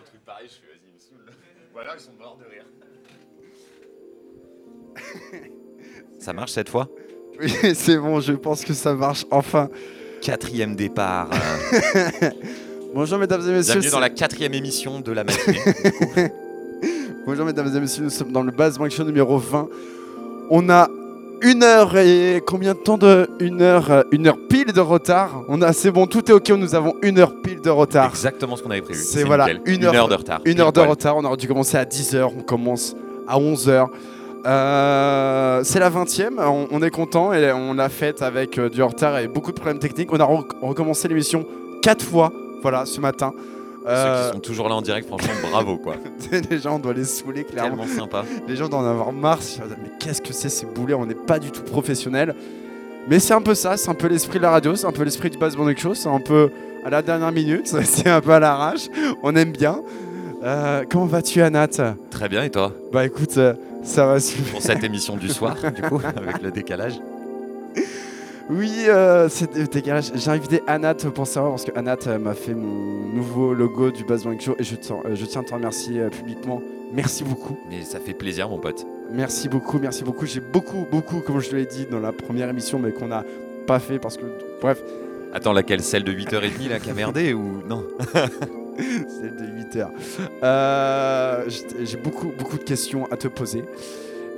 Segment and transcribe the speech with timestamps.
[0.00, 1.30] un truc pareil, je fais vas-y, me.
[1.72, 2.64] Voilà, ils sont morts de rire.
[6.18, 6.88] Ça marche cette fois?
[7.40, 9.68] Oui, c'est bon, je pense que ça marche enfin.
[10.20, 11.30] Quatrième départ.
[12.94, 13.74] Bonjour mesdames et messieurs.
[13.74, 15.58] Bienvenue dans la quatrième émission de la matinée.
[17.24, 19.70] Bonjour mesdames et messieurs, nous sommes dans le Base Show numéro 20.
[20.50, 20.90] On a
[21.42, 25.42] une heure et combien de temps de une heure euh, une heure pile de retard.
[25.48, 26.50] On a c'est bon, tout est ok.
[26.50, 28.10] Nous avons une heure pile de retard.
[28.10, 29.00] Exactement ce qu'on avait prévu.
[29.00, 30.40] C'est voilà une heure, de retard.
[30.44, 31.16] Une heure de retard.
[31.16, 32.94] On aurait dû commencer à 10 h On commence
[33.26, 33.86] à 11 h
[34.46, 36.40] euh, c'est la 20e,
[36.70, 39.78] on, est content et on l'a faite avec euh, du retard et beaucoup de problèmes
[39.78, 40.10] techniques.
[40.12, 41.44] On a recommencé l'émission
[41.82, 43.34] 4 fois voilà, ce matin.
[43.80, 45.96] Ceux qui euh, sont toujours là en direct, franchement, bravo quoi.
[46.50, 47.84] les gens, on doit les saouler clairement.
[47.84, 48.24] Tellement sympa.
[48.46, 49.40] Les gens doivent en avoir marre.
[49.82, 52.34] Mais qu'est-ce que c'est ces boulets On n'est pas du tout professionnels.
[53.08, 55.02] Mais c'est un peu ça, c'est un peu l'esprit de la radio, c'est un peu
[55.02, 56.50] l'esprit du Bass Band Show, c'est un peu
[56.84, 58.88] à la dernière minute, c'est un peu à l'arrache.
[59.22, 59.80] On aime bien.
[60.42, 61.96] Euh, comment vas-tu, Anat?
[62.10, 62.72] Très bien, et toi?
[62.92, 64.52] Bah écoute, euh, ça va super.
[64.52, 67.00] Pour cette émission du soir, du coup, avec le décalage.
[68.50, 69.28] Oui, euh,
[70.14, 74.02] J'ai invité Anat pour savoir parce que Anat euh, m'a fait mon nouveau logo du
[74.02, 76.60] Bass Show et je, euh, je tiens à te remercier publiquement.
[76.92, 77.56] Merci beaucoup.
[77.70, 78.84] Mais ça fait plaisir, mon pote.
[79.12, 80.26] Merci beaucoup, merci beaucoup.
[80.26, 83.24] J'ai beaucoup, beaucoup, comme je te l'ai dit dans la première émission, mais qu'on n'a
[83.68, 84.24] pas fait parce que,
[84.60, 84.82] bref.
[85.32, 85.80] Attends, laquelle?
[85.82, 87.86] Celle de 8h30 là qui a merdé ou non?
[88.76, 89.44] Celle de
[90.42, 91.46] 8h.
[91.84, 93.62] J'ai beaucoup, beaucoup de questions à te poser.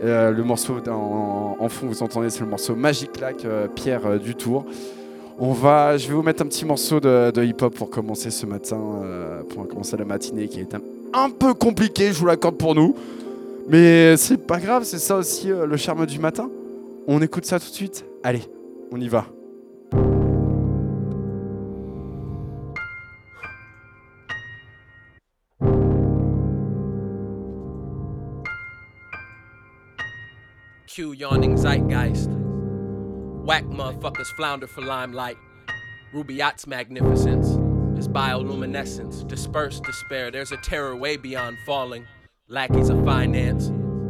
[0.02, 4.18] Euh, le morceau en, fond, vous entendez, c'est le morceau Magic Lac, euh, Pierre euh,
[4.18, 4.64] Dutour.
[5.38, 8.78] On va, je vais vous mettre un petit morceau de, hip-hop pour commencer ce matin,
[9.48, 10.74] pour commencer la matinée qui est
[11.14, 12.94] un, peu compliqué, je vous l'accorde pour nous.
[13.68, 16.50] Mais c'est pas grave, c'est ça aussi le charme du matin.
[17.08, 18.42] On écoute ça tout de suite Allez,
[18.92, 19.24] on y va.
[30.92, 32.28] Q yawning zeitgeist.
[32.28, 35.38] Whack motherfuckers flounder for limelight.
[36.12, 37.46] Rubaiyat's magnificence
[37.98, 39.26] is bioluminescence.
[39.26, 42.04] Dispersed despair, there's a terror way beyond falling.
[42.46, 43.68] Lackeys of finance,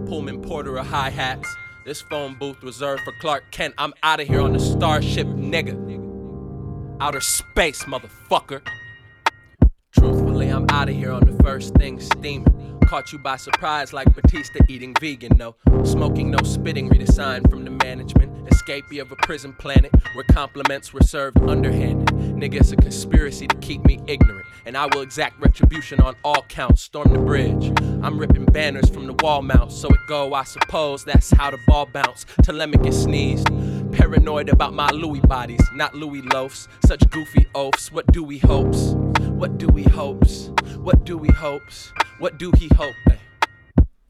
[0.08, 1.48] Pullman Porter of hi hats.
[1.86, 3.74] This phone booth reserved for Clark Kent.
[3.78, 5.78] I'm out of here on the starship, nigga.
[7.00, 8.60] Outer space, motherfucker.
[9.92, 12.61] Truthfully, I'm out of here on the first thing steaming.
[12.92, 15.56] Caught you by surprise like Batista eating vegan, no.
[15.82, 18.44] Smoking, no spitting, read a sign from the management.
[18.50, 22.08] Escapee of a prison planet where compliments were served underhanded.
[22.08, 24.44] Nigga, it's a conspiracy to keep me ignorant.
[24.66, 26.82] And I will exact retribution on all counts.
[26.82, 27.72] Storm the bridge.
[28.02, 29.72] I'm ripping banners from the wall mount.
[29.72, 32.26] So it go, I suppose that's how the ball bounce.
[32.42, 33.46] Telemachus sneezed.
[33.92, 36.68] Paranoid about my Louis bodies, not Louis loafs.
[36.84, 37.90] Such goofy oafs.
[37.90, 38.92] What do we hopes?
[39.30, 40.50] What do we hopes?
[40.76, 41.90] What do we hopes?
[42.22, 42.94] What do he hope?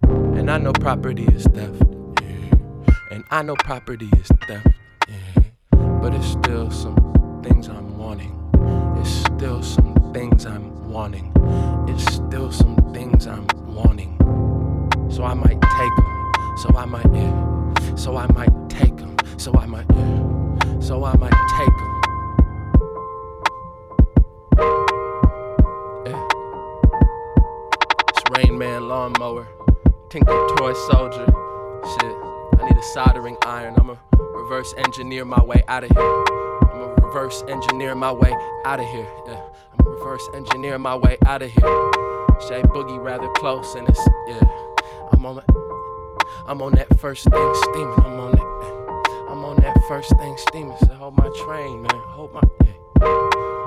[0.03, 1.83] And I know property is theft.
[2.21, 2.95] Yeah.
[3.11, 4.67] And I know property is theft.
[5.09, 5.45] Yeah.
[5.71, 8.39] But it's still some things I'm wanting.
[9.01, 11.33] It's still some things I'm wanting.
[11.89, 14.19] It's still some things I'm wanting.
[15.11, 16.33] So I might take them.
[16.59, 17.95] So I might, yeah.
[17.95, 19.17] So I might take them.
[19.39, 20.81] So I might, yeah.
[20.81, 22.12] So I might take them.
[28.37, 29.47] Rain Man lawnmower,
[30.09, 31.27] Tinker toy soldier.
[31.27, 32.17] Shit,
[32.61, 33.75] I need a soldering iron.
[33.77, 36.25] I'ma reverse engineer my way out of here.
[36.73, 38.33] I'ma reverse engineer my way
[38.65, 39.07] out of here.
[39.27, 39.43] Yeah,
[39.79, 41.91] I'ma reverse engineer my way out of here.
[42.49, 44.49] Shay Boogie rather close, and it's yeah.
[45.13, 45.43] I'm on
[46.47, 47.99] I'm on that first thing steaming.
[47.99, 49.27] I'm on that.
[49.31, 50.79] I'm on that first thing steaming.
[50.79, 52.01] So hold my train, man.
[52.17, 52.73] Hold my yeah.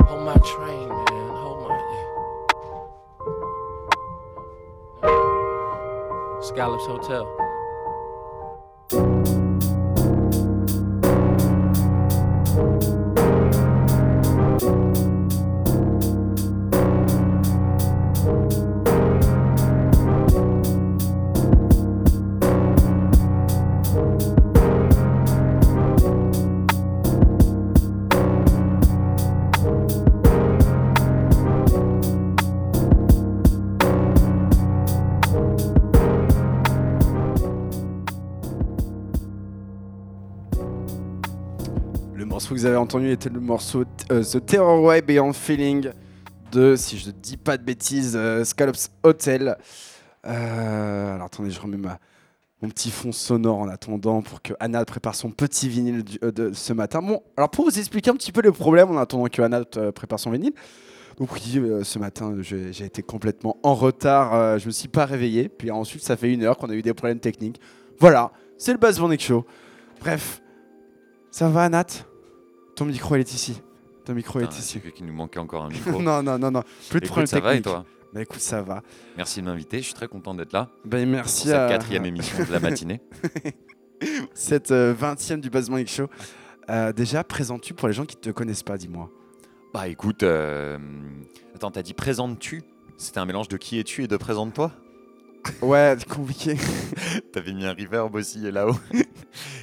[0.07, 1.34] Hold my train, man.
[6.45, 7.44] Scallops Hotel.
[42.27, 45.89] Vous avez entendu était le morceau euh, The Terror Way Beyond Feeling
[46.51, 49.57] de, si je ne dis pas de bêtises, euh, Scallops Hotel.
[50.25, 51.99] Euh, alors attendez, je remets ma,
[52.61, 56.73] mon petit fond sonore en attendant pour que Anna prépare son petit vinyle de ce
[56.73, 57.01] matin.
[57.01, 59.63] Bon, alors pour vous expliquer un petit peu le problème en attendant que Anna
[59.93, 60.53] prépare son vinyle,
[61.17, 64.57] Donc oui, ce matin, j'ai été complètement en retard.
[64.59, 65.47] je me suis pas réveillé.
[65.47, 67.61] Puis ensuite, ça fait une heure qu'on a eu des problèmes techniques.
[67.99, 69.45] Voilà, c'est le Buzz Morning Show.
[69.99, 70.41] Bref,
[71.31, 72.05] ça va, Nat?
[72.75, 73.61] Ton micro, il est ici.
[74.05, 74.79] Ton micro Putain, est ici.
[74.93, 76.01] qu'il nous manquait encore un micro.
[76.01, 76.61] non, non, non, non.
[76.89, 78.81] Plus de Écoute, problèmes ça va et toi Bah écoute, ça va.
[79.17, 80.69] Merci de m'inviter, je suis très content d'être là.
[80.85, 83.01] Ben, Pour merci cette à quatrième émission de la matinée.
[84.33, 86.07] cette euh, 20e du Buzz Morning Show.
[86.69, 89.09] Euh, déjà, présentes-tu pour les gens qui ne te connaissent pas, dis-moi?
[89.73, 90.77] Bah écoute, euh,
[91.53, 92.63] attends, t'as dit présente-tu
[92.97, 94.71] C'était un mélange de qui es-tu et de présente-toi?
[95.61, 96.55] Ouais, compliqué.
[97.33, 98.75] T'avais mis un reverb aussi là-haut.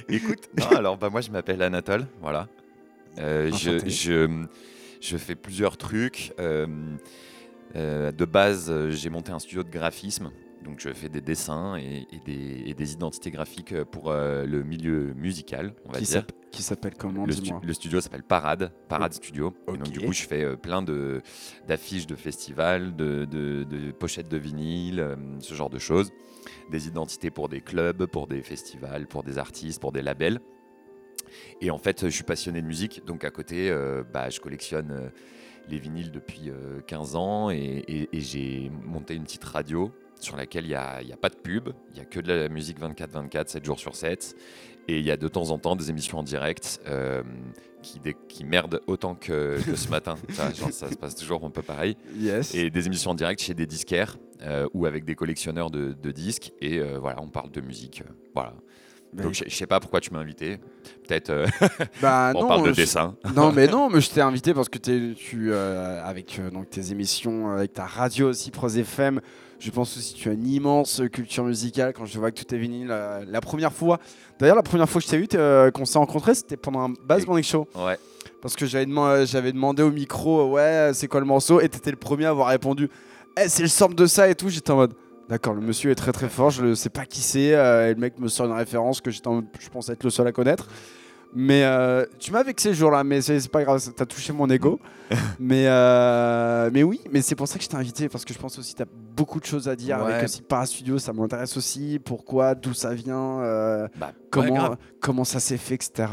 [0.07, 2.47] Écoute, non, alors bah moi je m'appelle Anatole, voilà.
[3.19, 3.89] Euh, je, Enchanté.
[3.89, 4.45] je,
[5.01, 6.33] je fais plusieurs trucs.
[6.39, 6.67] euh,
[7.75, 10.31] euh, de base, j'ai monté un studio de graphisme,
[10.63, 14.63] donc je fais des dessins et, et des, et des identités graphiques pour euh, le
[14.63, 16.25] milieu musical, on va Qui dire.
[16.51, 19.55] Qui s'appelle comment, Le, stu- le studio s'appelle Parade, Parade Studio.
[19.67, 21.21] Et donc du coup, je fais euh, plein de
[21.67, 26.11] d'affiches de festivals, de, de- de pochettes de vinyle, euh, ce genre de choses.
[26.69, 30.39] Des identités pour des clubs, pour des festivals, pour des artistes, pour des labels.
[31.61, 34.91] Et en fait, je suis passionné de musique, donc à côté, euh, bah, je collectionne
[34.91, 35.09] euh,
[35.69, 37.55] les vinyles depuis euh, 15 ans et,
[37.87, 41.69] et- et j'ai monté une petite radio sur laquelle il n'y a, pas de pub,
[41.91, 44.35] il n'y a que de la musique 24-24, 7 jours sur 7.
[44.87, 47.23] Et il y a de temps en temps des émissions en direct euh,
[48.27, 50.15] qui, merdent autant que, que ce matin.
[50.29, 51.95] Ça, genre, ça se passe toujours un peu pareil.
[52.17, 52.53] Yes.
[52.55, 56.11] Et des émissions en direct chez des disquaires euh, ou avec des collectionneurs de, de
[56.11, 56.51] disques.
[56.61, 58.01] Et euh, voilà, on parle de musique.
[58.01, 58.53] euh, voilà.
[59.21, 60.57] Donc je je sais pas pourquoi tu m'as invité.
[61.07, 61.45] Peut-être euh,
[62.01, 63.15] bah, on non, parle de je- dessin.
[63.35, 66.91] non, mais non, mais je t'ai invité parce que tu, euh, avec euh, donc tes
[66.91, 69.19] émissions, euh, avec ta radio aussi, Pros FM,
[69.59, 71.93] je pense aussi que tu as une immense culture musicale.
[71.93, 73.99] Quand je vois que tout est vinyle, euh, la première fois,
[74.39, 77.25] d'ailleurs, la première fois que je t'ai euh, qu'on s'est rencontrés, c'était pendant un Bass
[77.27, 77.67] Morning Show.
[77.75, 77.97] Ouais.
[78.41, 81.61] Parce que j'avais demandé, au micro, ouais, c'est quoi le morceau?
[81.61, 82.89] Et t'étais le premier à avoir répondu,
[83.37, 84.49] Eh, c'est le sample de ça et tout.
[84.49, 84.93] J'étais en mode,
[85.29, 87.53] d'accord, le monsieur est très très fort, je ne sais pas qui c'est.
[87.55, 90.27] euh, et le mec me sort une référence que en je pense être le seul
[90.27, 90.67] à connaître.
[91.35, 94.79] Mais euh, tu m'as vexé ce jour-là, mais c'est pas grave, t'as touché mon ego.
[95.39, 98.37] mais, euh, mais oui, mais c'est pour ça que je t'ai invité, parce que je
[98.39, 100.13] pense aussi que t'as beaucoup de choses à dire Ouais.
[100.13, 101.99] avec aussi Parastudio, ça m'intéresse aussi.
[102.05, 103.39] Pourquoi, d'où ça vient,
[103.99, 106.07] Bah, comment, comment ça s'est fait, etc.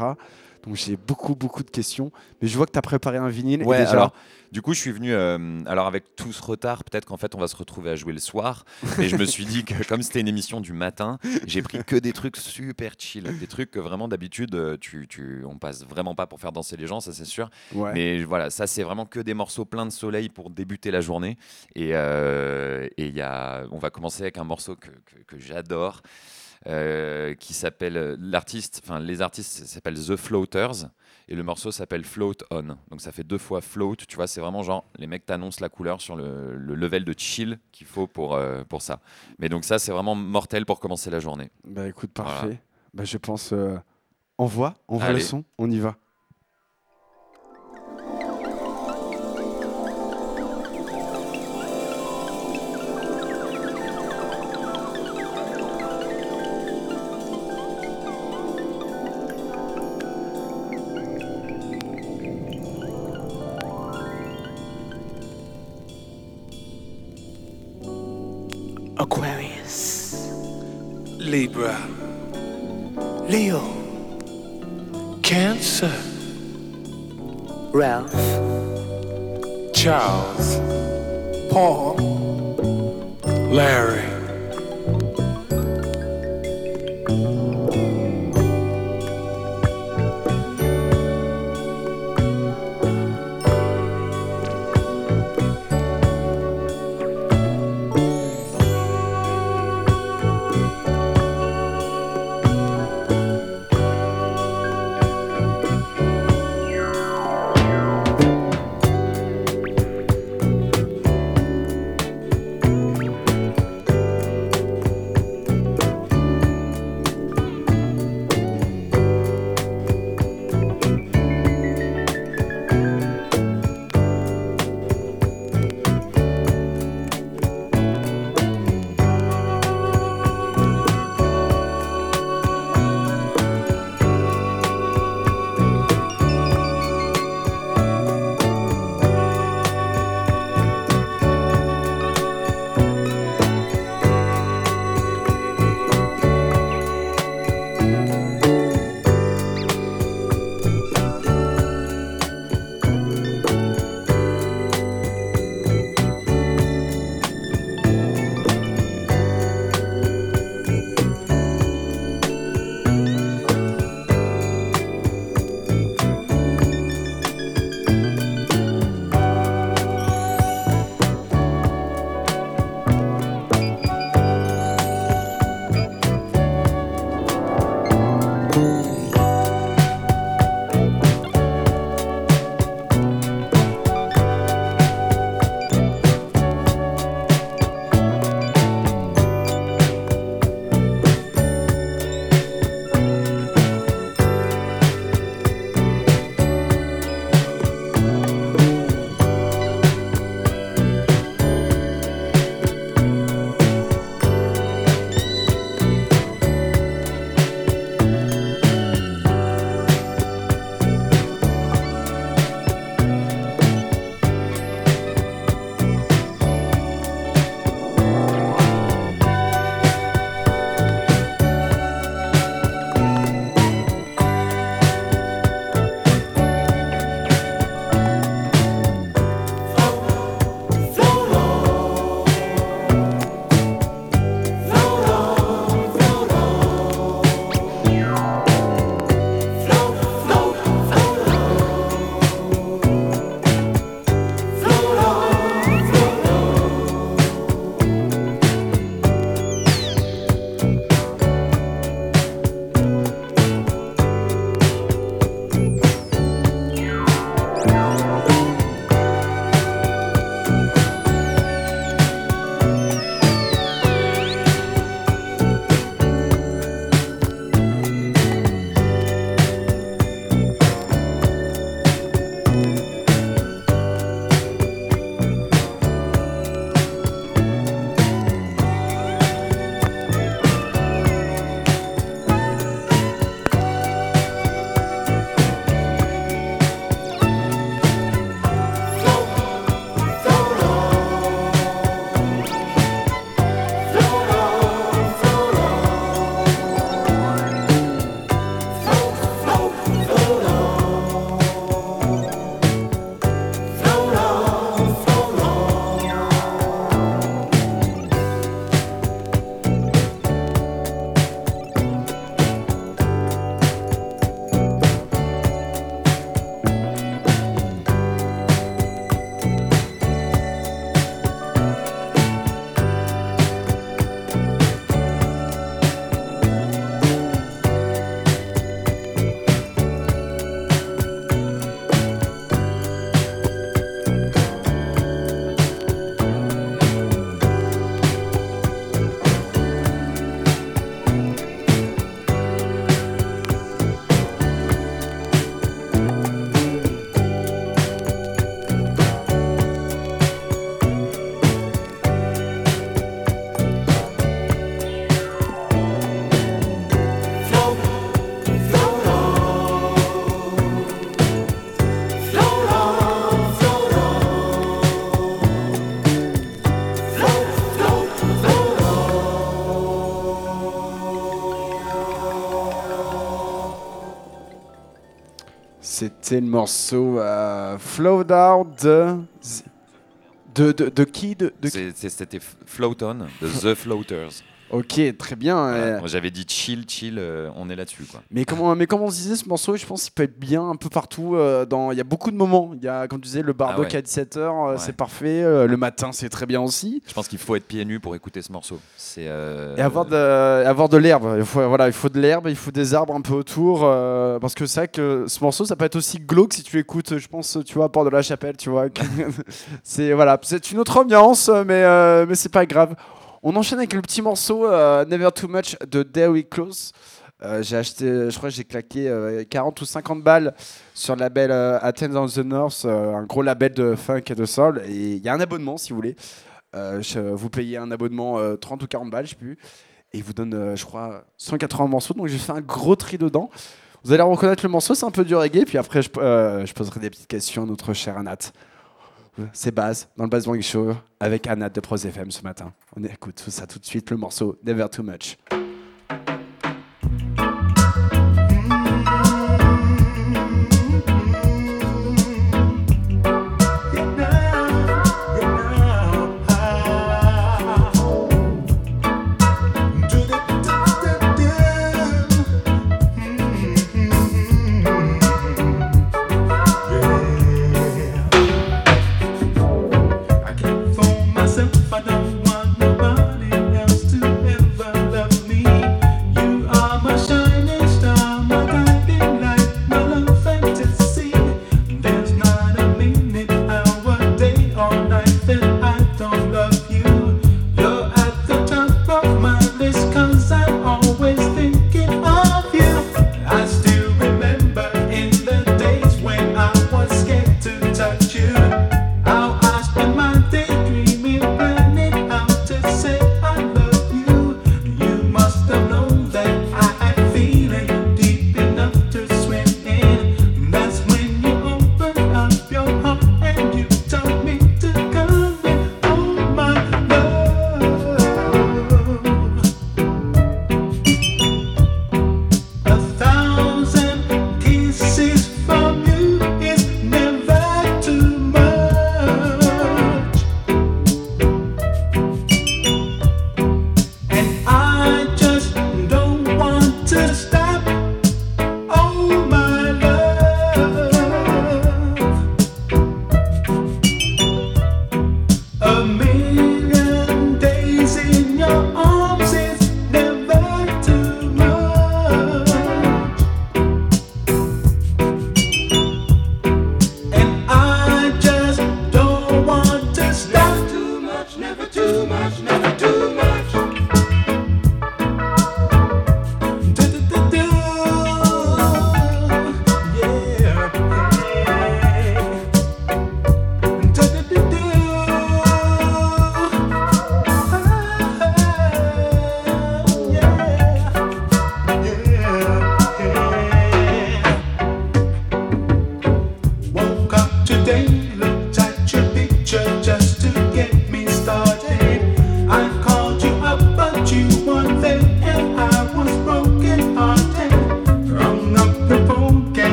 [0.65, 2.11] Donc j'ai beaucoup, beaucoup de questions.
[2.41, 3.61] Mais je vois que tu as préparé un vinyle.
[3.61, 4.13] et Ouais, déjà, alors
[4.51, 5.13] du coup, je suis venu.
[5.13, 8.11] euh, alors, avec tout ce retard, peut-être qu'en fait, on va se retrouver à jouer
[8.11, 8.65] le soir.
[8.97, 11.95] Mais je me suis dit que, comme c'était une émission du matin, j'ai pris que
[11.95, 13.23] des trucs super chill.
[13.39, 16.75] Des trucs que vraiment, d'habitude, euh, tu, tu, on passe vraiment pas pour faire danser
[16.75, 17.49] les gens, ça c'est sûr.
[17.73, 17.93] ouais.
[17.93, 21.37] Mais voilà, ça, c'est vraiment que des morceaux pleins de soleil pour débuter la journée.
[21.75, 26.01] Et euh, et y a, on va commencer avec un morceau que, que, que j'adore.
[26.67, 30.89] Euh, qui s'appelle l'artiste, enfin les artistes s'appellent The Floaters
[31.27, 32.77] et le morceau s'appelle Float On.
[32.89, 35.69] Donc ça fait deux fois float, tu vois, c'est vraiment genre les mecs t'annoncent la
[35.69, 38.99] couleur sur le, le level de chill qu'il faut pour, euh, pour ça.
[39.39, 41.49] Mais donc ça c'est vraiment mortel pour commencer la journée.
[41.65, 42.39] Bah écoute, parfait.
[42.45, 42.57] Voilà.
[42.93, 43.53] Bah, je pense.
[43.53, 43.77] euh,
[44.37, 45.23] envoie, envoie le Allez.
[45.23, 45.95] son, on y va.
[71.61, 71.77] Libra,
[73.29, 73.61] Leo,
[75.21, 75.93] Cancer,
[77.71, 78.11] Ralph,
[79.71, 80.59] Charles,
[81.51, 81.97] Paul,
[83.51, 84.10] Larry.
[376.31, 379.17] C'était le morceau euh, Flow Down de...
[380.55, 384.41] De, de, de qui de, de C'était Float On de The Floaters.
[384.71, 385.55] Ok, très bien.
[385.55, 385.77] Voilà.
[385.83, 388.03] euh, Moi, J'avais dit chill, chill, euh, on est là-dessus.
[388.09, 388.21] quoi.
[388.31, 390.67] Mais comment, mais comme on se disait, ce morceau, je pense qu'il peut être bien
[390.69, 391.35] un peu partout.
[391.35, 392.71] euh, dans, il y a beaucoup de moments.
[392.75, 393.95] Il y a, comme tu disais, le bardo Ah ouais.
[393.95, 394.75] a 17h, Ouais.
[394.77, 395.43] c'est parfait.
[395.43, 397.03] euh, le matin, c'est très bien aussi.
[397.07, 398.79] Je pense qu'il faut être pieds nus pour écouter ce morceau.
[398.97, 401.35] C'est euh, Et avoir de, avoir de l'herbe.
[401.37, 403.81] Il faut, voilà, il faut de l'herbe, il faut des arbres un peu autour.
[403.83, 406.79] euh, parce que c'est vrai que ce morceau, ça peut être aussi glauque si tu
[406.79, 408.85] écoutes, je pense, tu vois, à Port de la Chapelle, tu vois.
[409.83, 412.95] c'est voilà, c'est une autre ambiance, mais, euh, mais c'est pas grave.
[413.43, 416.91] On enchaîne avec le petit morceau euh, Never Too Much de Dairy Close.
[417.41, 420.53] Euh, j'ai acheté, je crois que j'ai claqué euh, 40 ou 50 balles
[420.93, 424.35] sur le label euh, Athens on the North, euh, un gros label de funk et
[424.35, 424.83] de soul.
[424.85, 426.15] Et il y a un abonnement si vous voulez.
[426.75, 427.01] Euh,
[427.33, 429.57] vous payez un abonnement euh, 30 ou 40 balles, je sais plus.
[430.13, 432.13] Et il vous donne, euh, je crois, 180 morceaux.
[432.13, 433.49] Donc j'ai fait un gros tri dedans.
[434.03, 435.65] Vous allez reconnaître le morceau, c'est un peu du reggae.
[435.65, 438.51] Puis après, je, euh, je poserai des petites questions à notre cher Anat.
[439.53, 442.73] C'est Baz, dans le Bang Show, avec Anat de Pros FM ce matin.
[442.95, 445.37] On écoute ça tout de suite, le morceau Never Too Much.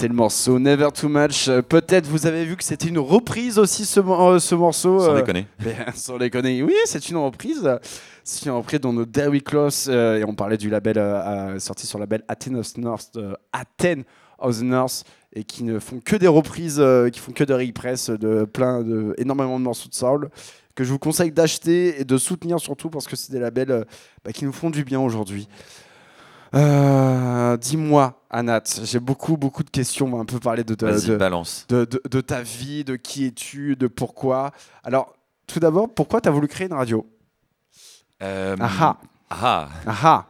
[0.00, 1.48] C'était le morceau Never Too Much.
[1.48, 4.98] Euh, Peut-être vous avez vu que c'était une reprise aussi ce, mo- euh, ce morceau.
[4.98, 5.46] Sans euh, déconner.
[5.94, 6.62] sans déconner.
[6.62, 7.70] Oui, c'est une reprise.
[8.24, 9.90] C'est une reprise dans nos Dairy Close.
[9.90, 10.96] et on parlait du label
[11.60, 13.18] sorti sur le label Athens of the North,
[13.52, 14.04] Athens
[14.38, 17.52] of the North, et qui ne font que des reprises, euh, qui font que des
[17.52, 20.30] repress de plein de énormément de morceaux de soul
[20.74, 23.84] que je vous conseille d'acheter et de soutenir surtout parce que c'est des labels euh,
[24.24, 25.46] bah, qui nous font du bien aujourd'hui.
[26.54, 30.06] Euh, Dis-moi, Anat, j'ai beaucoup beaucoup de questions.
[30.06, 31.66] On va un peu parler de, ta- Vas-y, de, balance.
[31.68, 34.52] de, de- de ta vie, de qui es-tu, de pourquoi.
[34.84, 35.14] Alors,
[35.46, 37.06] tout d'abord, pourquoi tu as voulu créer une radio?
[38.22, 38.96] Euh, Ah ah,
[39.30, 39.68] ah.
[39.86, 40.26] ah ah.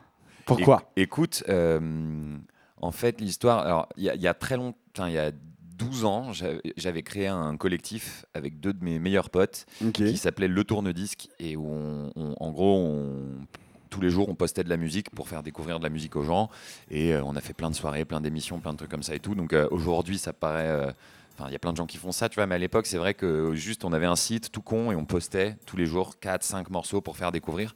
[0.46, 0.78] Pourquoi?
[0.96, 2.36] Éc- Écoute, euh,
[2.80, 3.60] en fait, l'histoire.
[3.60, 5.30] Alors, il y, a- il y a très longtemps, il y a
[5.76, 6.32] 12 ans,
[6.76, 11.56] j'avais créé un collectif avec deux de mes meilleurs potes qui s'appelait Le Tourne-Disque et
[11.56, 13.46] où, on- on- en gros, on-
[13.90, 16.22] tous les jours, on postait de la musique pour faire découvrir de la musique aux
[16.24, 16.48] gens.
[16.90, 19.14] Et euh, on a fait plein de soirées, plein d'émissions, plein de trucs comme ça
[19.14, 19.34] et tout.
[19.34, 20.68] Donc euh, aujourd'hui, ça paraît.
[20.68, 20.90] euh,
[21.38, 22.84] Enfin, il y a plein de gens qui font ça, tu vois, mais à l'époque,
[22.86, 25.86] c'est vrai que juste on avait un site tout con et on postait tous les
[25.86, 27.74] jours 4, 5 morceaux pour faire découvrir.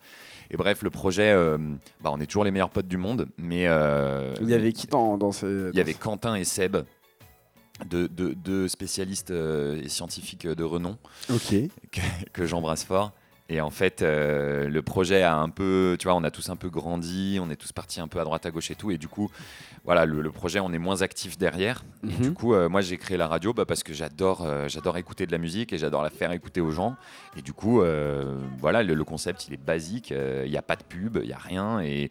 [0.50, 1.56] Et bref, le projet, euh,
[2.02, 3.66] bah, on est toujours les meilleurs potes du monde, mais.
[3.66, 5.46] euh, Il y avait qui dans, dans ces.
[5.72, 6.76] il y avait Quentin et Seb,
[7.86, 10.98] deux, deux- deux spécialistes euh, et scientifiques de renom
[11.90, 12.00] que,
[12.34, 13.12] que j'embrasse fort.
[13.50, 16.56] Et en fait, euh, le projet a un peu, tu vois, on a tous un
[16.56, 18.90] peu grandi, on est tous partis un peu à droite à gauche et tout.
[18.90, 19.30] Et du coup,
[19.84, 21.84] voilà, le, le projet, on est moins actif derrière.
[22.04, 22.20] Et Mhm.
[22.22, 25.26] du coup, euh, moi, j'ai créé la radio bah, parce que j'adore, euh, j'adore écouter
[25.26, 26.96] de la musique et j'adore la faire écouter aux gens.
[27.36, 27.82] Et du coup,
[28.58, 30.10] voilà, le, le concept, il est basique.
[30.44, 31.80] Il n'y a pas de pub, il n'y a rien.
[31.80, 32.08] Et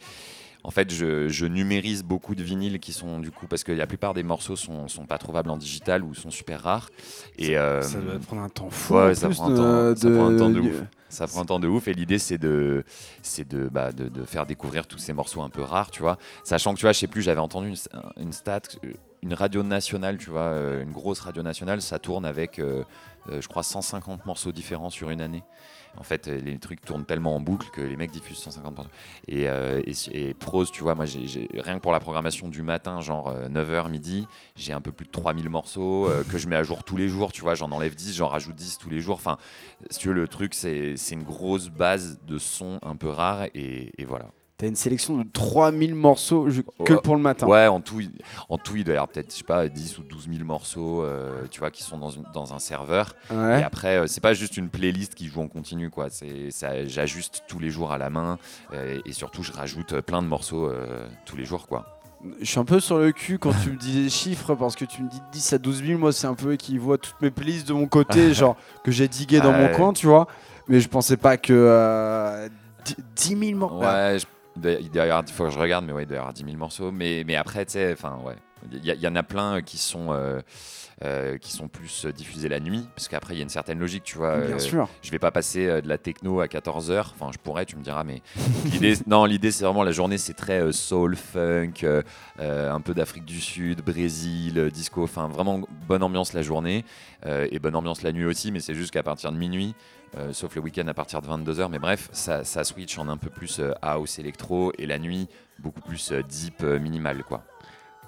[0.63, 3.87] en fait, je, je numérise beaucoup de vinyles qui sont du coup parce que la
[3.87, 6.89] plupart des morceaux sont, sont pas trouvables en digital ou sont super rares.
[7.39, 8.93] Et euh, Ça doit prendre un temps fou.
[8.95, 9.55] ouais, ça prend un
[9.93, 10.83] temps- ça prend un temps de de- ouf.
[11.13, 12.83] Ça prend un temps de ouf et l'idée c'est de
[13.21, 16.17] c'est de, bah, de faire découvrir tous ces morceaux un peu rares tu vois.
[16.43, 17.73] Sachant que tu vois je sais plus j'avais entendu
[18.17, 18.61] une, stat
[19.21, 22.83] une radio nationale tu vois euh, une grosse radio nationale ça tourne avec euh,
[23.29, 25.43] euh, je crois 150 morceaux différents sur une année
[25.97, 28.91] en fait euh, les trucs tournent tellement en boucle que les mecs diffusent 150 morceaux
[29.27, 33.33] et, euh, et, prose tu vois moi rien que pour la programmation du matin genre
[33.49, 36.83] 9h midi j'ai un peu plus de 3000 morceaux euh, que je mets à jour
[36.83, 39.37] tous les jours tu vois j'en enlève 10 j'en rajoute 10 tous les jours enfin
[39.89, 43.91] si tu veux, le truc, c'est une grosse base de sons un peu rares et
[44.07, 44.27] voilà.
[44.57, 46.47] T'as une sélection de 3000 morceaux
[46.85, 47.47] que pour le matin.
[47.47, 48.01] Ouais, en tout,
[48.49, 51.01] en tout, il doit y avoir peut-être, je sais pas, 10 ou 12 000 morceaux,
[51.01, 53.15] euh, tu vois, qui sont dans, une- dans un serveur.
[53.31, 53.61] Ouais.
[53.61, 56.09] Et après, euh, c'est pas juste une playlist qui joue en continu, quoi.
[56.11, 58.37] C'est, ça, j'ajuste tous les jours à la main
[58.73, 60.71] euh, et surtout, je rajoute euh, plein de morceaux
[61.25, 61.99] tous les jours, quoi.
[62.39, 64.85] Je suis un peu sur le cul quand tu me dis des chiffres parce que
[64.85, 65.99] tu me dis 10 à 12 000.
[65.99, 69.07] Moi, c'est un peu équivaut à toutes mes playlists de mon côté, genre que j'ai
[69.09, 69.71] digué dans mon Ouais.
[69.71, 70.27] coin, tu vois.
[70.69, 72.47] Mais je pensais pas que euh,
[72.85, 72.95] 10
[73.35, 73.79] 10 000 morceaux.
[73.85, 76.19] Ouais, je- il doit- y avoir, faut que je regarde, mais ouais, il doit y
[76.19, 76.91] avoir 10 000 morceaux.
[76.91, 78.35] Mais, mais après, tu sais, enfin, ouais,
[78.71, 80.11] il y, y en a plein qui sont,
[81.03, 83.79] euh, qui sont plus euh, diffusés la nuit, parce qu'après, il y a une certaine
[83.79, 84.37] logique, tu vois.
[84.37, 84.87] Bien euh, sûr.
[85.01, 86.99] Je vais pas passer euh, de la techno à 14h.
[86.99, 88.21] Enfin, je pourrais, tu me diras, mais
[88.65, 91.85] l'idée, non, l'idée, c'est vraiment la journée, c'est très soul, funk,
[92.39, 95.03] un peu d'Afrique du Sud, Brésil, disco.
[95.03, 96.85] Enfin, vraiment bonne ambiance la journée
[97.25, 99.75] et bonne ambiance la nuit aussi, mais c'est juste qu'à partir de minuit.
[100.17, 103.17] euh, sauf le week-end à partir de 22h, mais bref, ça, ça switch en un
[103.17, 105.27] peu plus euh, house électro et la nuit
[105.59, 107.43] beaucoup plus euh, deep minimal quoi.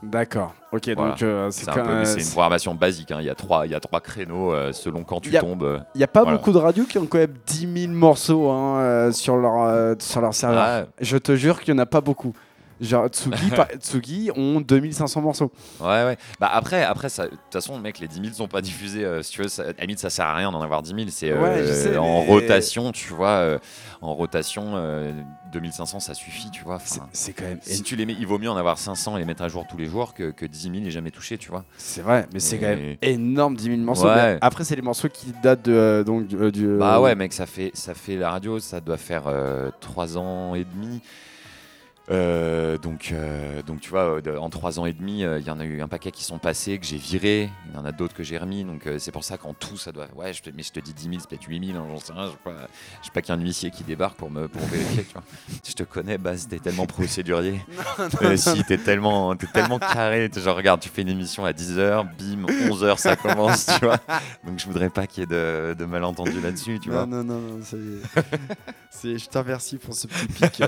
[0.03, 0.53] D'accord.
[0.71, 1.11] Ok, Voilà.
[1.11, 3.11] donc euh, c'est un une programmation basique.
[3.11, 3.17] hein.
[3.21, 5.63] Il y a trois, il y a trois créneaux euh, selon quand tu a- tombes.
[5.63, 5.79] euh.
[5.95, 6.37] Il n'y a pas Voilà.
[6.37, 10.33] beaucoup de radios qui ont quand même 10 000 morceaux hein, sur, leur, sur leur
[10.33, 10.63] serveur.
[10.65, 12.33] Ah, Je te jure qu'il n'y en a pas beaucoup.
[12.81, 15.51] Genre Tsugi, par- Tsugi ont 2500 morceaux.
[15.79, 16.17] Ouais, ouais.
[16.39, 19.05] Bah après, après de toute façon, mec, les 10 000 sont pas diffusés.
[19.05, 20.89] euh, si tu veux, ça, à la limite, ça sert à rien d'en avoir 10
[20.95, 21.01] 000.
[21.09, 23.29] C'est euh, Ouais, je sais, en mais- rotation, tu vois.
[23.29, 23.59] euh,
[24.01, 25.11] en rotation, euh,
[25.53, 26.79] 2500, ça suffit, tu vois.
[26.83, 27.59] C'est Enfin, c'est quand même.
[27.61, 29.65] si tu les mets, il vaut mieux en avoir 500 et les mettre à jour
[29.69, 31.63] tous les jours que, que 10 000 et jamais touché, tu vois.
[31.77, 34.05] C'est vrai, mais c'est quand même énorme 10 000 morceaux.
[34.07, 34.33] Ouais.
[34.33, 36.67] Mais Après, c'est les morceaux qui datent de, euh, donc, du- euh, du.
[36.77, 39.23] Bah ouais, mec, ça fait, ça fait la radio, ça doit faire
[39.79, 41.01] 3 ans et demi.
[42.11, 45.59] Euh, donc, euh, donc tu vois, en 3 ans et demi, euh, il y en
[45.59, 48.13] a eu un paquet qui sont passés, que j'ai viré, il y en a d'autres
[48.13, 50.07] que j'ai remis, donc c'est pour ça qu'en tout, ça doit.
[50.15, 51.99] Ouais, je te, mais je te dis 10 000, c'est peut-être 8 000, hein, j'en
[51.99, 52.67] sais rien, je sais pas,
[53.01, 55.13] je sais pas qu'il y a un huissier qui débarque pour me pour vérifier, tu
[55.13, 55.23] vois.
[55.67, 57.59] Je te connais, Baz, t'es tellement procédurier.
[58.21, 61.51] Euh, si, t'es tellement, t'es tellement carré, t'es genre, regarde, tu fais une émission à
[61.51, 63.99] 10h, bim, 11h, ça commence, tu vois.
[64.45, 67.05] Donc je voudrais pas qu'il y ait de, de malentendus là-dessus, tu vois.
[67.05, 67.59] non, non, non, non,
[69.03, 70.63] je te remercie pour ce petit pic.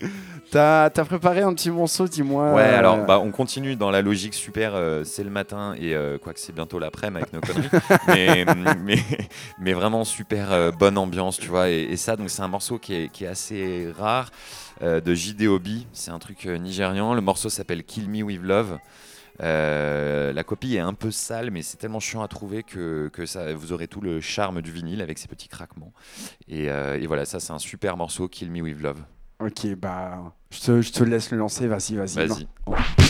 [0.50, 2.54] T'as préparé un petit morceau, dis-moi.
[2.54, 6.16] Ouais, alors bah, on continue dans la logique super, euh, c'est le matin et euh,
[6.18, 7.68] quoi que c'est bientôt l'après-midi avec nos conneries.
[8.08, 8.44] mais,
[9.60, 11.68] mais, vraiment super euh, bonne ambiance, tu vois.
[11.68, 14.30] Et, ça, donc c'est un morceau qui est, qui est assez rare
[14.80, 15.48] de JD
[15.92, 17.14] C'est un truc nigérian.
[17.14, 18.78] Le morceau s'appelle Kill Me With Love.
[19.40, 23.52] La copie est un peu sale, mais c'est tellement chiant à trouver que, que, ça,
[23.54, 25.92] vous aurez tout le charme du vinyle avec ses petits craquements.
[26.48, 29.02] Et, et voilà, ça c'est un super morceau, Kill Me With Love.
[29.40, 32.26] Ok, bah, je te, je te laisse le lancer, vas-y, vas-y.
[32.26, 33.07] Vas-y.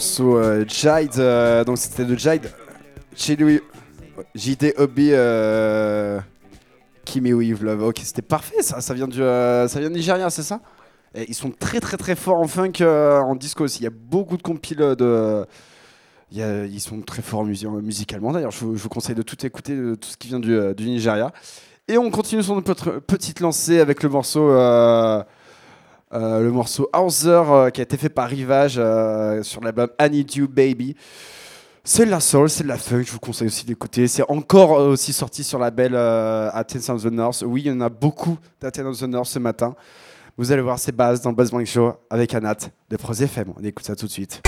[0.00, 2.50] morceau Jide, euh, donc c'était de Jide,
[4.34, 6.18] JD Hobby, euh,
[7.04, 7.82] Kimi Weave Love.
[7.82, 10.60] Ok, c'était parfait ça, ça vient du, euh, ça vient de Nigeria, c'est ça?
[11.14, 13.80] Ils sont très très très forts en funk, en disco aussi.
[13.80, 15.44] Il y a beaucoup de compiles de.
[16.32, 18.52] Ils sont très forts musicalement d'ailleurs.
[18.52, 21.30] Je, vous conseille de tout écouter, de tout ce qui vient du, du Nigeria.
[21.88, 24.48] Et on continue sur notre petite lancée avec le morceau
[26.12, 30.10] euh, le morceau Hauser euh, qui a été fait par Rivage euh, sur l'album I
[30.10, 30.96] Need You Baby.
[31.84, 34.06] C'est de la soul, c'est de la funk, je vous conseille aussi d'écouter.
[34.06, 37.42] C'est encore euh, aussi sorti sur la belle Athens of the North.
[37.46, 39.74] Oui, il y en a beaucoup d'Athens of the North ce matin.
[40.36, 42.56] Vous allez voir ces bases dans le Buzz Morning Show avec Anat
[42.88, 43.52] de Pros FM.
[43.58, 44.40] On écoute ça tout de suite.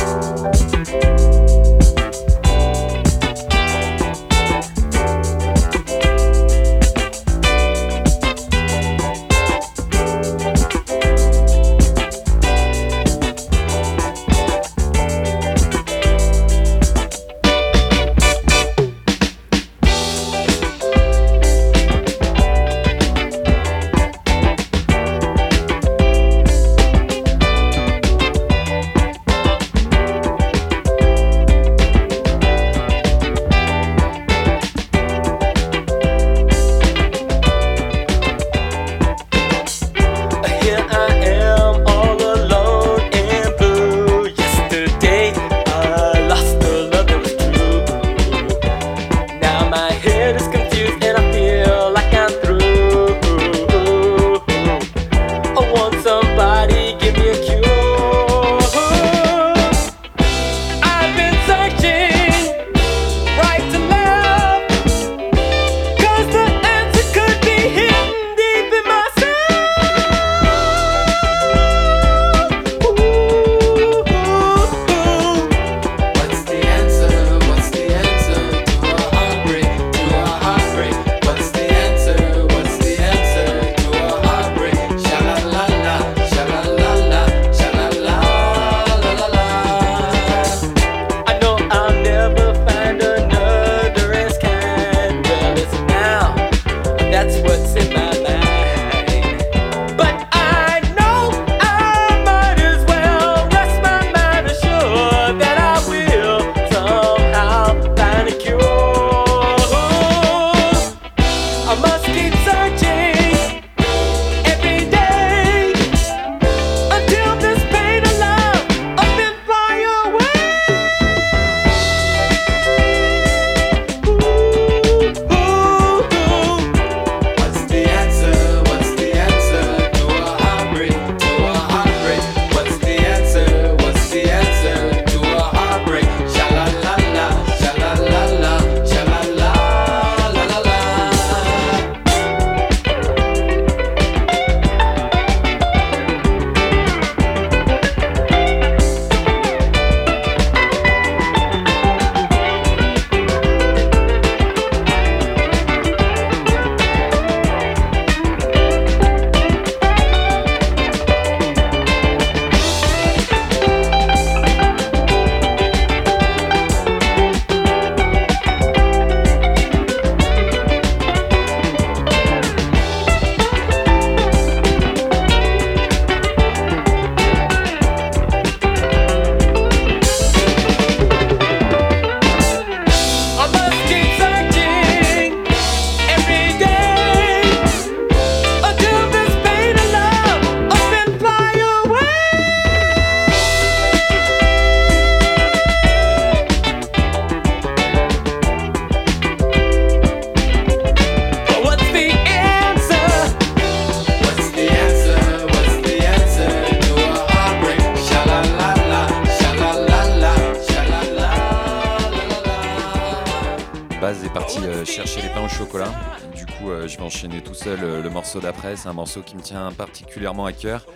[219.03, 220.86] Morceau qui me tient particulièrement à cœur.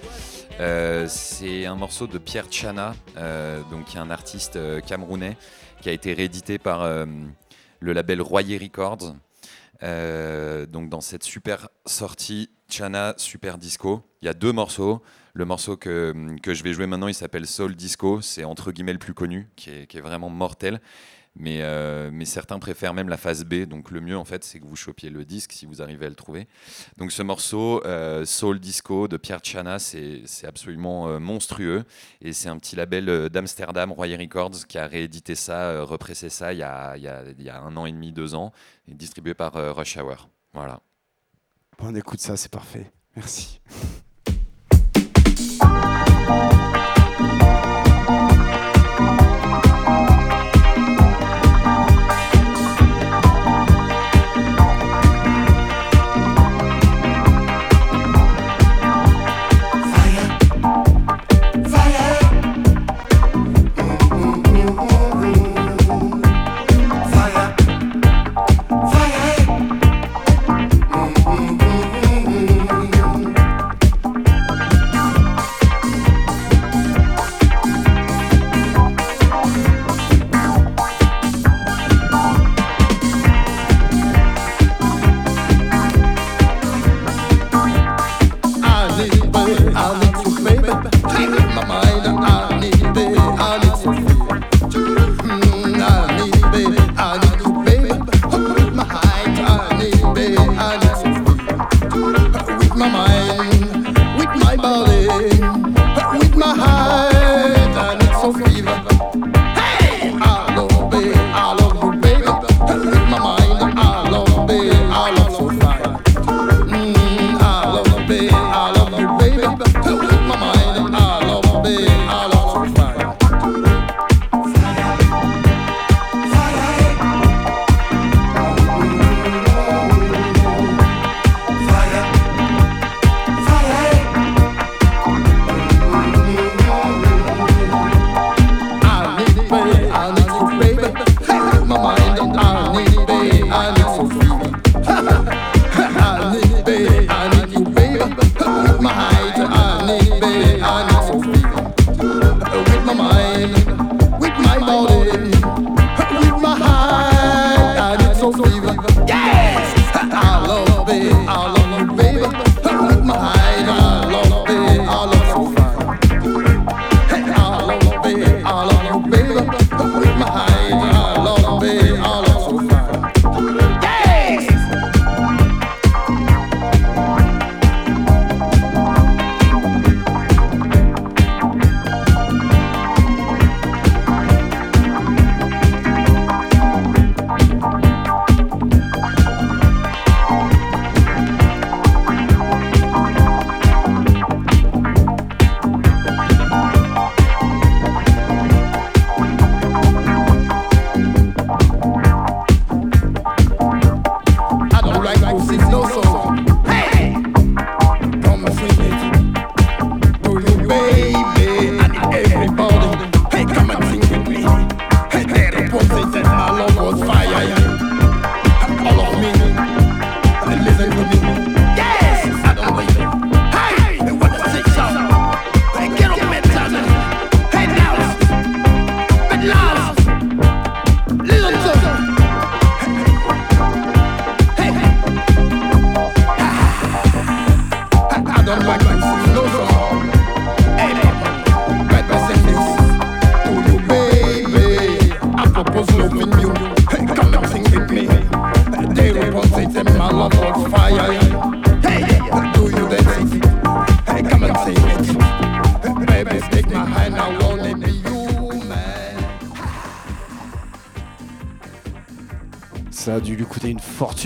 [0.60, 5.36] Euh, c'est un morceau de Pierre Chana, euh, donc un artiste euh, camerounais
[5.80, 9.16] qui a été réédité par le label Royer Records.
[9.82, 15.02] Donc dans cette super sortie Chana Super Disco, il y a deux morceaux.
[15.34, 18.20] Le morceau que, que je vais jouer maintenant, il s'appelle Soul Disco.
[18.20, 20.80] C'est entre guillemets le plus connu, qui est, qui est vraiment mortel.
[21.38, 23.64] Mais, euh, mais certains préfèrent même la phase B.
[23.64, 26.08] Donc le mieux, en fait, c'est que vous chopiez le disque si vous arrivez à
[26.08, 26.48] le trouver.
[26.96, 31.84] Donc ce morceau, euh, Soul Disco de Pierre Chana, c'est absolument euh, monstrueux.
[32.22, 36.58] Et c'est un petit label d'Amsterdam, Royer Records, qui a réédité ça, repressé ça il
[36.58, 38.52] y, a, un an et demi, deux ans,
[38.88, 40.28] et distribué par Rush Hour.
[40.54, 40.80] Voilà.
[41.78, 42.90] Bon, on écoute ça, c'est parfait.
[43.14, 43.60] Merci.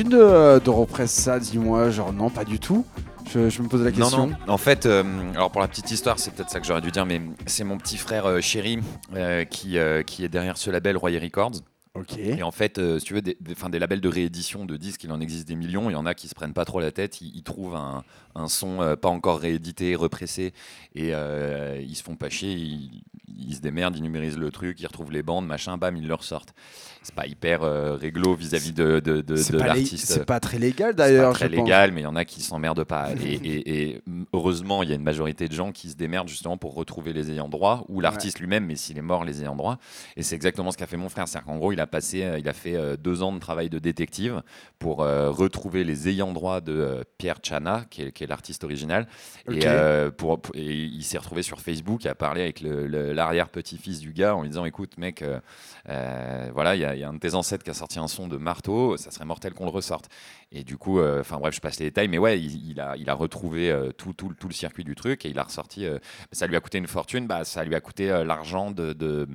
[0.08, 1.90] de, de represse ça, dis-moi.
[1.90, 2.84] Genre, non, pas du tout.
[3.32, 4.26] Je, je me pose la question.
[4.26, 4.52] Non, non.
[4.54, 7.06] En fait, euh, alors pour la petite histoire, c'est peut-être ça que j'aurais dû dire,
[7.06, 8.78] mais c'est mon petit frère euh, chéri
[9.14, 9.76] euh, qui,
[10.06, 11.52] qui est derrière ce label Royer Records.
[11.94, 12.18] Ok.
[12.18, 14.76] Et en fait, euh, si tu veux, des, des, 'fin, des labels de réédition de
[14.76, 15.90] disques, il en existe des millions.
[15.90, 17.20] Il y en a qui se prennent pas trop la tête.
[17.20, 18.04] Ils, ils trouvent un,
[18.36, 20.52] un son euh, pas encore réédité, repressé,
[20.94, 22.52] et euh, ils se font pas chier.
[22.52, 23.02] Ils,
[23.36, 26.14] ils se démerdent, ils numérisent le truc, ils retrouvent les bandes, machin, bam, ils le
[26.14, 26.54] ressortent.
[27.02, 30.06] C'est pas hyper euh, réglo vis-à-vis de, de, de, l'artiste.
[30.06, 31.32] c'est pas très légal C'est pas d'ailleurs.
[31.32, 31.64] très je pense.
[31.64, 33.08] légal, mais il y en a qui s'emmerdent pas.
[33.24, 34.02] Et, et- et,
[34.34, 37.30] heureusement, il y a une majorité de gens qui se démerdent justement pour retrouver les
[37.30, 39.78] ayants droit, ou l'artiste lui-même, mais s'il est mort, les ayants droit.
[40.16, 41.26] Et c'est exactement ce qu'a fait mon frère.
[41.26, 43.70] C'est-à-dire qu'en gros, il a passé, euh, il a fait euh, deux ans de travail
[43.70, 44.42] de détective
[44.78, 49.08] pour euh, retrouver les ayants droit de euh, Pierre Chana, qui est, l'artiste original.
[49.50, 49.60] Et,
[50.18, 54.42] pour, pour- et il s'est retrouvé sur Facebook à parler avec l'arrière-petit-fils du gars en
[54.42, 55.24] lui disant écoute, mec,
[55.86, 58.08] voilà, il y, a- il y a un de tes ancêtres qui a sorti un
[58.08, 60.08] son de marteau, ça serait mortel qu'on le ressorte.
[60.52, 62.96] Et du coup, euh, enfin bref, je passe les détails, mais ouais, il, il a,
[62.96, 65.84] il a retrouvé euh, tout, tout, tout le circuit du truc et il a ressorti.
[65.86, 65.98] euh,
[66.32, 69.26] ça lui a coûté une fortune, bah, ça lui a coûté l'argent de,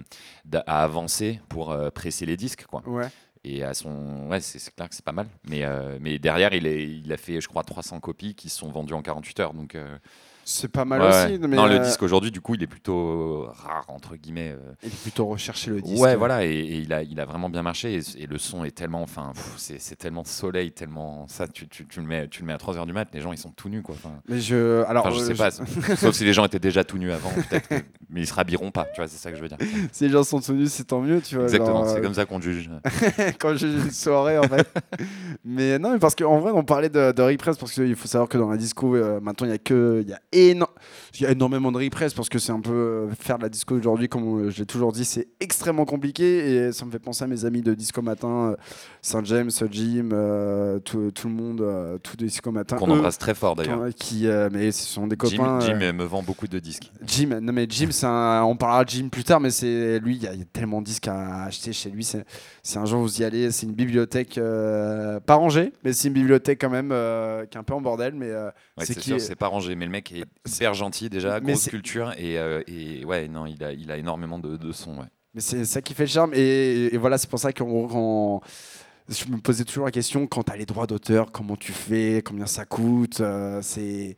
[0.54, 2.82] à avancer pour presser les disques, quoi.
[2.88, 3.08] Ouais.
[3.44, 4.28] et à son.
[4.30, 5.28] Ouais, c'est c'est clair que c'est pas mal.
[5.48, 8.58] Mais, euh, mais derrière, il, est, il a fait, je crois, 300 copies qui se
[8.58, 9.54] sont vendues en 48 heures.
[9.54, 9.98] Donc, euh,
[10.48, 11.40] C'est pas mal ouais, aussi.
[11.40, 14.52] Mais non, le euh, disque aujourd'hui, du coup, il est plutôt rare, entre guillemets.
[14.52, 14.74] euh.
[14.84, 16.00] Il est plutôt recherché le disque.
[16.00, 17.96] Ouais, voilà, et, et il, a, il a vraiment bien marché.
[17.96, 21.28] Et, et le son est tellement, enfin, c'est tellement soleil, tellement.
[21.28, 23.32] Ça, tu, tu, tu le mets, tu le mets à 3h du mat, les gens,
[23.32, 23.96] ils sont tout nus, quoi.
[23.96, 24.84] Enfin, Mais je.
[24.86, 25.50] Alors, enfin, je euh, sais pas,
[25.96, 27.70] sauf si les gens étaient déjà tout nus avant, peut-être.
[28.10, 29.58] Mais ils se rhabilleront pas, tu vois, c'est ça que je veux dire.
[29.92, 31.46] si les gens sont tenus, c'est tant mieux, tu vois.
[31.46, 32.70] Exactement, genre, c'est euh, comme ça qu'on juge.
[33.40, 34.68] quand j'ai une soirée en fait.
[35.46, 38.30] mais non, mais parce qu'en vrai, on parlait de, de repress parce qu'il faut savoir
[38.30, 40.68] que dans la disco, euh, maintenant, il y a que il y a, éno-
[41.18, 43.50] il y a énormément de repress parce que c'est un peu euh, faire de la
[43.50, 47.00] disco aujourd'hui, comme euh, je l'ai toujours dit, c'est extrêmement compliqué et ça me fait
[47.00, 48.56] penser à mes amis de disco matin, euh,
[49.02, 52.76] Saint James, Jim, euh, tout, tout le monde, euh, tout de disco matin.
[52.78, 53.88] Qu'on embrasse très fort d'ailleurs.
[53.96, 55.60] qui, euh, mais ce sont des Jim, copains.
[55.62, 56.92] Jim euh, me vend beaucoup de disques.
[57.06, 60.16] Jim, non mais Jim, c'est un- on parlera de Jim plus tard, mais c'est lui,
[60.16, 62.04] il y, a il y a tellement de disques à acheter chez lui.
[62.04, 64.40] C'est un jour vous y allez, c'est une bibliothèque
[65.26, 66.90] pas rangée, mais c'est une bibliothèque quand même
[67.50, 68.32] qui est un peu en bordel, mais
[68.78, 71.52] Ouais, c'est qui sûr, c'est pas rangé, mais le mec est hyper gentil déjà, Mais
[71.54, 74.72] grosse c'est- culture et, euh, et ouais, non, il a, il a énormément de, de
[74.72, 74.98] sons.
[75.00, 75.06] Ouais.
[75.34, 76.32] mais c'est ça qui fait le charme.
[76.34, 78.42] Et, et voilà, c'est pour ça qu'on qu'on-
[79.08, 82.22] je me posais toujours la question quand tu as les droits d'auteur, comment tu fais,
[82.26, 84.16] combien ça coûte, euh, c'est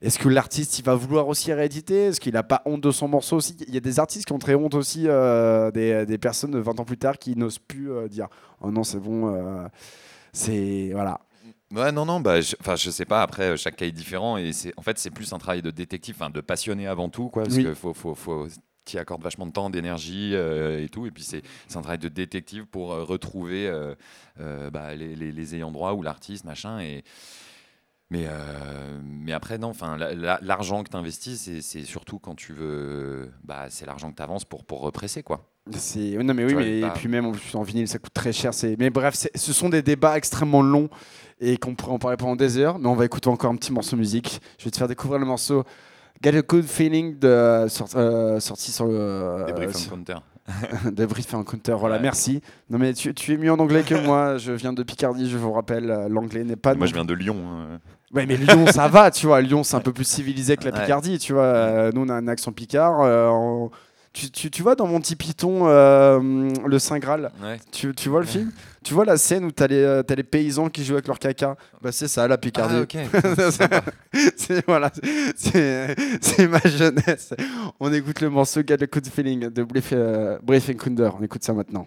[0.00, 2.06] est-ce que l'artiste il va vouloir aussi rééditer?
[2.06, 3.54] Est-ce qu'il n'a pas honte de son morceau aussi?
[3.68, 6.58] Il y a des artistes qui ont très honte aussi, euh, des, des personnes de
[6.58, 8.26] 20 ans plus tard qui n'osent plus euh, dire
[8.62, 9.66] Oh non, c'est bon, euh,
[10.32, 10.90] c'est.
[10.92, 11.20] Voilà.
[11.72, 13.22] Ouais, non, non, bah, je, enfin, je sais pas.
[13.22, 15.70] Après, euh, chaque cas est différent et c'est, en fait, c'est plus un travail de
[15.70, 17.62] détective, enfin, de passionné avant tout, quoi, parce Oui.
[17.64, 18.46] que faut, faut, faut
[18.84, 21.98] t'y accordes vachement de temps, d'énergie euh, et tout, et puis c'est, c'est un travail
[22.00, 26.80] de détective pour euh, retrouver euh, bah, les, les- les ayants droit ou l'artiste, machin,
[26.80, 27.04] et
[28.10, 28.26] mais,
[29.02, 32.52] mais après, non, enfin, la- la- l'argent que tu investis, c'est, c'est surtout quand tu
[32.52, 35.48] veux, bah, c'est l'argent que tu avances pour, pour represser, quoi.
[35.70, 38.52] C'est non mais oui mais bah- et puis même en, vinyle ça coûte très cher
[38.52, 40.88] c'est mais bref c'est- ce sont des débats extrêmement longs
[41.40, 43.72] et qu'on pourrait en parler pendant des heures mais on va écouter encore un petit
[43.72, 45.62] morceau de musique je vais te faire découvrir le morceau
[46.20, 50.16] Get a Good Feeling de sort- euh, sorti sur le Des briefs euh, sur- Encounter.
[50.90, 52.02] de Brief Encounter voilà Ouais.
[52.02, 55.30] merci non mais tu, tu es mieux en anglais que moi je viens de Picardie
[55.30, 57.36] je vous rappelle euh, l'anglais n'est pas Moi, non je viens de Lyon.
[57.48, 57.78] hein.
[58.12, 59.40] Ouais, mais Lyon, ça va, tu vois.
[59.40, 60.72] Lyon, c'est un peu plus civilisé que la.
[60.72, 61.44] Picardie, tu vois.
[61.44, 63.00] Euh, nous, on a un accent picard.
[63.00, 63.70] euh, on-
[64.12, 67.58] tu, tu, tu vois, dans mon petit Python, euh, le Saint Graal, Ouais.
[67.70, 68.50] tu, tu vois le film?
[68.84, 71.18] Tu vois la scène où t'as les, euh, t'as les paysans qui jouent avec leur
[71.18, 71.56] caca?
[71.80, 72.74] Bah, c'est ça, la Picardie.
[72.78, 72.96] Ah, ok.
[74.36, 74.90] c'est voilà,
[75.36, 77.32] c'est c'est ma jeunesse.
[77.80, 81.10] On écoute le morceau Get a Good Feeling de Brief, euh, Brief Encounter.
[81.18, 81.86] On écoute ça maintenant.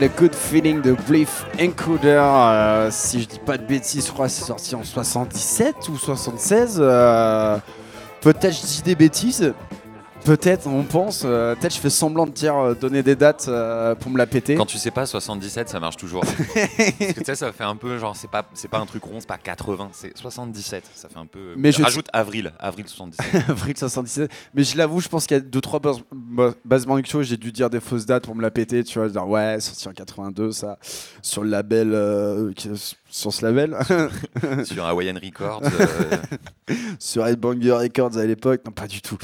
[0.00, 2.20] A good feeling de Bliff Encoder.
[2.22, 5.96] euh, si je dis pas de bêtises, je crois que c'est sorti en 77 ou
[5.96, 6.78] 76.
[6.78, 7.58] euh,
[8.20, 9.52] Peut-être je des bêtises.
[10.28, 11.22] Peut-être, on pense.
[11.24, 14.26] euh, Peut-être je fais semblant de dire euh, donner des dates euh, pour me la
[14.26, 14.56] péter.
[14.56, 16.20] Quand tu sais pas 77, ça marche toujours.
[16.24, 19.02] Parce que tu sais, ça fait un peu genre, c'est pas, c'est pas un truc
[19.04, 20.84] rond, c'est pas 80, c'est 77.
[20.94, 21.54] Ça fait un peu.
[21.56, 23.44] Mais je- Rajoute avril, avril 77.
[23.48, 24.30] Avril 77.
[24.52, 27.50] Mais je l'avoue, je pense qu'il y a 2-3 bases, ba- bases Mancho, j'ai dû
[27.50, 28.84] dire des fausses dates pour me la péter.
[28.84, 30.78] Tu vois, dire ouais, sorti en 82, ça.
[31.22, 32.52] Sur le label.
[32.54, 32.68] qui-
[33.08, 33.76] sur ce label.
[34.64, 35.62] sur Hawaiian Records.
[36.70, 38.60] euh, sur Headbanger Records à l'époque.
[38.66, 39.16] Non, pas du tout.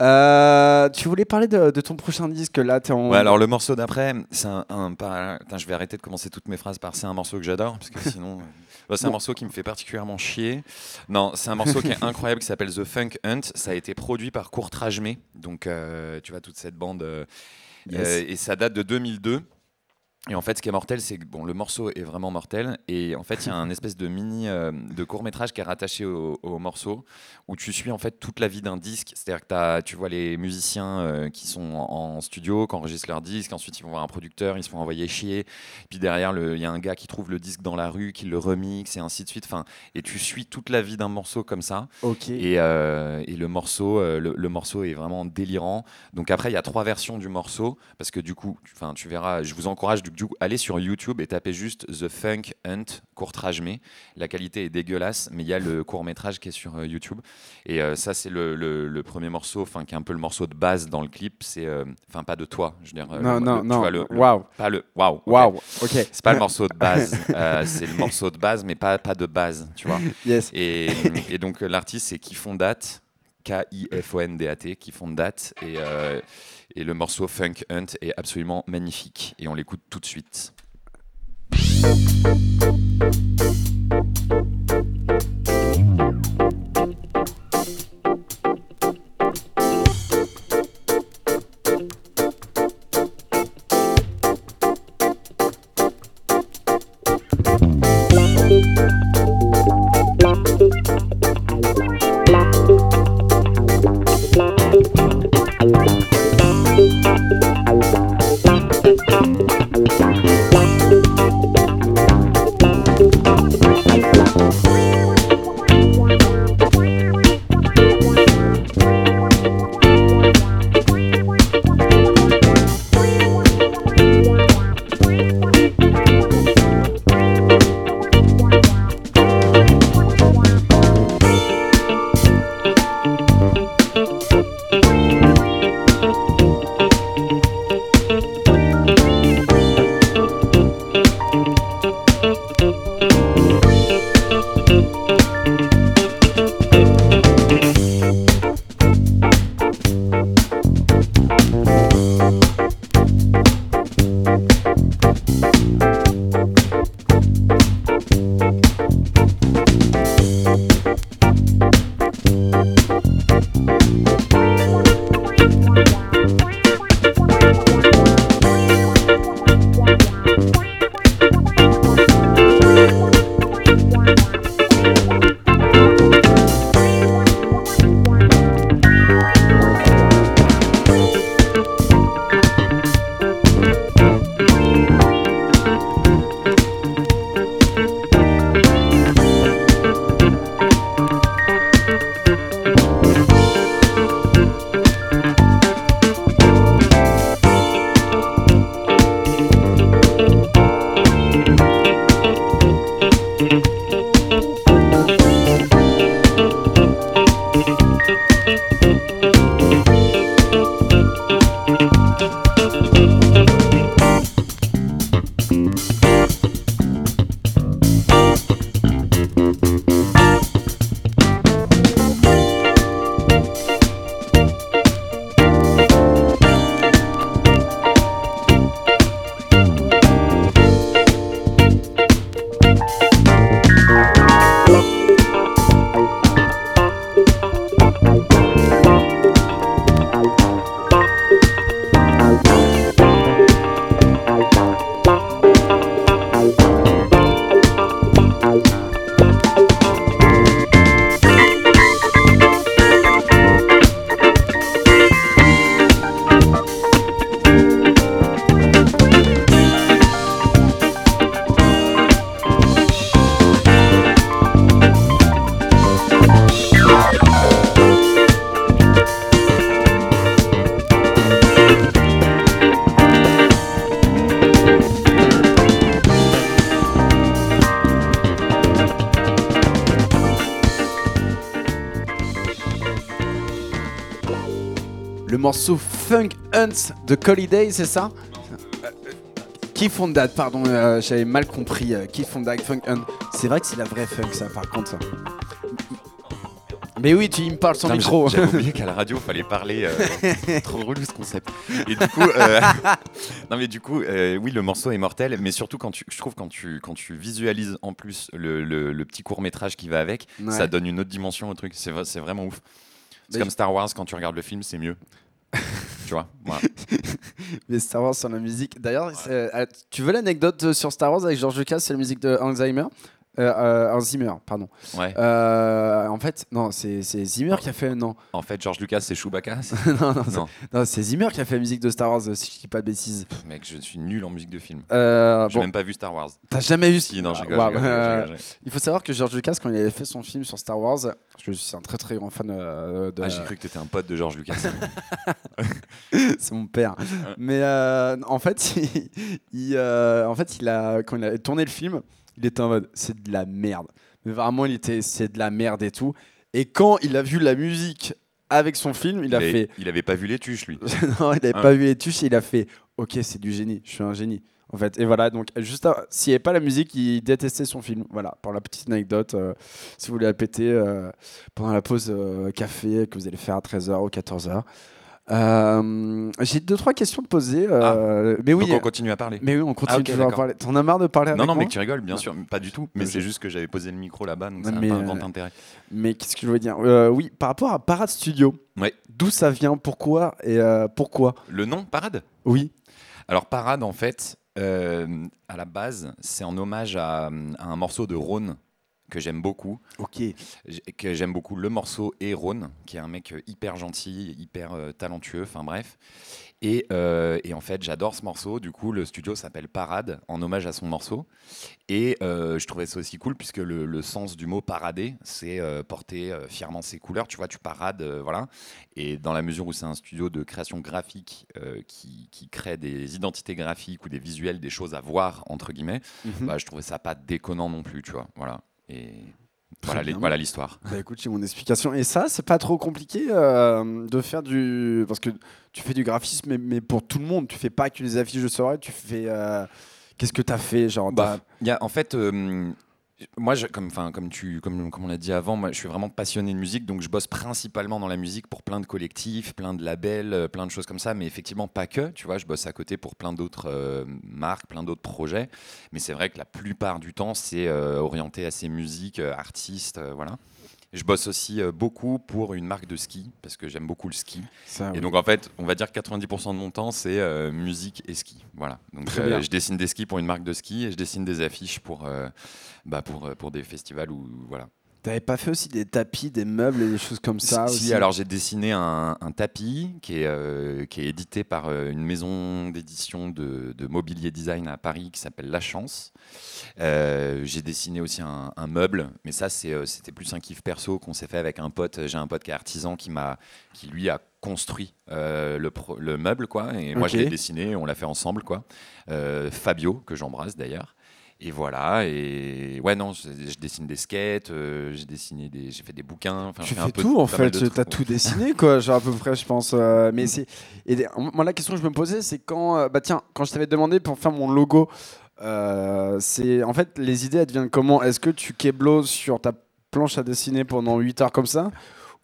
[0.00, 3.10] Euh, tu voulais parler de, de ton prochain disque là t'es en...
[3.10, 6.30] Ouais, alors le morceau d'après, c'est un, un- pas- Putain, je vais arrêter de commencer
[6.30, 8.38] toutes mes phrases par c'est un morceau que j'adore, parce que sinon.
[8.38, 8.42] euh,
[8.88, 10.62] bah, c'est un morceau qui me fait particulièrement chier.
[11.08, 13.40] Non, c'est un morceau qui est incroyable qui s'appelle The Funk Hunt.
[13.54, 17.04] Ça a été produit par Courtrage May, donc euh, tu vois toute cette bande.
[17.90, 18.24] Yes.
[18.28, 19.40] et ça date de 2002.
[20.30, 22.78] Et en fait, ce qui est mortel, c'est que bon, le morceau est vraiment mortel.
[22.86, 25.60] Et en fait, il y a un espèce de mini euh, de court métrage qui
[25.60, 27.04] est rattaché au, au morceau,
[27.48, 29.08] où tu suis en fait toute la vie d'un disque.
[29.16, 33.08] C'est-à-dire que t'as- tu vois les musiciens euh, qui sont en, en studio, qui enregistrent
[33.08, 33.52] leur disque.
[33.52, 35.44] Ensuite, ils vont voir un producteur, ils se font envoyer chier.
[35.90, 38.26] Puis derrière, il y a un gars qui trouve le disque dans la rue, qui
[38.26, 39.44] le remixe, et ainsi de suite.
[39.46, 39.64] Enfin,
[39.96, 41.88] et tu suis toute la vie d'un morceau comme ça.
[42.02, 42.28] Ok.
[42.28, 45.84] Et, euh, et le morceau, euh, le, le morceau est vraiment délirant.
[46.12, 49.08] Donc après, il y a trois versions du morceau parce que du coup, tu, tu
[49.08, 49.42] verras.
[49.42, 52.84] Je vous encourage du coup aller sur YouTube et taper juste The Funk Hunt
[53.62, 53.80] mais
[54.16, 56.86] la qualité est dégueulasse, mais il y a le court métrage qui est sur euh,
[56.86, 57.20] YouTube.
[57.66, 60.18] Et euh, ça, c'est le, le- le premier morceau, enfin qui est un peu le
[60.18, 61.42] morceau de base dans le clip.
[61.42, 63.06] C'est, euh, enfin pas de toi, je veux dire.
[63.08, 63.78] non, le- non, non.
[63.78, 64.44] vois, le- Waouh.
[64.56, 64.84] Pas le.
[64.96, 65.16] Waouh.
[65.16, 65.22] ok.
[65.26, 65.56] Waouh.
[65.82, 65.90] Ok.
[65.90, 67.16] C'est pas le morceau de base,
[67.66, 70.00] c'est le morceau de base, mais pas, pas de base, tu vois.
[70.26, 70.50] Yes.
[70.52, 70.88] Et,
[71.30, 73.02] et donc l'artiste c'est Kifondate,
[73.44, 76.20] K-I-F-O-N-D-A-T, Kifondate, et, euh,
[76.76, 79.34] et le morceau Funk Hunt est absolument magnifique.
[79.38, 80.52] Et on l'écoute tout de suite.
[285.52, 288.10] Morceau Funk Hunt de Holiday, c'est ça
[288.82, 288.88] Euh,
[289.74, 291.92] Keith on That, pardon, euh, j'avais mal compris.
[291.94, 293.04] euh, Keith on That, Funk Hunt.
[293.34, 294.92] C'est vrai que c'est la vraie funk, ça, par contre.
[294.92, 294.98] ça.
[297.02, 298.28] Mais oui, tu il me parles sans mais micro.
[298.30, 299.84] j'a- J'avais oublié qu'à la radio, fallait parler.
[299.84, 301.50] euh, trop relou ce concept.
[301.86, 302.60] Et du coup, euh,
[303.50, 306.16] non mais du coup, euh, oui, le morceau est mortel, mais surtout quand tu, je
[306.16, 309.90] trouve quand tu quand tu visualises en plus le, le- le petit court métrage qui
[309.90, 310.50] va avec, Ouais.
[310.50, 311.72] ça donne une autre dimension au truc.
[311.74, 312.62] C'est vrai- c'est vraiment ouf.
[313.28, 314.94] C'est comme Star Wars quand tu regardes le film, c'est mieux.
[316.06, 316.28] tu vois.
[316.44, 316.62] voilà.
[317.68, 318.80] Mais Star Wars sur la musique.
[318.80, 322.20] D'ailleurs, euh, tu veux l'anecdote euh, sur Star Wars avec George Lucas C'est la musique
[322.20, 322.54] de Hans
[323.38, 324.68] Euh, euh, Hans Zimmer, pardon.
[324.98, 325.14] Ouais.
[325.16, 327.94] Euh, en fait, non, c'est Zimmer qui a fait.
[327.94, 329.56] Non, En fait, George Lucas, c'est Chewbacca.
[330.00, 330.38] non, non, c'est-
[330.74, 332.82] non, c'est Zimmer qui a fait la musique de Star Wars, si je dis pas
[332.82, 333.24] de bêtises.
[333.26, 334.82] Pff, mec, je suis nul en musique de film.
[334.92, 336.28] Euh, J'ai bon, même pas vu Star Wars.
[336.50, 338.26] t'as jamais vu Si, non, Ah, euh.
[338.66, 340.98] Il faut savoir que George Lucas, quand il avait fait son film sur Star Wars,
[341.42, 343.22] je suis un très très grand fan euh, de.
[343.22, 344.56] Ah, j'ai cru que t'étais un pote de George Lucas.
[346.38, 346.94] c'est mon père.
[347.38, 351.70] Mais euh, en fait, il, il, en fait, il a quand il a tourné le
[351.70, 352.02] film,
[352.36, 353.86] il était en mode c'est de la merde.
[354.24, 356.14] Mais vraiment, il était c'est de la merde et tout.
[356.54, 358.14] Et quand il a vu la musique
[358.50, 360.78] avec son film, il a fait il avait pas vu les tuches, lui.
[361.20, 361.62] non, il n'avait Ah.
[361.62, 362.66] pas vu les touches et il a fait
[362.98, 364.42] ok, c'est du génie, je suis un génie.
[364.74, 367.66] En fait, et voilà, donc juste à- s'il n'y avait pas la musique, il détestait
[367.66, 368.04] son film.
[368.10, 369.52] Voilà, pour la petite anecdote, euh,
[369.98, 371.10] si vous voulez la péter euh,
[371.54, 374.62] pendant la pause euh, café que vous allez faire à 13h ou 14h.
[375.32, 377.66] Euh, J'ai deux, trois questions de poser.
[377.68, 378.70] euh, mais oui, Ah.
[378.72, 379.38] Donc on continue à parler.
[379.42, 380.54] mais oui, on continue Ah, toujours à parler.
[380.54, 382.34] T'en as marre de parler Non, avec non, moi mais tu rigoles, bien sûr.
[382.50, 382.88] Pas du tout.
[382.94, 385.04] Mais c'est juste que j'avais posé le micro là-bas, donc ça n'a pas un euh,
[385.04, 385.50] grand intérêt.
[385.90, 388.92] Mais qu'est-ce que je voulais dire Oui, par rapport à Parade Studio, Ouais.
[389.08, 390.58] d'où ça vient, pourquoi et
[390.96, 391.34] pourquoi?
[391.48, 392.22] Le nom, Parade?
[392.44, 392.70] Oui.
[393.28, 395.06] Alors, Parade, en fait, euh,
[395.48, 398.56] à la base, c'est en hommage à, à un morceau de Rhône
[399.12, 399.78] que j'aime beaucoup.
[399.98, 400.22] Ok.
[400.96, 404.72] Que j'aime beaucoup le morceau et Rhône, qui est un mec euh, hyper gentil, hyper
[404.72, 405.98] euh, talentueux, enfin bref.
[406.62, 408.58] Et, euh, et en fait, j'adore ce morceau.
[408.60, 411.26] Du coup, le studio s'appelle Parade, en hommage à son morceau.
[411.88, 415.60] Et euh, je trouvais ça aussi cool, puisque le, le sens du mot parader, c'est
[415.88, 417.26] porter fièrement ses couleurs.
[417.28, 418.46] Tu vois, tu parades, voilà.
[418.96, 421.46] Et dans la mesure où c'est un studio de création graphique
[421.88, 426.00] qui, qui crée des identités graphiques ou des visuels, des choses à voir, entre guillemets,
[426.24, 426.46] Mhm.
[426.46, 428.28] bah, je trouvais ça pas déconnant non plus, tu vois.
[428.36, 428.60] Voilà.
[428.92, 429.12] Et
[429.84, 430.20] voilà, les- bien.
[430.20, 430.78] voilà l'histoire.
[430.90, 431.92] Bah écoute, j'ai mon explication.
[431.94, 435.04] Et ça, c'est pas trop compliqué euh, de faire du.
[435.08, 435.30] Parce que
[435.72, 437.48] tu fais du graphisme, mais, mais pour tout le monde.
[437.48, 439.24] Tu fais pas que les affiches de soirée, tu fais.
[439.26, 439.66] euh,
[440.18, 442.70] Qu'est-ce que t'as fait genre, Bah, y a, en fait, euh,
[443.36, 446.08] moi, je, comme, comme, tu, comme, comme on l'a dit avant, moi, je suis vraiment
[446.08, 449.74] passionné de musique, donc je bosse principalement dans la musique pour plein de collectifs, plein
[449.74, 452.46] de labels, euh, plein de choses comme ça, mais effectivement pas que, tu vois, je
[452.46, 455.48] bosse à côté pour plein d'autres euh, marques, plein d'autres projets,
[455.92, 460.00] mais c'est vrai que la plupart du temps, c'est euh, orienté à ces musiques, artistes,
[460.14, 460.38] voilà.
[460.92, 464.14] Je bosse aussi euh, beaucoup pour une marque de ski, parce que j'aime beaucoup le
[464.14, 464.42] ski.
[464.66, 465.00] ça, Et oui.
[465.00, 468.14] donc en fait, on va dire que 90% de mon temps, c'est euh, musique et
[468.14, 468.44] ski.
[468.54, 468.78] Voilà.
[468.92, 471.40] Donc euh, je dessine des skis pour une marque de ski et je dessine des
[471.40, 472.28] affiches pour, euh,
[472.84, 474.68] bah, pour, pour des festivals ou voilà.
[475.02, 477.94] T'avais pas fait aussi des tapis, des meubles et des choses comme ça si, aussi
[477.94, 482.04] alors j'ai dessiné un, un tapis qui est, euh, qui est édité par euh, une
[482.04, 486.12] maison d'édition de, de mobilier design à Paris qui s'appelle La Chance.
[486.78, 491.14] Euh, j'ai dessiné aussi un, un meuble, mais ça c'était plus un kiff perso qu'on
[491.14, 492.06] s'est fait avec un pote.
[492.06, 493.40] J'ai un pote qui est artisan qui, m'a,
[493.74, 497.74] qui lui a construit euh, le, pro- le meuble quoi, et moi je l'ai dessiné,
[497.74, 498.64] on l'a fait ensemble quoi.
[499.10, 500.94] Euh, Fabio que j'embrasse d'ailleurs.
[501.44, 502.04] Et voilà.
[502.06, 506.02] Et ouais, non, je, je dessine des skates, euh, j'ai dessiné des, j'ai fait des
[506.02, 506.46] bouquins.
[506.46, 508.96] enfin, Tu fais un fais peu tout en fait, t'as trucs, tout dessiné quoi, genre
[508.96, 509.72] à peu près je pense.
[509.74, 510.46] euh, mais c'est
[510.86, 510.96] et
[511.34, 513.66] moi la question que je me posais c'est quand euh, bah tiens quand je t'avais
[513.66, 514.88] demandé pour faire mon logo,
[516.20, 518.02] c'est en fait les idées elles deviennent comment?
[518.02, 519.52] Est-ce que tu keblos sur ta
[519.90, 521.70] planche à dessiner pendant 8 heures comme ça?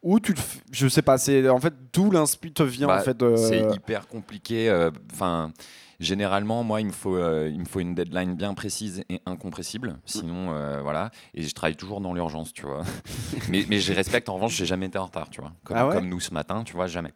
[0.03, 2.99] Ou tu le f- je sais pas c'est en fait d'où l'inspi te vient Bah,
[3.01, 3.17] en fait.
[3.37, 4.71] C'est hyper compliqué.
[5.13, 5.53] Enfin,
[6.01, 9.99] généralement, moi, il me faut, euh, il me faut une deadline bien précise et incompressible.
[10.05, 11.11] Sinon, euh, voilà.
[11.35, 12.83] Et je travaille toujours dans l'urgence, tu vois.
[13.51, 14.29] mais, mais je respecte.
[14.29, 15.53] En revanche, j'ai jamais été en retard, tu vois.
[15.65, 17.13] Comme, Ah ouais comme nous ce matin, tu vois, jamais.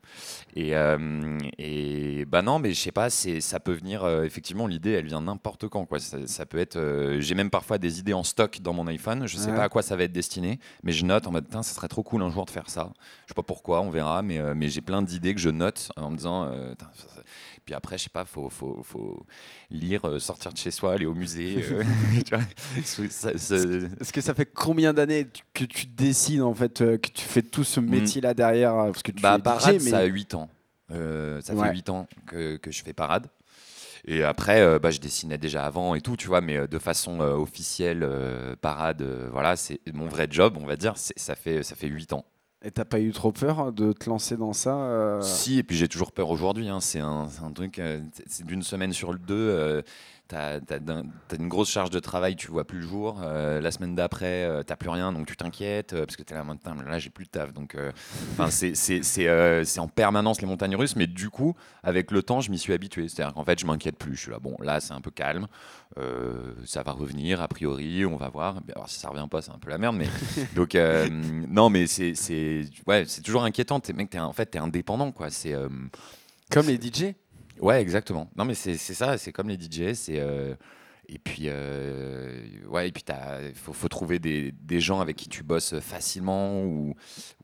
[0.56, 3.10] Et, euh, et bah non, mais je sais pas.
[3.10, 4.04] Ça peut venir.
[4.04, 5.98] euh, effectivement, l'idée, elle vient n'importe quand, quoi.
[5.98, 7.16] Ça, ça peut être.
[7.20, 9.26] j'ai même parfois des idées en stock dans mon iPhone.
[9.26, 9.56] Je sais Ouais.
[9.56, 12.02] pas à quoi ça va être destiné, mais je note en mode, ça serait trop
[12.02, 12.90] cool un jour de faire ça.
[13.26, 16.10] Je sais pas pourquoi, on verra, mais, mais j'ai plein d'idées que je note en
[16.10, 16.50] me disant.
[17.64, 19.24] Puis après, je sais pas, faut, faut, faut
[19.70, 21.62] lire, euh, sortir de chez soi, aller au musée.
[21.62, 21.82] euh,
[22.76, 27.42] Est-ce que ça fait combien d'années que tu dessines en fait, euh, que tu fais
[27.42, 29.22] tout ce métier là derrière Parce que tu Mm.
[29.22, 30.48] bah, parade, DJ, mais ça a 8 ans.
[30.90, 31.68] Euh, ça Ouais.
[31.68, 33.28] fait 8 ans que, que je fais parade.
[34.04, 38.04] Et après, bah, je dessinais déjà avant et tout, tu vois, mais de façon officielle,
[38.60, 39.00] parade,
[39.30, 42.24] voilà, c'est mon vrai job, on va dire, ça fait, ça fait 8 ans.
[42.64, 45.76] Et t'as pas eu trop peur de te lancer dans ça euh, Si, et puis
[45.76, 46.68] j'ai toujours peur aujourd'hui.
[46.68, 46.80] hein.
[46.80, 49.34] C'est un, truc, euh, c'est- d'une semaine sur deux.
[49.34, 49.82] euh,
[50.32, 53.20] T'as as, une grosse charge de travail, tu vois plus le jour.
[53.22, 56.34] Euh, la semaine d'après, euh, t'as plus rien, donc tu t'inquiètes euh, parce que t'es
[56.34, 56.74] là maintenant.
[56.86, 57.76] Là, j'ai plus de taf, donc
[58.32, 60.96] enfin, c'est en permanence les montagnes russes.
[60.96, 63.08] Mais du coup, avec le temps, je m'y suis habitué.
[63.08, 64.16] C'est-à-dire qu'en fait, je m'inquiète plus.
[64.16, 65.48] Je suis là, bon, là, c'est un peu calme.
[66.64, 68.56] ça va revenir a priori, on va voir.
[68.74, 69.96] Alors si ça revient pas, c'est un peu la merde.
[69.96, 70.08] Mais
[70.54, 70.74] donc
[71.50, 72.14] non, mais c'est
[72.86, 73.80] ouais, c'est toujours inquiétant.
[73.80, 75.28] T'es mec, un- en fait, t'es indépendant, quoi.
[75.28, 75.54] C'est
[76.50, 77.14] Comme les DJ
[77.62, 78.28] Ouais, exactement.
[78.36, 79.94] Non, mais c'est ça, c'est comme les DJ.
[79.94, 80.54] C'est euh,
[81.08, 85.78] et puis euh, ouais, et puis il faut, trouver des, gens avec qui tu bosses
[85.80, 86.94] facilement où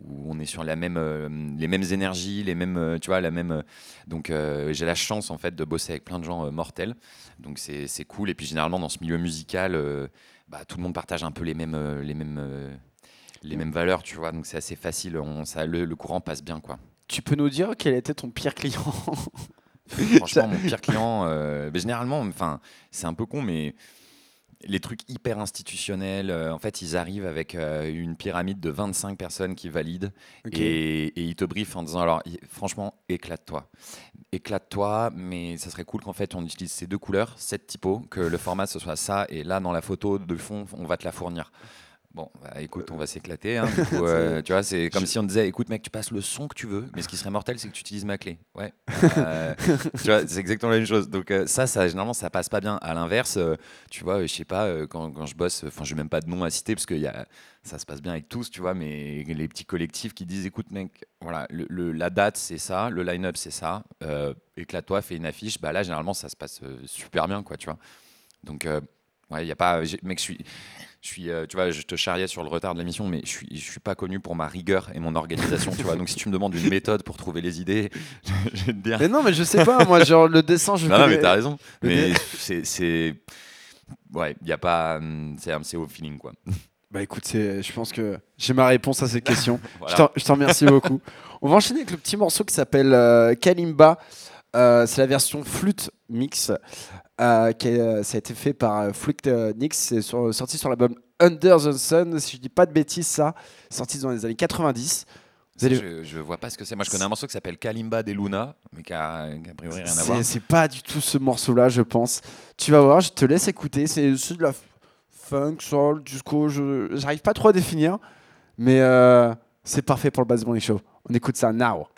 [0.01, 3.31] on est sur la même euh, les mêmes énergies, les mêmes euh, tu vois la
[3.31, 3.63] même.
[4.07, 4.33] donc
[4.71, 6.95] j'ai la chance en fait de bosser avec plein de gens mortels.
[7.41, 8.31] Donc c'est cool.
[8.31, 9.77] Et puis généralement dans ce milieu musical,
[10.49, 12.79] bah, tout le monde partage un peu les mêmes les mêmes
[13.43, 14.33] les mêmes valeurs, tu vois.
[14.33, 15.21] Donc c'est assez facile.
[15.45, 16.79] Ça, le, le courant passe bien, quoi.
[17.07, 18.95] Tu peux nous dire quel était ton pire client?
[20.17, 22.61] Franchement, mon pire client, euh, mais généralement, enfin,
[22.91, 23.75] c'est un peu con, mais
[24.65, 29.17] les trucs hyper institutionnels, euh, en fait, ils arrivent avec euh, une pyramide de 25
[29.17, 30.11] personnes qui valident
[30.51, 33.71] et, et ils te briefent en disant alors, franchement, éclate-toi.
[34.33, 38.21] Éclate-toi, mais ça serait cool qu'en fait, on utilise ces deux couleurs, cette typo, que
[38.21, 41.05] le format ce soit ça, et là, dans la photo de fond, on va te
[41.05, 41.53] la fournir.
[42.19, 43.59] Bon, bah, écoute, on va s'éclater.
[43.59, 46.11] hein, du coup, euh, tu vois, c'est comme si on disait, écoute, mec, tu passes
[46.11, 48.19] le son que tu veux, mais ce qui serait mortel, c'est que tu utilises ma
[48.19, 48.39] clé.
[48.57, 48.73] Ouais.
[49.19, 49.55] Euh,
[50.03, 51.09] tu vois, c'est exactement la même chose.
[51.09, 52.77] Donc euh, ça, ça, généralement, ça passe pas bien.
[52.83, 53.55] À l'inverse, euh,
[53.91, 56.09] tu vois, euh, je sais pas, euh, quand, quand je bosse, enfin, je n'ai même
[56.09, 57.27] pas de nom à citer parce que y a,
[57.63, 60.71] ça se passe bien avec tous, tu vois, mais les petits collectifs qui disent, écoute,
[60.73, 65.17] mec, voilà, le, le- la date, c'est ça, le line-up, c'est ça, euh, éclate-toi, fais
[65.17, 65.61] une affiche.
[65.61, 67.79] Bah là, généralement, ça se passe euh, super bien, quoi, tu vois.
[68.45, 68.81] Donc, euh,
[69.31, 70.39] ouais, il y a pas, j'ai- mec, je suis.
[71.01, 73.29] Je suis, euh, tu vois, je te charriais sur le retard de l'émission, mais je
[73.29, 75.95] suis, je suis pas connu pour ma rigueur et mon organisation, tu vois.
[75.95, 77.91] Donc, si tu me demandes une méthode pour trouver les idées,
[78.55, 78.99] je vais te dire.
[78.99, 81.23] Mais non, mais je sais pas, moi, genre le dessin, je Non, non, connais- mais
[81.23, 81.57] t'as raison.
[81.83, 83.15] Le Mais c'est, c'est,
[84.13, 85.01] ouais, il y a pas,
[85.39, 86.33] c'est, c'est au feeling quoi.
[86.91, 89.07] Bah écoute, je pense que j'ai ma réponse à.
[89.07, 89.59] Voilà.
[89.87, 91.01] Je t'en- Je t'en remercie beaucoup.
[91.43, 93.99] On va enchaîner avec le petit morceau qui s'appelle euh, Kalimba.
[94.57, 96.51] Euh, c'est la version flûte mix.
[97.21, 98.91] Euh, qui est- ça a été fait par euh,
[99.27, 99.77] euh, Nix.
[99.77, 102.19] C'est sur- sorti sur l'album Under the Sun.
[102.21, 103.35] Si je dis pas de bêtises, ça.
[103.71, 105.05] Sorti dans les années 90.
[105.59, 106.77] Vous allez- Je, je vois pas ce que c'est.
[106.77, 109.55] Moi, je connais un morceau qui s'appelle Kalimba des Luna, mais qui a, qui a
[109.55, 110.19] priori rien à voir.
[110.23, 112.21] C'est pas du tout ce morceau-là, je pense.
[112.57, 113.87] Tu vas voir, je te laisse écouter.
[113.89, 114.53] C'est de la
[115.11, 116.49] funk, soul, jusqu'au.
[116.49, 117.99] je- J'arrive pas trop à définir,
[118.57, 120.81] mais euh, c'est parfait pour le Morning Show.
[121.11, 121.89] On écoute ça now.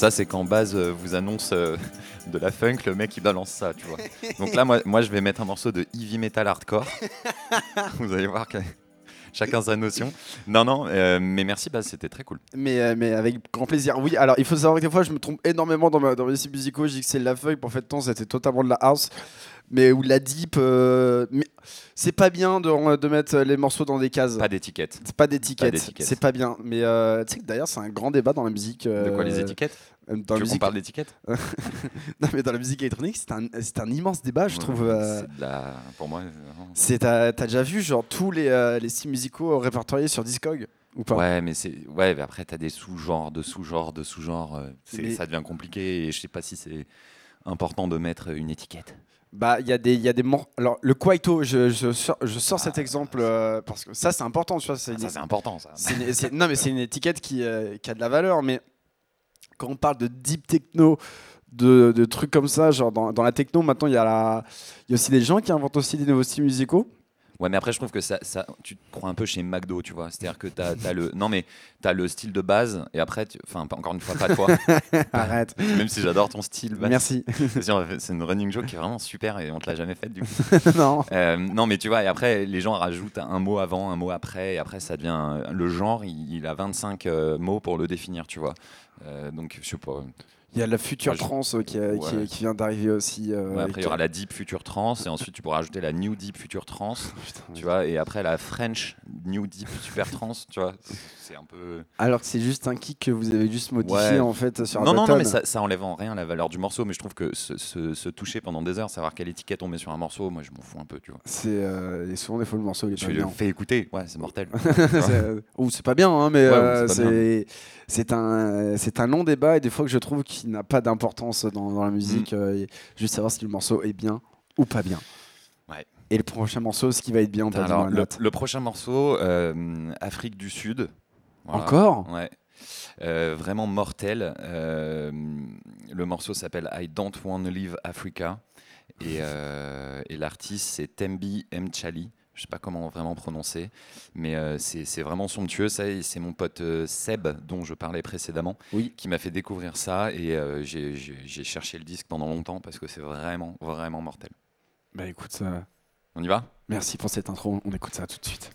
[0.00, 1.76] Ça, c'est quand Baz euh, vous annonce euh,
[2.26, 3.98] de la funk, le mec il balance ça, tu vois.
[4.38, 6.86] Donc là, moi, moi je vais mettre un morceau de heavy metal hardcore.
[7.98, 8.56] vous allez voir que
[9.34, 10.10] chacun sa notion.
[10.46, 12.38] Non, non, euh, mais merci, Baz, c'était très cool.
[12.54, 13.98] Mais, euh, mais avec grand plaisir.
[13.98, 16.26] Oui, alors il faut savoir que des fois je me trompe énormément dans, ma, dans
[16.26, 16.86] mes styles musicaux.
[16.86, 19.08] Je dis que c'est de la feuille, pour fait, temps c'était totalement de la house.
[19.72, 20.56] Mais ou de la deep.
[20.56, 21.44] euh, mais
[21.94, 24.36] c'est pas bien de, de mettre les morceaux dans des cases.
[24.36, 24.98] Pas d'étiquette.
[25.04, 25.74] C'est pas d'étiquette.
[25.74, 26.06] d'étiquette.
[26.06, 26.56] C'est pas bien.
[26.64, 28.88] Mais euh, tu sais que d'ailleurs c'est un grand débat dans la musique.
[28.88, 29.76] De quoi euh, les étiquettes?
[30.10, 30.60] Dans Tu la veux qu'on musique.
[30.60, 31.14] parle d'étiquettes
[32.20, 34.82] Non mais dans la musique électronique c'est un, c'est un immense débat je trouve.
[34.88, 36.22] euh, la- Pour moi.
[36.74, 40.66] C'est t'as t'as déjà vu genre tous les, euh, les styles musicaux répertoriés sur Discog
[40.96, 41.14] ou pas?
[41.16, 44.56] Ouais, mais c'est ouais, mais après t'as des sous-genres, de sous-genres, de sous-genres.
[44.56, 46.86] euh, c'est- Mais- Ça devient compliqué et je sais pas si c'est
[47.44, 48.96] important de mettre une étiquette.
[49.32, 52.16] Bah, il y a des, y a des mor- Alors, le Kwaito, je, je sors,
[52.20, 54.76] je sors cet exemple euh, parce que ça, c'est important, tu vois.
[54.76, 55.70] C'est Ah, une- ça c'est important ça.
[55.76, 58.42] c'est une- c'est- non, mais c'est une étiquette qui, euh, qui a de la valeur.
[58.42, 58.60] Mais
[59.60, 60.96] quand on parle de deep techno,
[61.52, 64.44] de, trucs comme ça, genre dans, la techno, maintenant, il y, a
[64.88, 66.88] y a aussi des gens qui inventent aussi des nouveaux styles musicaux.
[67.40, 69.80] Ouais, mais après, je trouve que ça, ça tu te crois un peu chez McDo,
[69.82, 70.10] tu vois.
[70.10, 71.44] C'est-à-dire que t'as as le, non mais
[71.94, 74.46] le style de base et après, tu- enfin, encore une fois, pas toi.
[75.12, 75.56] Arrête.
[75.58, 76.76] Même si j'adore ton style.
[76.78, 77.24] Merci.
[77.58, 80.20] C'est une running joke qui est vraiment super et on te l'a jamais faite du
[80.20, 80.28] coup.
[80.76, 81.04] non.
[81.12, 84.10] Euh, non, mais tu vois, et après, les gens rajoutent un mot avant, un mot
[84.10, 85.42] après, et après, ça devient.
[85.50, 88.54] Le genre, il, il a 25 euh, mots pour le définir, tu vois.
[89.06, 90.04] Euh, donc, je sais pas.
[90.54, 92.26] Il y a la future je- trance euh, qui, a- qui- Ouais.
[92.26, 93.32] qui vient d'arriver aussi.
[93.32, 95.80] euh, Ouais, après, il y aura la Deep Future Trance, et ensuite, tu pourras ajouter
[95.80, 100.10] la New Deep Future Trance, Putain, tu vois, et après, la French New Deep Super
[100.10, 100.72] Trance, tu vois.
[101.18, 101.84] C'est un peu.
[101.98, 104.18] Alors que c'est juste un kick que vous avez juste modifié Ouais.
[104.18, 105.18] en fait sur Non, non, non, Ableton.
[105.18, 107.56] mais ça, ça enlève en rien la valeur du morceau, mais je trouve que se,
[107.56, 110.42] se- se toucher pendant des heures, savoir quelle étiquette on met sur un morceau, moi,
[110.42, 111.20] je m'en fous un peu, tu vois.
[111.24, 113.28] C'est euh, et souvent des fois le morceau il est Je pas le bien.
[113.28, 114.48] fais écouter, ouais, c'est mortel.
[115.58, 117.46] Ou c'est pas bien, hein, mais euh, c'est pas c'est
[117.86, 120.80] c'est un c'est un long débat et des fois que je trouve qu'il n'a pas
[120.80, 122.32] d'importance dans, dans la musique.
[122.32, 124.20] euh, et juste savoir si le morceau est bien
[124.58, 124.98] ou pas bien.
[125.68, 125.86] Ouais.
[126.10, 129.92] Et le prochain morceau, ce qui va être bien Alors, le, le prochain morceau, euh,
[130.00, 130.88] Afrique du Sud.
[131.44, 131.62] Voilà.
[131.64, 132.10] Encore?
[132.10, 132.30] Ouais.
[133.02, 134.34] Euh, vraiment mortel.
[134.40, 135.10] Euh,
[135.90, 138.40] le morceau s'appelle I Don't Wanna Leave Africa.
[139.00, 142.10] Et, euh, et l'artiste, c'est Tembi Mchali.
[142.34, 143.70] Je sais pas comment vraiment prononcer,
[144.14, 145.68] mais euh, c'est vraiment somptueux.
[145.68, 148.94] Ça, et c'est mon pote euh, Seb, dont je parlais précédemment, Oui.
[148.96, 150.12] qui m'a fait découvrir ça.
[150.12, 150.94] Et euh, j'ai-
[151.44, 154.30] cherché le disque pendant longtemps parce que c'est vraiment, vraiment mortel.
[154.94, 155.60] Bah écoute, euh,
[156.14, 156.44] On y va?
[156.68, 157.60] Merci pour cette intro.
[157.64, 158.50] On écoute ça tout de suite.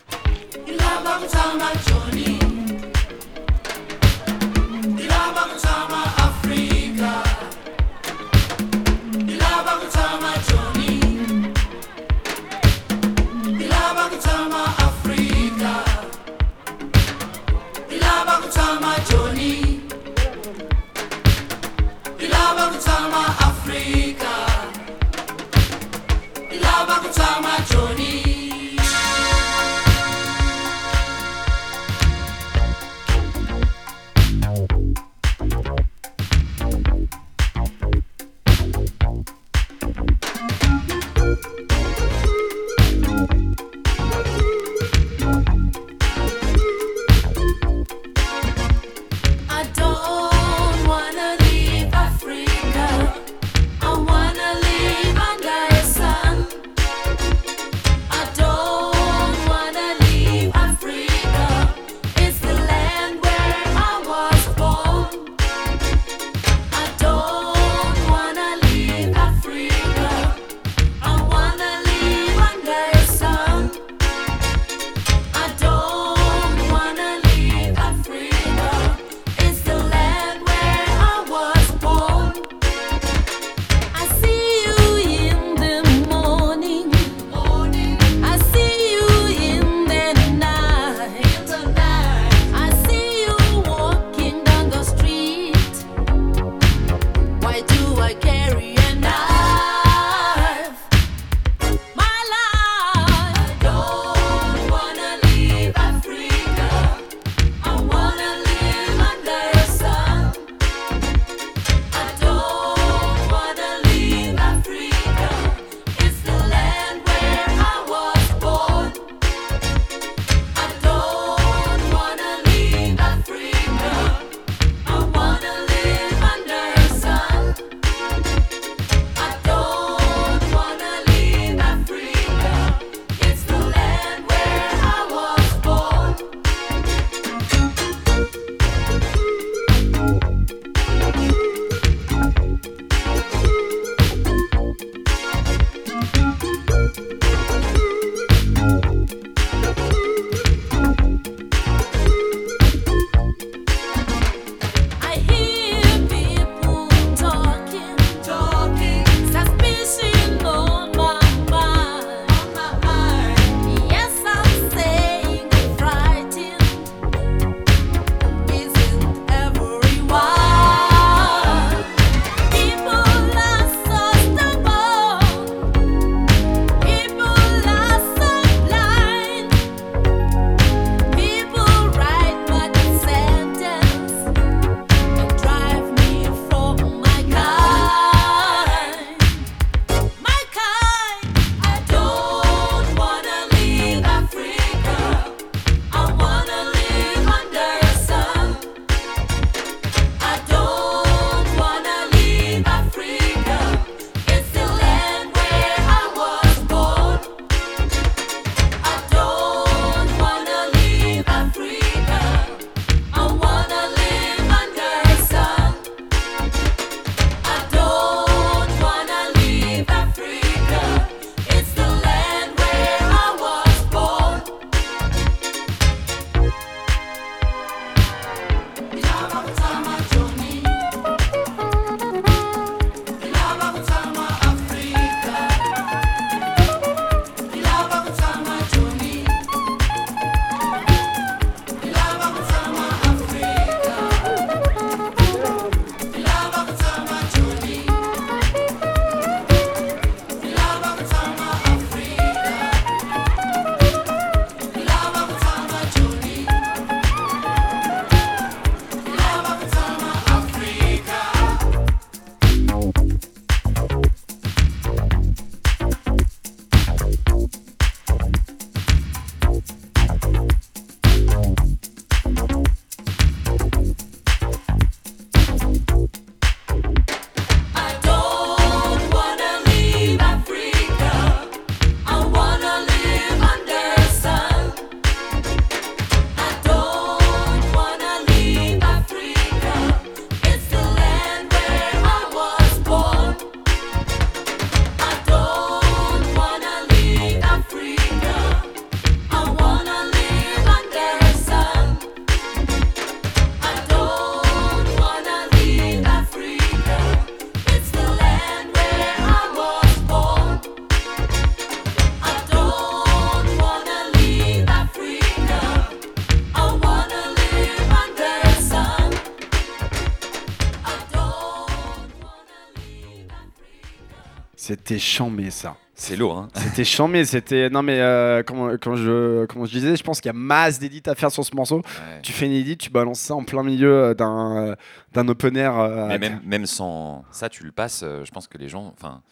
[324.86, 325.76] C'était chambé ça.
[325.94, 326.48] C'est lourd, hein.
[326.54, 327.70] C'était chambé, c'était.
[327.70, 330.78] Non mais euh, comment, quand je, comment je disais, je pense qu'il y a masse
[330.78, 331.78] d'édits à faire sur ce morceau.
[331.78, 332.20] Ouais.
[332.22, 334.74] Tu fais une edit, tu balances ça en plein milieu euh, d'un euh,
[335.14, 335.78] d'un open air.
[335.78, 338.92] euh, Mais même, même sans ça, tu le passes, euh, je pense que les gens.
[338.96, 339.22] Enfin,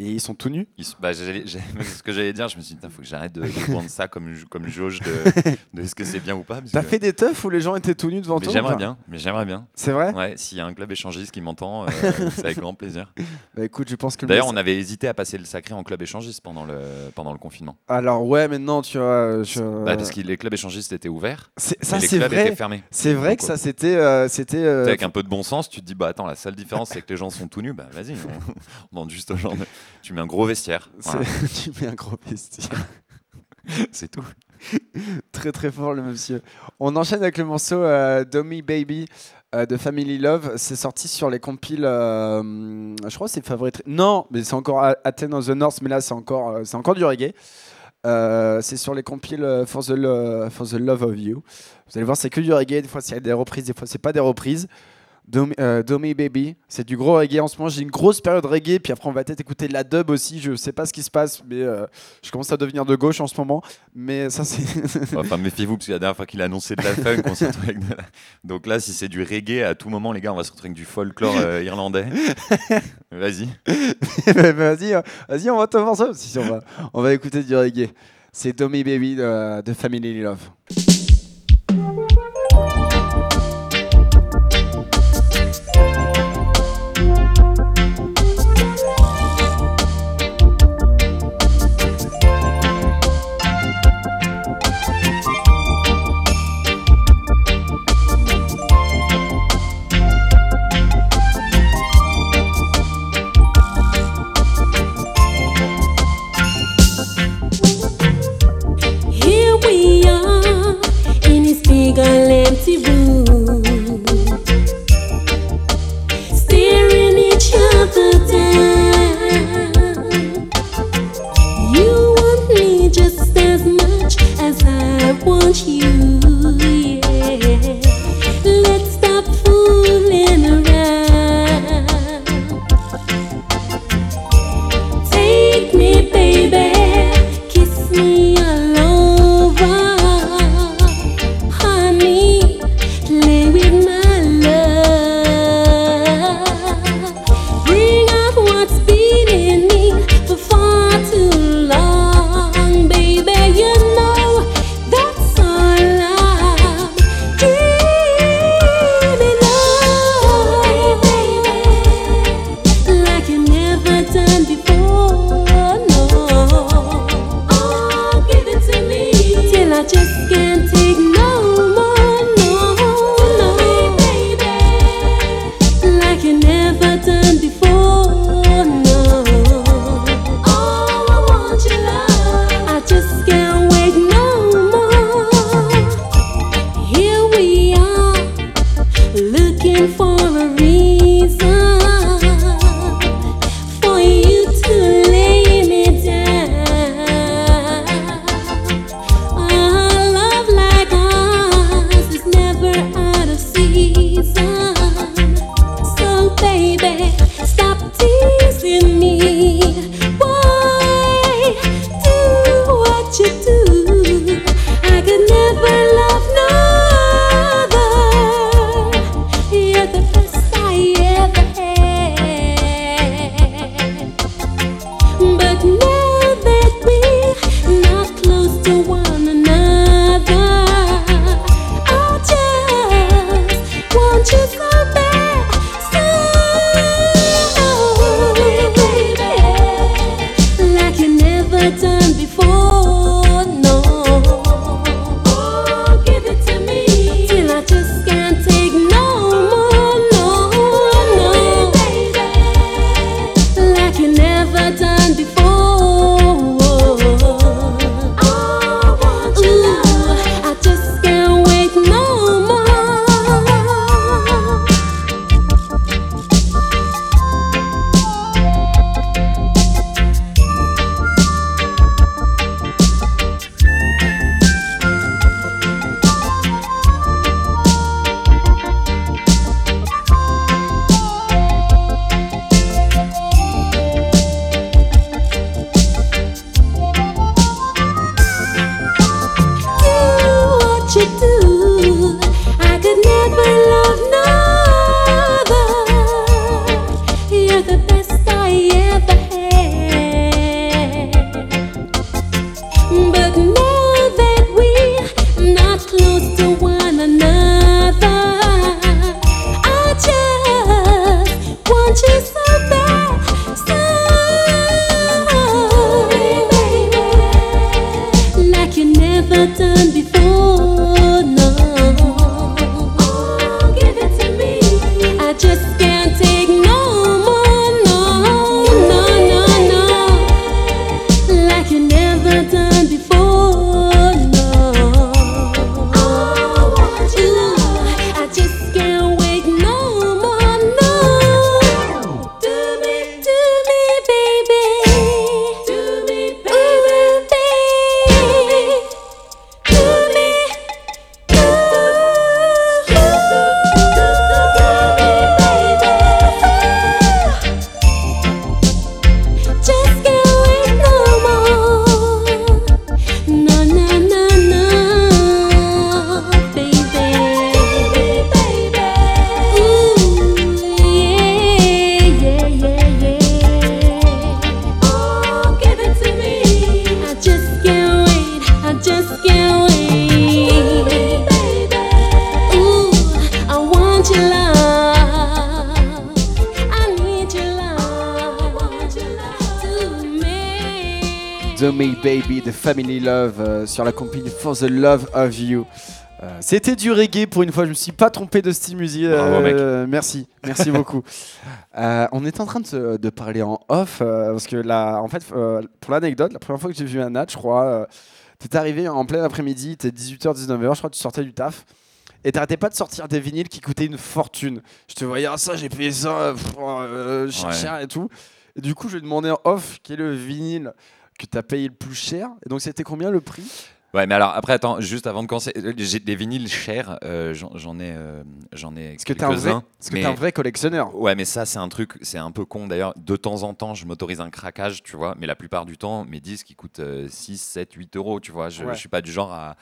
[0.00, 0.68] Et ils sont tout nus?
[0.78, 3.42] ils bah, ce que j'allais dire, je me suis dit, il faut que j'arrête de,
[3.42, 5.12] de prendre ça comme, comme jauge de,
[5.74, 6.60] de est-ce que c'est bien ou pas.
[6.72, 8.76] T'as que- fait des teufs où les gens étaient tout nus devant mais toi j'aimerais
[8.76, 9.66] bien, mais j'aimerais bien.
[9.74, 10.12] C'est vrai?
[10.14, 11.88] Ouais, s'il y a un club échangiste qui m'entend, euh,
[12.30, 13.12] c'est avec grand plaisir.
[13.56, 14.24] Bah écoute, je pense que.
[14.24, 16.78] le D'ailleurs, on avait hésité à passer le sacré en club échangiste pendant le,
[17.16, 17.76] pendant le confinement.
[17.88, 19.42] Alors ouais, maintenant tu vois.
[19.42, 22.46] je- Bah, parce que les clubs échangistes étaient ouverts, C'est- ça les clubs vrai.
[22.46, 22.84] étaient fermés.
[22.92, 24.58] C'est vrai que ça c'était euh, c'était.
[24.58, 26.90] euh, Avec un peu de bon sens, tu te dis, bah attends, la seule différence,
[26.90, 27.72] c'est que les gens sont tout nus.
[27.72, 29.47] Bah vas-y, on, on demande juste aux gens.
[29.56, 29.66] De-
[30.02, 30.90] Tu mets un gros vestiaire.
[30.98, 31.20] Voilà,
[31.62, 32.68] tu mets un gros vestiaire.
[33.92, 34.24] c'est tout.
[35.32, 36.42] très très fort le monsieur.
[36.80, 39.06] On enchaîne avec le morceau euh, Dummy Baby
[39.54, 40.54] euh, de Family Love.
[40.56, 41.84] C'est sorti sur les compiles.
[41.84, 42.42] euh,
[43.08, 43.82] je crois que c'est Favorite.
[43.86, 46.76] Non, mais c'est encore A- Athens of the North, mais là c'est encore euh, c'est
[46.76, 47.32] encore du reggae.
[48.04, 49.94] C'est sur les compiles for, the
[50.50, 51.36] for the Love of You.
[51.86, 52.80] Vous allez voir, c'est que du reggae.
[52.80, 54.66] Des fois, c'est des reprises, des fois, c'est pas des reprises.
[55.60, 57.68] Euh, Dummy Baby, c'est du gros reggae en ce moment.
[57.68, 60.40] J'ai une grosse période reggae, puis après, on va peut-être écouter de la dub aussi.
[60.40, 61.84] Je sais pas ce qui se passe, mais euh,
[62.24, 63.62] je commence à devenir de gauche en ce moment.
[63.94, 64.62] Mais ça, c'est.
[65.16, 67.46] Enfin, méfiez-vous, parce que la dernière fois qu'il a annoncé de la funk, on s'est
[67.48, 68.04] retrouvé avec de la-
[68.44, 70.68] Donc là, si c'est du reggae, à tout moment, les gars, on va se retrouver
[70.68, 72.06] avec du folklore euh, irlandais.
[73.12, 73.48] Vas-y.
[74.26, 76.10] Vas-y, euh, vas-y, on va te voir ça.
[76.14, 76.60] Si, on, va,
[76.94, 77.90] on va écouter du reggae.
[78.32, 80.38] C'est Tommy Baby de, de Family Love.
[125.28, 125.77] I want
[394.38, 395.66] For the Love of You.
[396.22, 399.08] Euh, C'était du reggae pour une fois, je me suis pas trompé de style musique.
[399.08, 399.54] Bravo, mec.
[399.88, 401.02] Merci, merci beaucoup.
[401.76, 405.22] Euh, on est en train de, parler en off euh, parce que là, en fait,
[405.32, 407.86] euh, pour l'anecdote, la première fois que j'ai vu Anna, je crois, euh,
[408.40, 411.64] t'es arrivé en plein après-midi, t'es 18h, 19h, je crois que tu sortais du taf.
[412.24, 414.60] Et t'arrêtais pas de sortir des vinyles qui coûtaient une fortune.
[414.88, 417.54] Je te voyais, ah ça, j'ai payé ça, pff, euh, cher, Ouais.
[417.54, 418.08] cher et tout.
[418.56, 420.72] Et du coup, je lui ai demandé en off quel est le vinyle
[421.16, 422.28] que t'as payé le plus cher.
[422.44, 423.44] Et donc, c'était combien le prix?
[423.94, 427.32] Ouais, mais alors après, attends, juste avant de commencer, euh, j'ai des vinyles chers, euh,
[427.32, 430.30] j'en ai, euh, j'en ai Est-ce que t'es un, vrai- que mais- t'es un vrai
[430.30, 432.92] collectionneur Ouais, mais ça, c'est un truc, c'est un peu con d'ailleurs.
[432.98, 436.04] De temps en temps, je m'autorise un craquage, tu vois, mais la plupart du temps,
[436.04, 438.50] mes disques, ils coûtent euh, 6, 7, 8 euros, tu vois.
[438.50, 438.74] Je, Ouais.
[438.74, 439.56] je suis pas du genre à.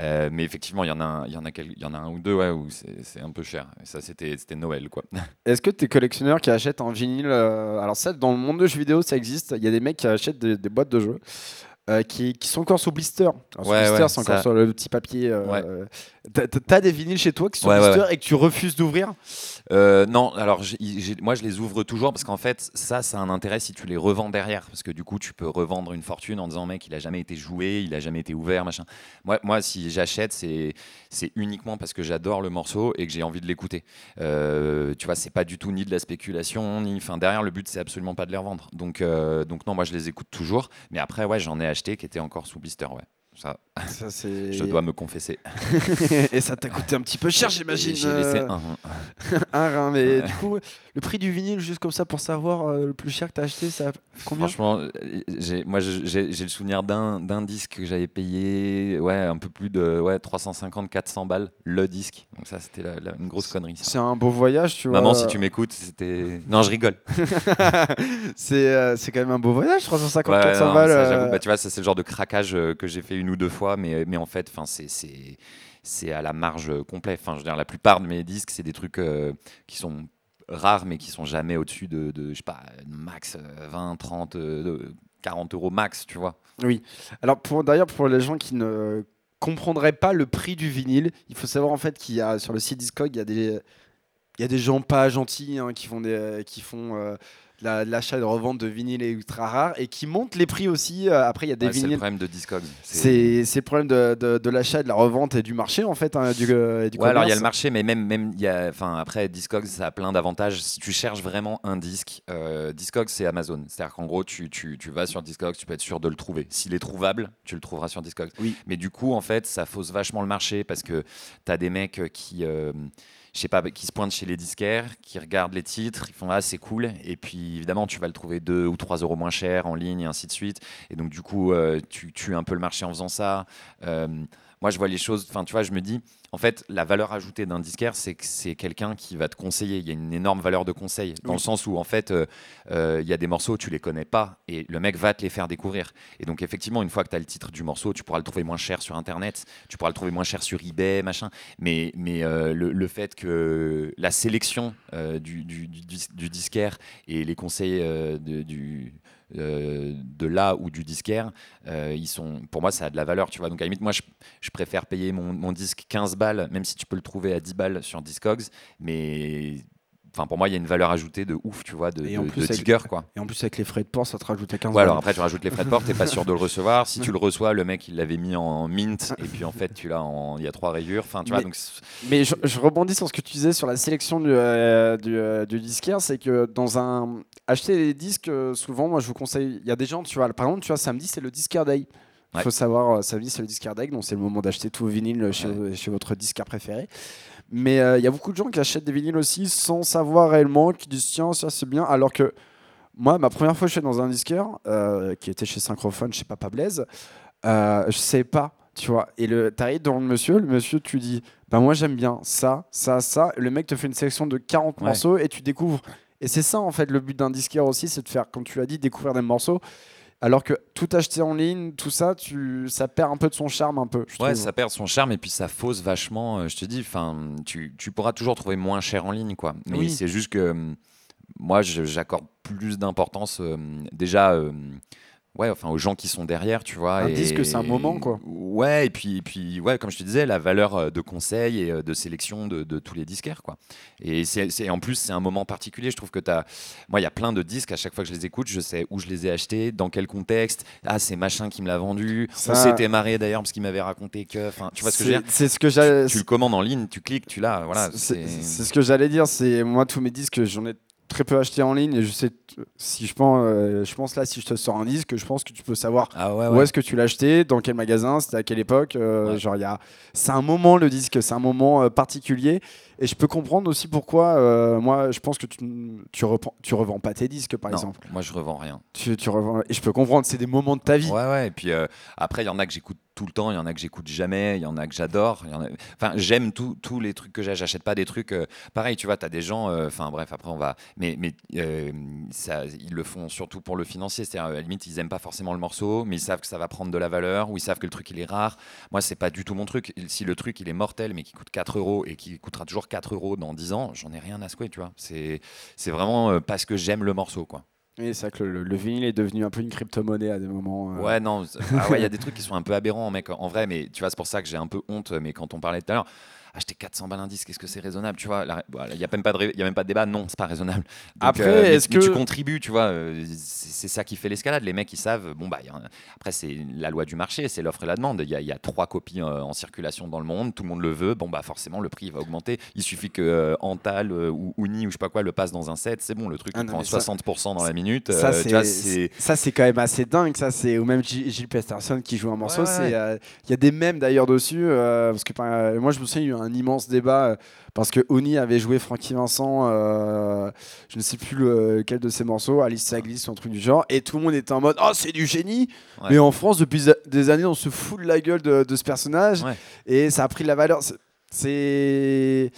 [0.00, 1.94] euh, mais effectivement, il y, en a un- y, en a quel- il y en
[1.94, 3.68] a un ou deux, ouais, où c'est un peu cher.
[3.80, 5.04] Et ça, c'était Noël, quoi.
[5.46, 8.80] Est-ce que t'es collectionneur qui achètent un vinyle Alors ça, dans le monde de jeux
[8.80, 9.54] vidéo, ça existe.
[9.56, 11.20] Il y a des mecs qui achètent des, des boîtes de jeux.
[11.88, 13.24] Euh, qui, qui sont encore sous blister.
[13.24, 13.34] Alors,
[13.64, 15.30] sous Ouais, blister, ouais, c'est encore ça- sur le petit papier.
[15.30, 15.64] euh, Ouais.
[16.32, 16.46] t'as-
[16.80, 19.12] des vinyles chez toi qui sont blister et que tu refuses d'ouvrir?
[19.72, 20.62] Euh, non, alors
[21.22, 23.86] moi je les ouvre toujours parce qu'en fait ça, ça a un intérêt si tu
[23.86, 26.86] les revends derrière parce que du coup tu peux revendre une fortune en disant mec
[26.88, 28.84] il a jamais été joué, il a jamais été ouvert machin.
[29.24, 30.74] Moi, moi si j'achète c'est
[31.36, 33.84] uniquement parce que j'adore le morceau et que j'ai envie de l'écouter.
[34.20, 37.52] Euh, tu vois c'est pas du tout ni de la spéculation ni enfin derrière le
[37.52, 38.68] but c'est absolument pas de les revendre.
[38.72, 41.96] Donc euh, donc non moi je les écoute toujours mais après ouais j'en ai acheté
[41.96, 43.04] qui étaient encore sous blister ouais.
[43.40, 43.56] Ça,
[44.10, 45.38] je dois me confesser.
[46.32, 47.96] et ça t'a coûté un petit peu cher, j'imagine.
[47.96, 48.60] J'ai laissé euh, un.
[49.54, 49.90] un rein.
[49.90, 50.58] Mais du coup,
[50.94, 53.44] le prix du vinyle, juste comme ça pour savoir euh, le plus cher que t'as
[53.44, 53.92] acheté, ça
[54.24, 54.48] combien?
[54.48, 59.48] Franchement, euh, moi j'ai le souvenir d'un d'un disque que j'avais payé ouais, un peu
[59.48, 62.26] plus de ouais, 350-400 balles le disque.
[62.36, 62.82] Donc ça c'était
[63.18, 63.74] une grosse connerie.
[63.76, 65.00] C'est un beau voyage, tu vois.
[65.00, 66.40] Maman, si tu m'écoutes, c'était.
[66.48, 66.96] Non, je rigole.
[68.36, 70.88] c'est euh, c'est quand même un beau voyage, 350 Ouais, 400 non, balles.
[70.90, 73.16] ça, j'avoue, euh, bah, tu vois, ça c'est le genre de craquage que j'ai fait
[73.16, 74.50] une deux fois, mais, mais en fait,
[75.82, 77.20] c'est à la marge complète.
[77.20, 79.32] Enfin, je veux dire, la plupart de mes disques, c'est des trucs euh,
[79.66, 80.08] qui sont
[80.48, 84.62] rares, mais qui sont jamais au-dessus de, je sais pas, max euh, 20, 30, euh,
[84.62, 86.38] de- 40 euros max, tu vois.
[86.62, 86.82] Oui.
[87.22, 89.04] Alors pour d'ailleurs pour les gens qui ne
[89.38, 92.52] comprendraient pas le prix du vinyle, il faut savoir en fait qu'il y a sur
[92.52, 93.60] le site Discog, il y a des
[94.38, 97.16] il y a des gens pas gentils hein, qui font des qui font euh,
[97.62, 101.08] l'achat et de revente de vinyles ultra rares et qui montent les prix aussi.
[101.08, 102.62] Euh, Après il y a des Ouais, c'est le vinyles problème de Discogs.
[102.82, 106.16] c'est le problème de, de, de l'achat, de la revente et du marché en fait,
[106.16, 108.40] hein, du, euh, du Ouais, alors il y a le marché, mais même, même il
[108.40, 110.60] y a, après Discogs, ça a plein d'avantages.
[110.62, 113.64] Si tu cherches vraiment un disque, euh, Discogs c'est Amazon.
[113.68, 116.16] C'est-à-dire qu'en gros, tu, tu, tu vas sur Discogs, tu peux être sûr de le
[116.16, 116.46] trouver.
[116.50, 118.30] S'il est trouvable, tu le trouveras sur Discogs.
[118.40, 118.54] Oui.
[118.66, 121.02] Mais du coup, en fait, ça fausse vachement le marché parce que
[121.44, 122.72] tu as des mecs qui, euh,
[123.32, 126.30] je sais pas, qui se pointent chez les disquaires, qui regardent les titres, ils font
[126.30, 129.30] ah c'est cool, et puis évidemment tu vas le trouver 2 ou 3 euros moins
[129.30, 130.60] cher en ligne et ainsi de suite.
[130.90, 133.46] Et donc du coup, euh, tu tues un peu le marché en faisant ça.
[133.84, 134.24] Euh,
[134.60, 136.00] moi, je vois les choses, enfin, tu vois, je me dis,
[136.32, 139.78] en fait, la valeur ajoutée d'un disquaire, c'est que c'est quelqu'un qui va te conseiller.
[139.78, 141.36] Il y a une énorme valeur de conseil, dans Oui.
[141.36, 142.26] le sens où, en fait, euh,
[142.70, 145.22] euh, il y a des morceaux, tu les connais pas, et le mec va te
[145.22, 145.92] les faire découvrir.
[146.20, 148.24] Et donc, effectivement, une fois que tu as le titre du morceau, tu pourras le
[148.24, 151.30] trouver moins cher sur Internet, tu pourras le trouver moins cher sur eBay, machin.
[151.58, 156.78] Mais, mais euh, le, le fait que la sélection du, du, du dis- du disquaire
[157.08, 158.92] et les conseils de- du
[159.36, 161.32] euh, de là ou du disquaire,
[161.66, 163.48] euh, ils sont, pour moi, ça a de la valeur, tu vois.
[163.48, 164.02] Donc à la limite, moi, je,
[164.40, 167.54] je préfère payer mon, disque 15 balles, même si tu peux le trouver à 10
[167.54, 168.42] balles sur Discogs,
[168.78, 169.64] mais
[170.14, 172.18] enfin pour moi, il y a une valeur ajoutée de ouf, tu vois, de, Et
[172.18, 173.04] en de- plus, de avec- digger, quoi.
[173.16, 174.96] Et en plus, avec les frais de port, ça te rajoute à 15 Ouais, alors
[174.98, 176.86] après, tu rajoutes les frais de port, t'es pas sûr de le recevoir.
[176.86, 179.72] Si tu le reçois, le mec, il l'avait mis en mint, et puis en fait,
[179.74, 180.36] tu l'as en.
[180.38, 181.04] Il y a trois rayures.
[181.04, 181.54] Enfin, tu vois, Mais- donc.
[181.54, 184.96] c'est- Mais je, je rebondis sur ce que tu disais sur la sélection du, euh,
[184.96, 189.06] du, euh, du disquaire, c'est que dans un acheter les disques, euh, souvent, moi je
[189.06, 191.20] vous conseille, il y a des gens, tu vois, par exemple, tu vois, samedi c'est
[191.20, 191.86] le disquaire day.
[192.32, 192.42] Il Ouais.
[192.44, 195.32] faut savoir, euh, samedi c'est le disquaire day, donc c'est le moment d'acheter tout vinyle
[195.32, 196.88] chez, chez votre disquaire préféré.
[197.50, 200.30] Mais euh, il y a beaucoup de gens qui achètent des vinyles aussi sans savoir
[200.30, 202.32] réellement, qui disent tiens, ça c'est bien, alors que
[202.96, 206.24] moi, ma première fois je suis dans un disquaire, euh, qui était chez Synchrophone, chez
[206.24, 206.84] Papa Blaise,
[207.44, 209.08] euh, je sais pas, tu vois.
[209.18, 212.66] Et le t'arrives dans le monsieur, le monsieur, tu dis, bah moi j'aime bien ça,
[212.70, 213.32] ça, ça.
[213.36, 214.86] Le mec te fait une sélection de 40 Ouais.
[214.88, 215.80] morceaux et tu découvres.
[216.20, 218.58] Et c'est ça en fait le but d'un disquaire aussi, c'est de faire, comme tu
[218.58, 219.60] l'as dit, découvrir des morceaux.
[220.22, 223.48] Alors que tout acheter en ligne, tout ça, tu, ça perd un peu de son
[223.48, 224.04] charme, un peu.
[224.06, 224.44] je Ouais, trouve.
[224.44, 226.40] ça perd son charme et puis ça fausse vachement.
[226.40, 229.54] euh, je te dis, enfin, tu, tu pourras toujours trouver moins cher en ligne, quoi.
[229.66, 229.90] Mais Oui.
[229.90, 230.76] c'est juste que hum,
[231.38, 233.56] moi, j'accorde plus d'importance euh,
[233.92, 234.32] déjà.
[234.32, 234.52] euh,
[235.38, 236.98] Ouais, enfin aux gens qui sont derrière, tu vois.
[237.02, 238.18] Un et- disque, c'est un moment, quoi.
[238.24, 241.60] Ouais, et puis, et puis ouais, comme je te disais, la valeur euh, de conseil
[241.60, 243.56] et euh, de sélection de, de tous les disquaires, quoi.
[244.02, 245.92] Et c'est en plus, c'est un moment particulier.
[245.92, 246.44] Je trouve que tu as.
[246.88, 248.60] Moi, il y a plein de disques, à chaque fois que je les écoute, je
[248.60, 250.64] sais où je les ai achetés, dans quel contexte.
[250.84, 252.28] Ah, c'est machin qui me l'a vendu.
[252.34, 254.48] Ça- On s'était marré d'ailleurs parce qu'il m'avait raconté que.
[254.48, 255.22] Enfin, tu vois ce que dire?
[255.28, 256.06] C'est ce que j'allais.
[256.06, 257.64] tu le commandes en ligne, tu cliques, tu l'as.
[257.64, 259.28] Voilà, c'est ce que j'allais dire.
[259.28, 260.74] C'est moi tous mes disques, j'en ai
[261.10, 262.30] très peu acheté en ligne et je sais
[262.76, 265.44] si je pense, euh, je pense là si je te sors un disque, je pense
[265.44, 268.20] que tu peux savoir Ah ouais, où est-ce que tu l'as acheté, dans quel magasin,
[268.20, 268.96] c'était à quelle époque.
[268.96, 269.38] euh, Ouais.
[269.38, 269.78] Genre il y a,
[270.14, 272.60] c'est un moment le disque, c'est un moment euh, particulier
[272.98, 274.36] et je peux comprendre aussi pourquoi.
[274.36, 275.58] euh, moi, je pense que tu
[276.12, 278.00] tu, reprends- tu revends pas tes disques par Non, exemple.
[278.12, 278.80] moi je revends rien.
[278.92, 281.10] Tu, tu revends et je peux comprendre, c'est des moments de ta vie.
[281.10, 281.48] Ouais, ouais.
[281.48, 281.70] Et puis
[282.16, 283.80] après, il y en a que j'écoute tout le temps, il y en a que
[283.80, 285.44] j'écoute jamais, il y en a que j'adore.
[286.00, 287.42] Enfin, j'aime tous les trucs que.
[287.42, 288.32] J'achète pas des trucs.
[288.32, 289.68] euh, Pareil, tu vois, tu as des gens.
[289.68, 290.74] euh, Enfin, bref, après, on va.
[290.96, 291.18] Mais,
[291.56, 291.92] euh,
[292.30, 294.24] ça, ils le font surtout pour le financier.
[294.24, 296.56] C'est-à-dire, à la limite, ils aiment pas forcément le morceau, mais ils savent que ça
[296.56, 298.56] va prendre de la valeur ou ils savent que le truc il est rare.
[298.90, 299.92] Moi, c'est pas du tout mon truc.
[300.06, 302.88] Si le truc il est mortel, mais qui coûte 4 euros et qui coûtera toujours
[302.88, 304.92] 4 euros dans 10 ans, j'en ai rien à secouer, tu vois.
[304.96, 305.40] C'est
[305.76, 307.64] c'est vraiment euh, parce que j'aime le morceau, quoi.
[307.98, 310.46] Et c'est vrai que le, le vinyle est devenu un peu une crypto-monnaie à des
[310.46, 310.94] moments.
[310.96, 311.00] euh.
[311.00, 311.44] Ouais, non,
[311.78, 313.66] ah ouais, il y a des trucs qui sont un peu aberrants, mec, en vrai,
[313.66, 315.82] mais tu vois, c'est pour ça que j'ai un peu honte, mais quand on parlait
[315.82, 316.06] tout à l'heure,
[316.54, 319.04] acheter 400 balles un disque, est-ce que c'est raisonnable, tu vois la- voilà, Il n'y
[319.04, 320.82] a, même pas de il y a même pas de débat, non, c'est pas raisonnable.
[320.82, 324.28] Donc, Après, mais- est-ce mais tu que- contribues, tu vois, euh, c'est ça qui fait
[324.28, 325.82] l'escalade, les mecs, ils savent, bon, bah, il un-
[326.16, 328.46] après, c'est la loi du marché, c'est l'offre et la demande, il y, a- il
[328.46, 331.14] y a trois copies euh, en circulation dans le monde, tout le monde le veut,
[331.14, 334.86] bon, bah, forcément, le prix va augmenter, il suffit que euh, Antal euh, ou Uni
[334.86, 336.60] ou je sais pas quoi le passe dans un set, c'est bon, le truc Ah
[336.60, 338.32] il non, prend mais ça- 60% dans la minute, Ça, euh,
[339.36, 340.36] c'est quand même assez dingue.
[340.36, 342.62] Ça, c'est ou même Gilles Peterson qui joue un morceau.
[342.62, 345.80] Ouais, ouais, c'est euh, il y a des mèmes d'ailleurs dessus euh, parce que euh,
[345.80, 347.36] moi, je me souviens, il y a eu un immense débat euh,
[347.74, 349.68] parce que Oni avait joué Frankie Vincent.
[349.68, 350.50] euh,
[350.88, 353.60] je ne sais plus le- lequel de ses morceaux, Alice Saglis ou un truc du
[353.60, 355.68] genre, et tout le monde était en mode oh c'est du génie.
[356.02, 356.08] Ouais.
[356.10, 358.84] Mais en France, depuis des années, on se fout de la gueule de, de ce
[358.84, 359.56] personnage Ouais.
[359.86, 360.80] et ça a pris de la valeur.
[361.30, 362.50] C'est-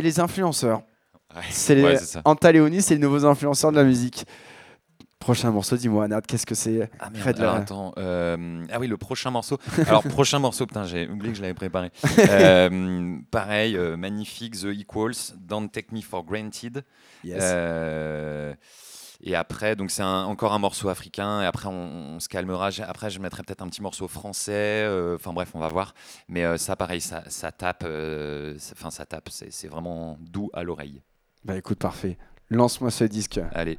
[0.00, 0.82] les influenceurs.
[1.34, 1.42] Ouais.
[1.50, 1.82] C'est les
[2.60, 4.24] Oni, c'est les nouveaux influenceurs de la musique.
[5.18, 7.62] Prochain morceau, dis-moi, Nat, qu'est-ce que c'est Ah merde, Fred alors, Lara.
[7.62, 7.92] attends.
[7.98, 9.58] euh, ah oui, le prochain morceau.
[9.88, 11.90] Alors, prochain morceau, putain, j'ai oublié que je l'avais préparé.
[12.18, 16.84] Euh, pareil, euh, magnifique, The Equals, Don't Take Me For Granted.
[17.24, 17.38] Yes.
[17.42, 18.54] Euh,
[19.22, 21.40] et après, donc c'est un- encore un morceau africain.
[21.42, 21.72] Et après, on,
[22.16, 22.68] on se calmera.
[22.70, 24.52] J'ai- Après, je mettrai peut-être un petit morceau français.
[24.84, 25.94] euh, Enfin bref, on va voir.
[26.28, 27.82] Mais euh, ça, pareil, ça, ça tape.
[27.84, 29.30] euh, c'est- Enfin, ça tape.
[29.30, 31.00] C'est c'est vraiment doux à l'oreille.
[31.44, 32.18] Bah écoute, parfait.
[32.50, 33.40] Lance-moi ce disque.
[33.54, 33.78] Allez.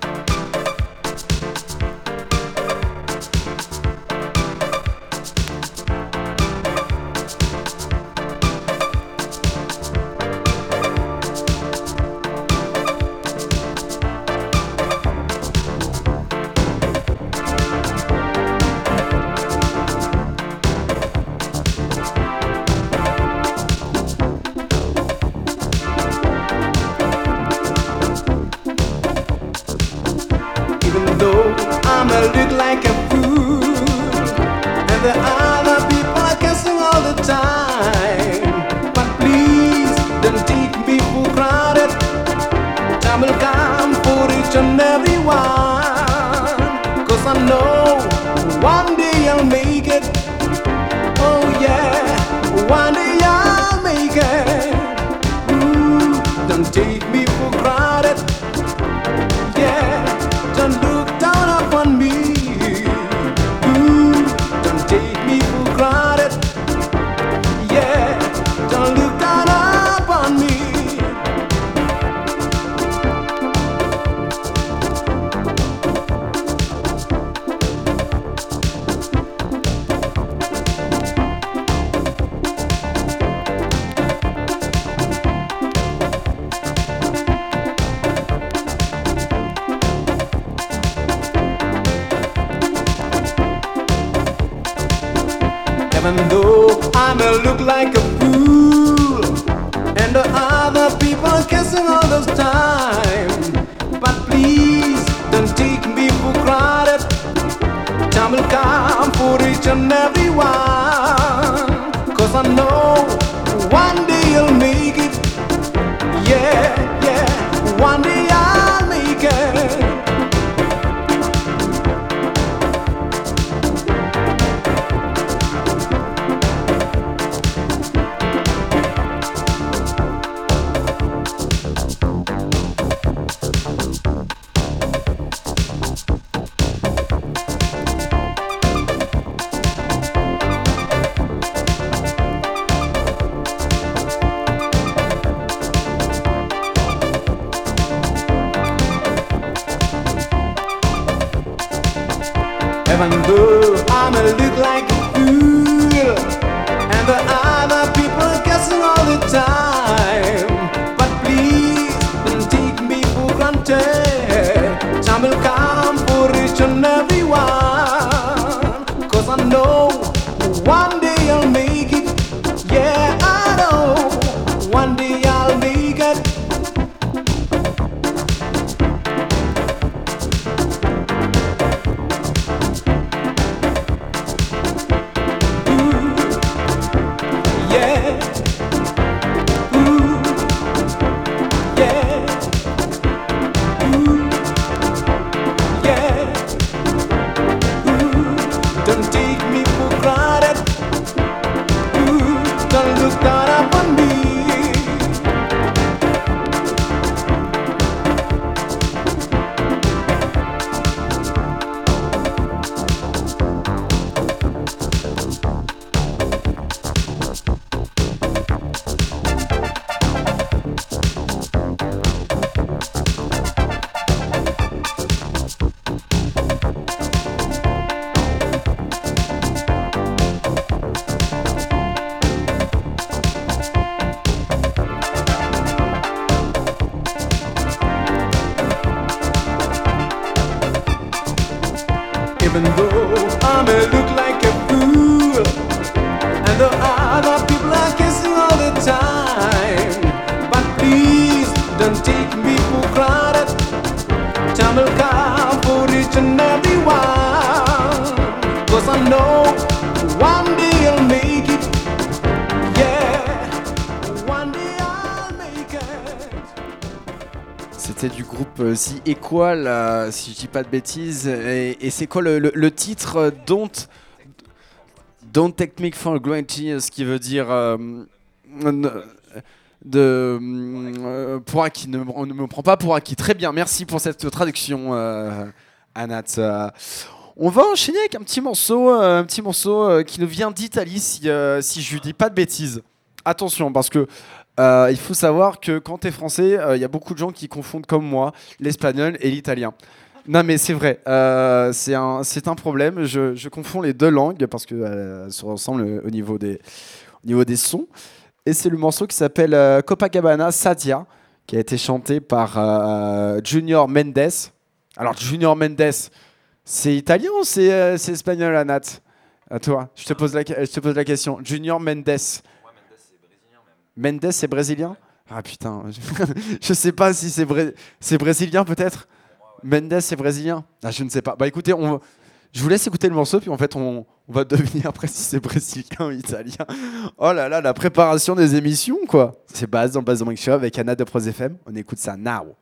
[268.73, 271.27] The Equal, euh, si je dis pas de bêtises.
[271.27, 273.87] Et, c'est quoi le, titre euh, Don't,
[275.33, 277.77] Don't Take Me for Granted, ce qui veut dire euh,
[278.47, 279.03] ne-
[279.83, 283.15] de pour acquis, ne, on ne me prend pas pour acquis.
[283.15, 284.93] Très bien, merci pour cette traduction,
[285.95, 286.71] Anat.
[287.37, 291.27] On va enchaîner avec un petit morceau, un petit morceau qui nous vient d'Italie, si,
[291.61, 292.83] si je dis pas de bêtises.
[293.25, 294.07] Attention, parce que
[294.59, 297.19] euh, il faut savoir que quand tu es français, euh, il y a beaucoup de
[297.19, 299.73] gens qui confondent comme moi l'espagnol et l'italien.
[300.27, 303.05] Non mais c'est vrai, euh, c'est un, problème.
[303.05, 306.59] Je, confonds les deux langues parce qu'elles se ressemblent au niveau des,
[307.55, 307.87] sons.
[308.45, 311.05] Et c'est le morceau qui s'appelle euh, Copacabana Sadia,
[311.47, 314.31] qui a été chanté par euh, Junior Mendes.
[314.97, 315.91] Alors Junior Mendes,
[316.63, 318.81] c'est italien ou c'est euh, espagnol, Anat?
[319.49, 320.33] À toi, je te pose
[320.95, 321.39] la question.
[321.43, 322.19] Junior Mendes.
[323.95, 324.95] Mendes, c'est brésilien?
[325.29, 325.83] Ah putain,
[326.61, 329.07] je, sais pas si c'est bré- c'est brésilien peut-être?
[329.63, 330.65] Mendes, c'est brésilien?
[330.83, 331.35] Ah, je ne sais pas.
[331.37, 331.99] Bah écoutez, on,
[332.51, 335.39] je vous laisse écouter le morceau, puis en fait, on, va deviner après si c'est
[335.39, 336.65] brésilien ou italien.
[337.17, 340.95] Oh là là, la préparation des émissions, quoi C'est base dans Mike Show avec Anna
[340.95, 341.57] de Pros FM.
[341.65, 342.55] On écoute ça now.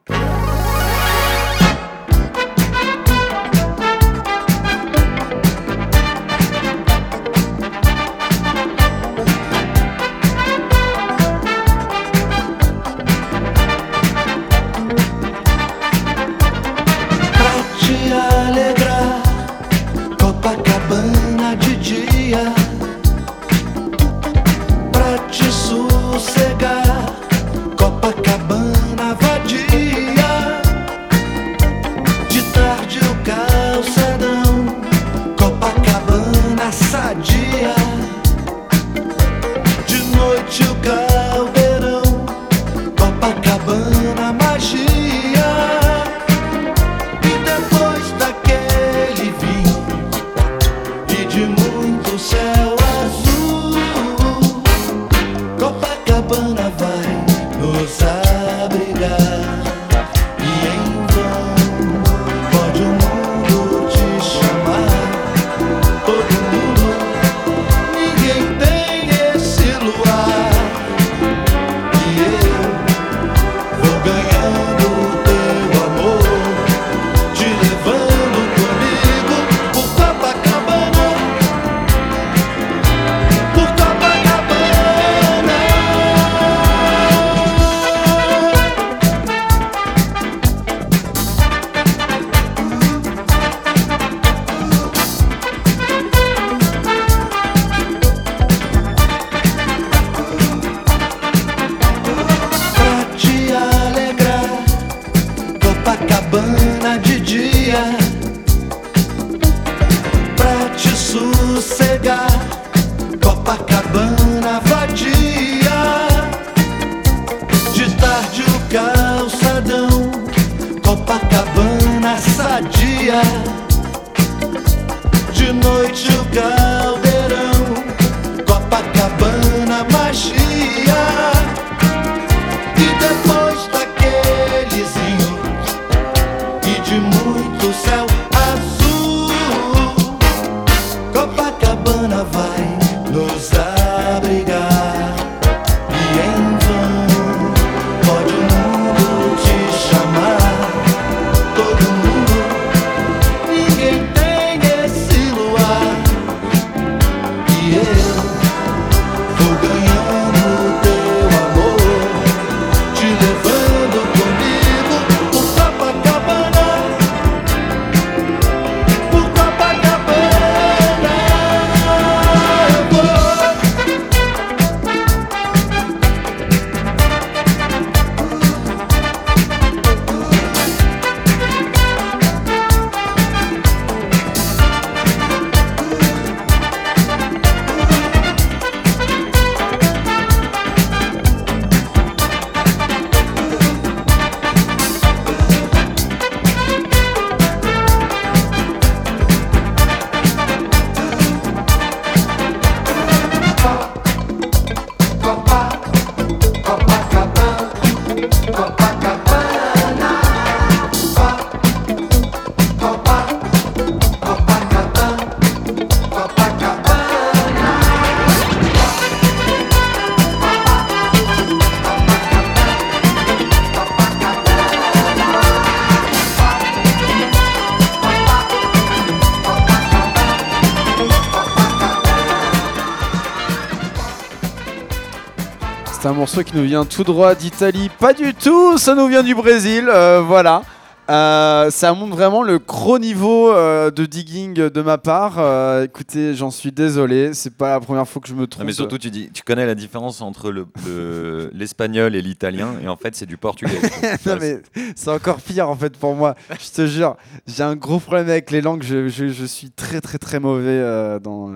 [236.09, 237.89] Un morceau qui nous vient tout droit d'Italie.
[237.99, 239.87] Pas du tout, ça nous vient du Brésil.
[239.89, 240.63] euh, voilà.
[241.09, 245.35] Euh, ça montre vraiment le gros niveau euh, de digging de ma part.
[245.39, 247.33] Euh, écoutez, j'en suis désolé.
[247.33, 248.61] C'est pas la première fois que je me trompe.
[248.61, 252.69] Non, mais surtout, tu dis, tu connais la différence entre le- le- l'espagnol et l'italien,
[252.83, 253.79] et en fait, c'est du portugais.
[254.27, 254.61] non mais
[254.95, 256.35] c'est encore pire en fait pour moi.
[256.51, 257.17] Je te jure,
[257.47, 258.83] j'ai un gros problème avec les langues.
[258.83, 260.79] Je, je- je suis très très très mauvais
[261.23, 261.53] dans,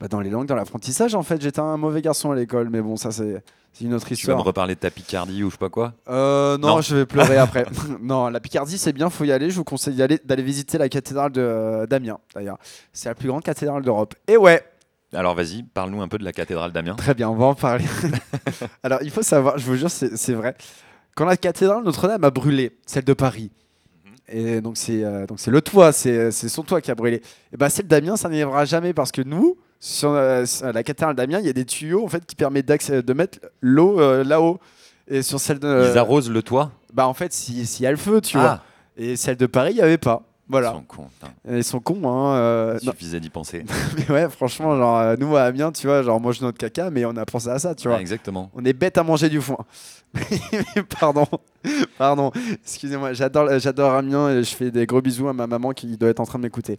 [0.00, 1.14] bah, dans les langues, dans l'apprentissage.
[1.14, 3.40] En fait, j'étais un mauvais garçon à l'école, mais bon, ça c'est
[3.72, 4.44] c'est une autre Tu vas me histoire.
[4.44, 5.94] reparler de ta Picardie ou je sais pas quoi?
[6.08, 6.80] Euh, non, Non.
[6.80, 7.66] je vais pleurer après.
[8.00, 9.50] non, la Picardie, c'est bien, faut y aller.
[9.50, 11.32] Je vous conseille d'aller visiter la cathédrale
[11.88, 12.58] d'Amiens, d'ailleurs.
[12.92, 14.14] C'est la plus grande cathédrale d'Europe.
[14.28, 14.62] Et ouais,
[15.14, 16.94] Alors vas-y, parle-nous un peu de la cathédrale d'Amiens.
[16.94, 17.84] très bien, on va en parler.
[18.82, 20.54] Alors, il faut savoir, je vous jure, c'est vrai.
[21.16, 23.50] Quand la cathédrale Notre-Dame a brûlé, celle de Paris,
[24.32, 27.20] et donc c'est euh, le toit, c'est son toit qui a brûlé.
[27.52, 31.16] Et ben celle d'Amiens, ça n'arrivera jamais parce que nous, sur euh, sur la cathédrale
[31.16, 34.60] d'Amiens, il y a des tuyaux en fait qui permettent de mettre l'eau euh, là-haut.
[35.08, 36.70] Et sur celle de Ils arrosent le toit?
[36.92, 38.40] Bah en fait, s'il si y a le feu, tu Ah.
[38.40, 38.60] vois.
[38.96, 40.22] Et celle de Paris, il n'y avait pas.
[40.50, 40.72] Ils Voilà.
[40.72, 41.32] sont cons, putain.
[41.48, 42.34] Ils sont cons, hein.
[42.34, 43.64] euh, Il suffisait d'y penser.
[43.96, 46.90] mais ouais, franchement, genre, euh, nous à Amiens, tu vois, genre, on mange notre caca,
[46.90, 47.96] mais on a pensé à ça, tu vois.
[47.96, 48.50] Ouais, exactement.
[48.54, 49.58] On est bête à manger du foin.
[50.98, 51.24] pardon,
[51.98, 52.32] pardon,
[52.64, 56.08] excusez-moi, j'adore, j'adore Amiens et je fais des gros bisous à ma maman qui doit
[56.08, 56.78] être en train de m'écouter.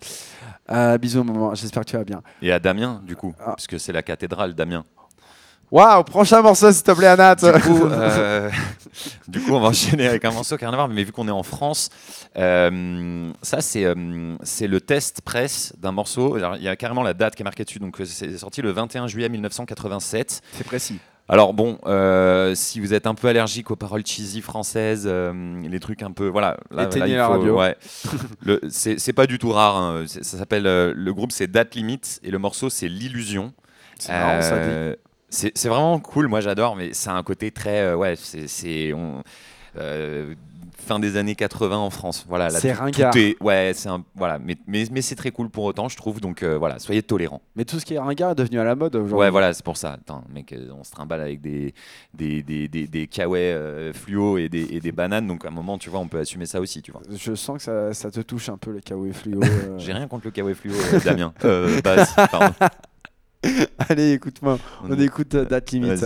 [0.70, 2.22] Euh, bisous maman, j'espère que tu vas bien.
[2.42, 3.46] Et à Damien, du coup, Ah.
[3.52, 4.84] parce que c'est la cathédrale d'Amiens.
[5.72, 7.36] Waouh, prochain morceau s'il te plaît Anat.
[7.36, 8.50] Du coup, euh,
[9.30, 11.14] du coup, on va enchaîner avec un morceau qui n'a rien à voir, mais vu
[11.14, 11.90] qu'on est en France,
[12.38, 16.36] euh, ça c'est euh, c'est le test presse d'un morceau.
[16.36, 18.72] Alors, Il y a carrément la date qui est marquée dessus, donc c'est sorti le
[18.72, 20.42] 21 juillet 1987.
[20.52, 21.00] C'est précis.
[21.30, 25.80] Alors bon, euh, si vous êtes un peu allergique aux paroles cheesy françaises, euh, les
[25.80, 27.58] trucs un peu, voilà, là, Éteignez il la radio.
[27.58, 27.78] ouais.
[28.70, 29.78] C'est pas du tout rare.
[29.78, 30.04] hein.
[30.08, 33.54] Ça s'appelle euh, le groupe, c'est Date Limit et le morceau c'est l'illusion.
[33.98, 34.96] C'est marrant, ça dit.
[35.32, 37.80] C'est vraiment cool, moi j'adore, mais c'est un côté très.
[37.80, 38.94] euh, ouais, c'est-
[39.78, 40.36] euh,
[40.78, 42.26] fin des années 80 en France.
[42.28, 43.12] Voilà, là, C'est tout- ringard.
[43.14, 44.04] tout est- ouais, c'est un.
[44.16, 47.02] Voilà, mais, mais, mais c'est très cool pour autant, je trouve, donc euh, voilà, soyez
[47.04, 47.42] tolérants.
[47.56, 49.20] Mais tout ce qui est ringard est devenu à la mode aujourd'hui.
[49.20, 49.94] Ouais, voilà, c'est pour ça.
[49.94, 51.74] Attends, mec, on se trimballe avec des,
[52.14, 55.52] des, des, des, des kawaii euh, fluo et des, et des bananes, donc à un
[55.52, 57.02] moment, tu vois, on peut assumer ça aussi, tu vois.
[57.10, 59.40] Je sens que ça, ça te touche un peu les kawaii fluo.
[59.44, 59.78] euh.
[59.78, 61.34] J'ai rien contre le kawaii fluo, euh, Damien.
[61.46, 62.54] Euh, Baz, pardon.
[63.90, 66.06] Allez, écoute-moi, on On- écoute euh, Date Limite.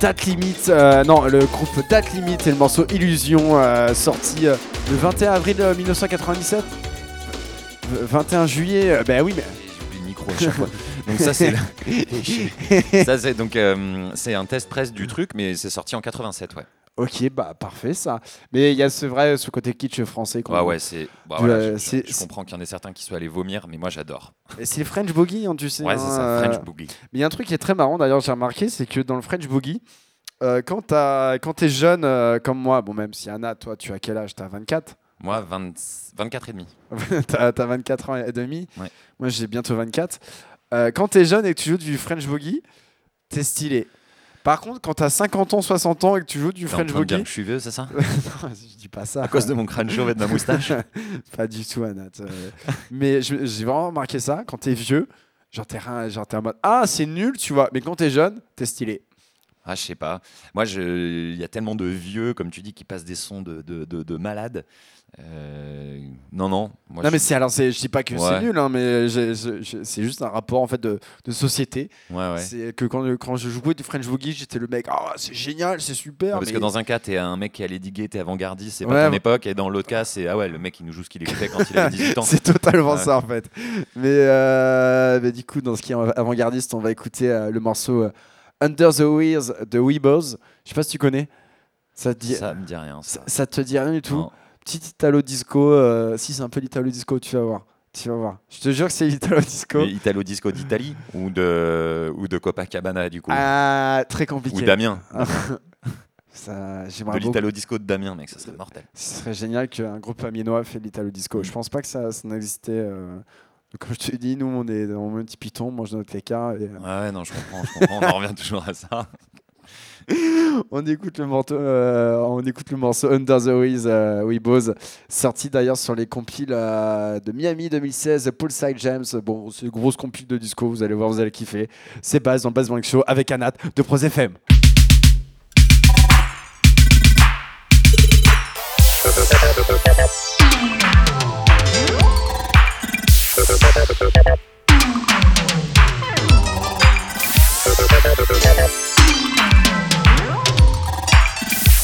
[0.00, 4.56] Date Limit, euh, non, le groupe Date Limit et le morceau Illusion, euh, sorti euh,
[4.90, 6.64] le 21 avril euh, 1997
[7.92, 9.44] Euh, 21 juillet, euh, ben oui, mais.
[9.78, 10.68] J'oublie le micro à chaque fois.
[11.06, 11.52] Donc ça c'est
[13.04, 13.58] ça c'est donc
[14.14, 16.64] c'est un test presse du truc, mais c'est sorti en 87, ouais.
[16.96, 18.20] Ok, bah parfait ça.
[18.52, 20.42] Mais il y a ce vrai, ce côté kitsch français.
[20.42, 21.08] qu'on- Ouais ouais c'est.
[21.28, 23.78] bah, voilà, je- je comprends qu'il y en ait certains qui soient allés vomir, mais
[23.78, 24.32] moi j'adore.
[24.64, 25.84] C'est le French Boogie, hein, tu sais.
[25.84, 26.88] Ouais c'est hein, ça, euh, French Boogie.
[27.12, 29.00] Mais il y a un truc qui est très marrant d'ailleurs, j'ai remarqué, c'est que
[29.00, 29.82] dans le French Boogie,
[30.42, 34.16] euh, quand t'es jeune euh, comme moi, bon même si Anna, toi tu as quel
[34.16, 34.34] âge?
[34.34, 35.72] T'as 24 Moi 20,
[36.16, 36.66] 24 et demi.
[37.26, 38.66] T'as t'as 24 ans et demi?
[38.78, 38.90] Ouais.
[39.18, 40.18] Moi j'ai bientôt 24.
[40.72, 42.62] Euh, quand t'es jeune et que tu joues du French Boogie,
[43.28, 43.88] t'es stylé.
[44.42, 47.22] Par contre, quand t'as 50 ans, 60 ans et que tu joues du French Boogie,
[47.24, 47.88] je suis vieux, c'est ça
[48.42, 49.24] Non, je dis pas ça.
[49.24, 50.72] À cause de mon crâne chauve et de ma moustache
[51.36, 52.08] pas du tout, Anat.
[52.20, 52.50] euh.
[52.90, 54.42] mais j'ai vraiment remarqué ça.
[54.46, 55.08] Quand t'es vieux,
[55.50, 55.78] genre t'es
[56.36, 57.68] en mode Ah, c'est nul, tu vois.
[57.74, 59.02] Mais quand t'es jeune, t'es stylé.
[59.64, 60.20] Ah, je sais pas.
[60.54, 63.60] Moi, il y a tellement de vieux, comme tu dis, qui passent des sons de,
[63.60, 64.64] de, de, de malades.
[65.18, 65.98] Euh,
[66.32, 66.70] non, non.
[66.88, 70.02] Moi, non, je- mais c'est alors, je dis pas que c'est nul, hein, mais c'est
[70.02, 71.90] juste un rapport en fait de, de société.
[72.10, 72.38] Ouais, ouais.
[72.38, 75.80] C'est que quand, quand je jouais du French Boogie, j'étais le mec Ah, c'est génial,
[75.80, 76.34] c'est super.
[76.34, 78.86] Parce mais- que dans un cas, t'es un mec qui allait diguer, t'es avant-gardiste, c'est
[78.86, 79.46] pas ton époque.
[79.46, 81.48] Et dans l'autre cas, c'est ah ouais, le mec, il nous joue ce qu'il écoutait
[81.48, 82.22] quand il avait 18 ans.
[82.22, 83.50] C'est totalement ça en fait.
[83.96, 87.60] Mais, euh, mais du coup, dans ce qui est avant-gardiste, on va écouter euh, le
[87.60, 88.06] morceau
[88.60, 90.36] Under the Wheels de Weebles.
[90.64, 91.28] Je sais pas si tu connais.
[91.94, 93.00] Ça te dit, Ça me dit rien.
[93.02, 93.24] ça, Ça.
[93.26, 94.14] ça te dit rien du tout.
[94.14, 94.30] Non.
[94.64, 95.72] Petit Italo disco.
[95.72, 97.62] euh, si c'est un peu l'Italo disco, tu vas voir.
[97.92, 98.38] Tu vas voir.
[98.48, 99.78] Je te jure que c'est l'Italo disco.
[99.78, 103.30] Mais Italo Disco d'Italie ou de, ou de Copacabana, du coup.
[103.34, 104.62] Ah, très ou compliqué.
[104.62, 105.00] Damien.
[106.32, 108.84] Ça, De l'Italo Disco de Damien, mec, ça serait mortel.
[108.94, 111.42] Ce serait génial qu'un groupe amiénois fait l'Italo disco.
[111.42, 112.70] Je pense pas que ça, ça n'existait.
[112.72, 113.18] euh,
[113.80, 116.54] Comme je te dis, nous, on est dans un petit piton, on mange notre caca.
[116.58, 117.98] Et, euh, Ouais, ouais, non, je comprends, je comprends.
[118.00, 118.88] On en revient toujours à ça.
[120.70, 124.74] on, écoute le morceau, euh, on écoute le morceau Under the Wheels, euh,
[125.08, 129.04] sorti d'ailleurs sur les compiles euh, de Miami 2016, Poolside Jams.
[129.24, 131.68] Bon, c'est une grosse compile de disco, vous allez voir, vous allez kiffer.
[132.02, 134.32] C'est Baz dans Baz Bank Show avec Anat de Pros FM.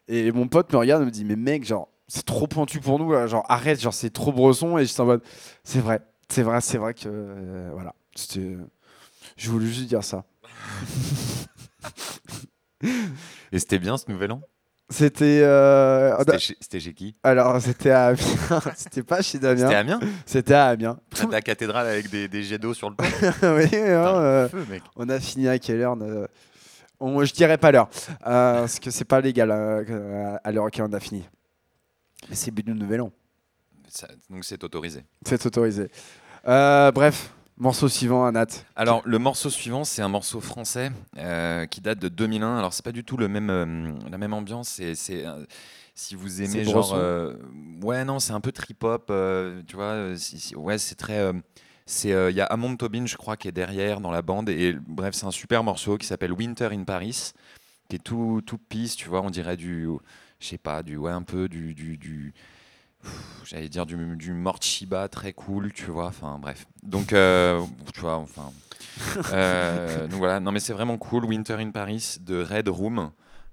[0.07, 2.99] Et mon pote me regarde et me dit Mais mec, genre, c'est trop pointu pour
[2.99, 3.11] nous.
[3.27, 4.77] Genre, arrête, genre, c'est trop bresson.
[4.77, 5.21] Et j'étais en mode
[5.63, 7.69] C'est vrai, c'est vrai, c'est vrai que.
[7.73, 7.95] voilà.
[9.37, 10.25] Je voulais juste dire ça.
[13.51, 14.41] Et c'était bien ce nouvel an?
[14.89, 15.41] C'était.
[15.43, 17.15] euh, C'était chez, c'était chez qui?
[17.23, 18.19] Alors, c'était à Amiens.
[18.75, 19.57] c'était pas chez Damien.
[19.63, 19.99] C'était à Amiens?
[20.25, 20.99] C'était à Amiens.
[21.09, 23.03] Près de la cathédrale avec des, des jets d'eau sur le pont?
[23.03, 24.83] Oui, hein, euh, feu, mec.
[24.95, 25.97] on a fini à quelle heure
[26.99, 27.89] on- Je dirais pas l'heure.
[28.27, 31.23] euh, parce que c'est pas légal à l'heure auquel on a fini.
[32.29, 33.11] Mais c'est but du nouvel an.
[33.89, 35.03] Ça- donc c'est autorisé.
[35.25, 35.89] C'est autorisé.
[36.45, 38.47] Bref, morceau suivant, Anat.
[38.75, 42.57] Alors, le morceau suivant, c'est un morceau français euh, qui date de 2001.
[42.57, 44.69] Alors, c'est pas du tout le même, euh, la même ambiance.
[44.69, 45.45] C'est, c'est, euh,
[45.93, 46.93] si vous aimez genre,
[47.81, 49.11] ouais, non, c'est un peu trip hop.
[49.67, 51.31] tu vois, si- si- ouais, c'est très.
[51.85, 54.49] c'est, il y a Amon Tobin, je crois, qui est derrière dans la bande.
[54.49, 57.31] Et bref, c'est un super morceau qui s'appelle Winter in Paris,
[57.89, 58.95] qui est tout, tout peace.
[58.97, 59.87] Tu vois, on dirait du,
[60.39, 62.33] je sais pas, du, ouais, un peu du, du, du-
[63.45, 66.07] j'allais dire du, du Mort Shiba très cool, tu vois.
[66.07, 66.65] Enfin, bref.
[66.83, 67.61] Donc, euh,
[67.93, 68.51] tu vois, enfin.
[69.33, 71.25] Euh, donc voilà, non mais c'est vraiment cool.
[71.25, 73.11] Winter in Paris de Red Room.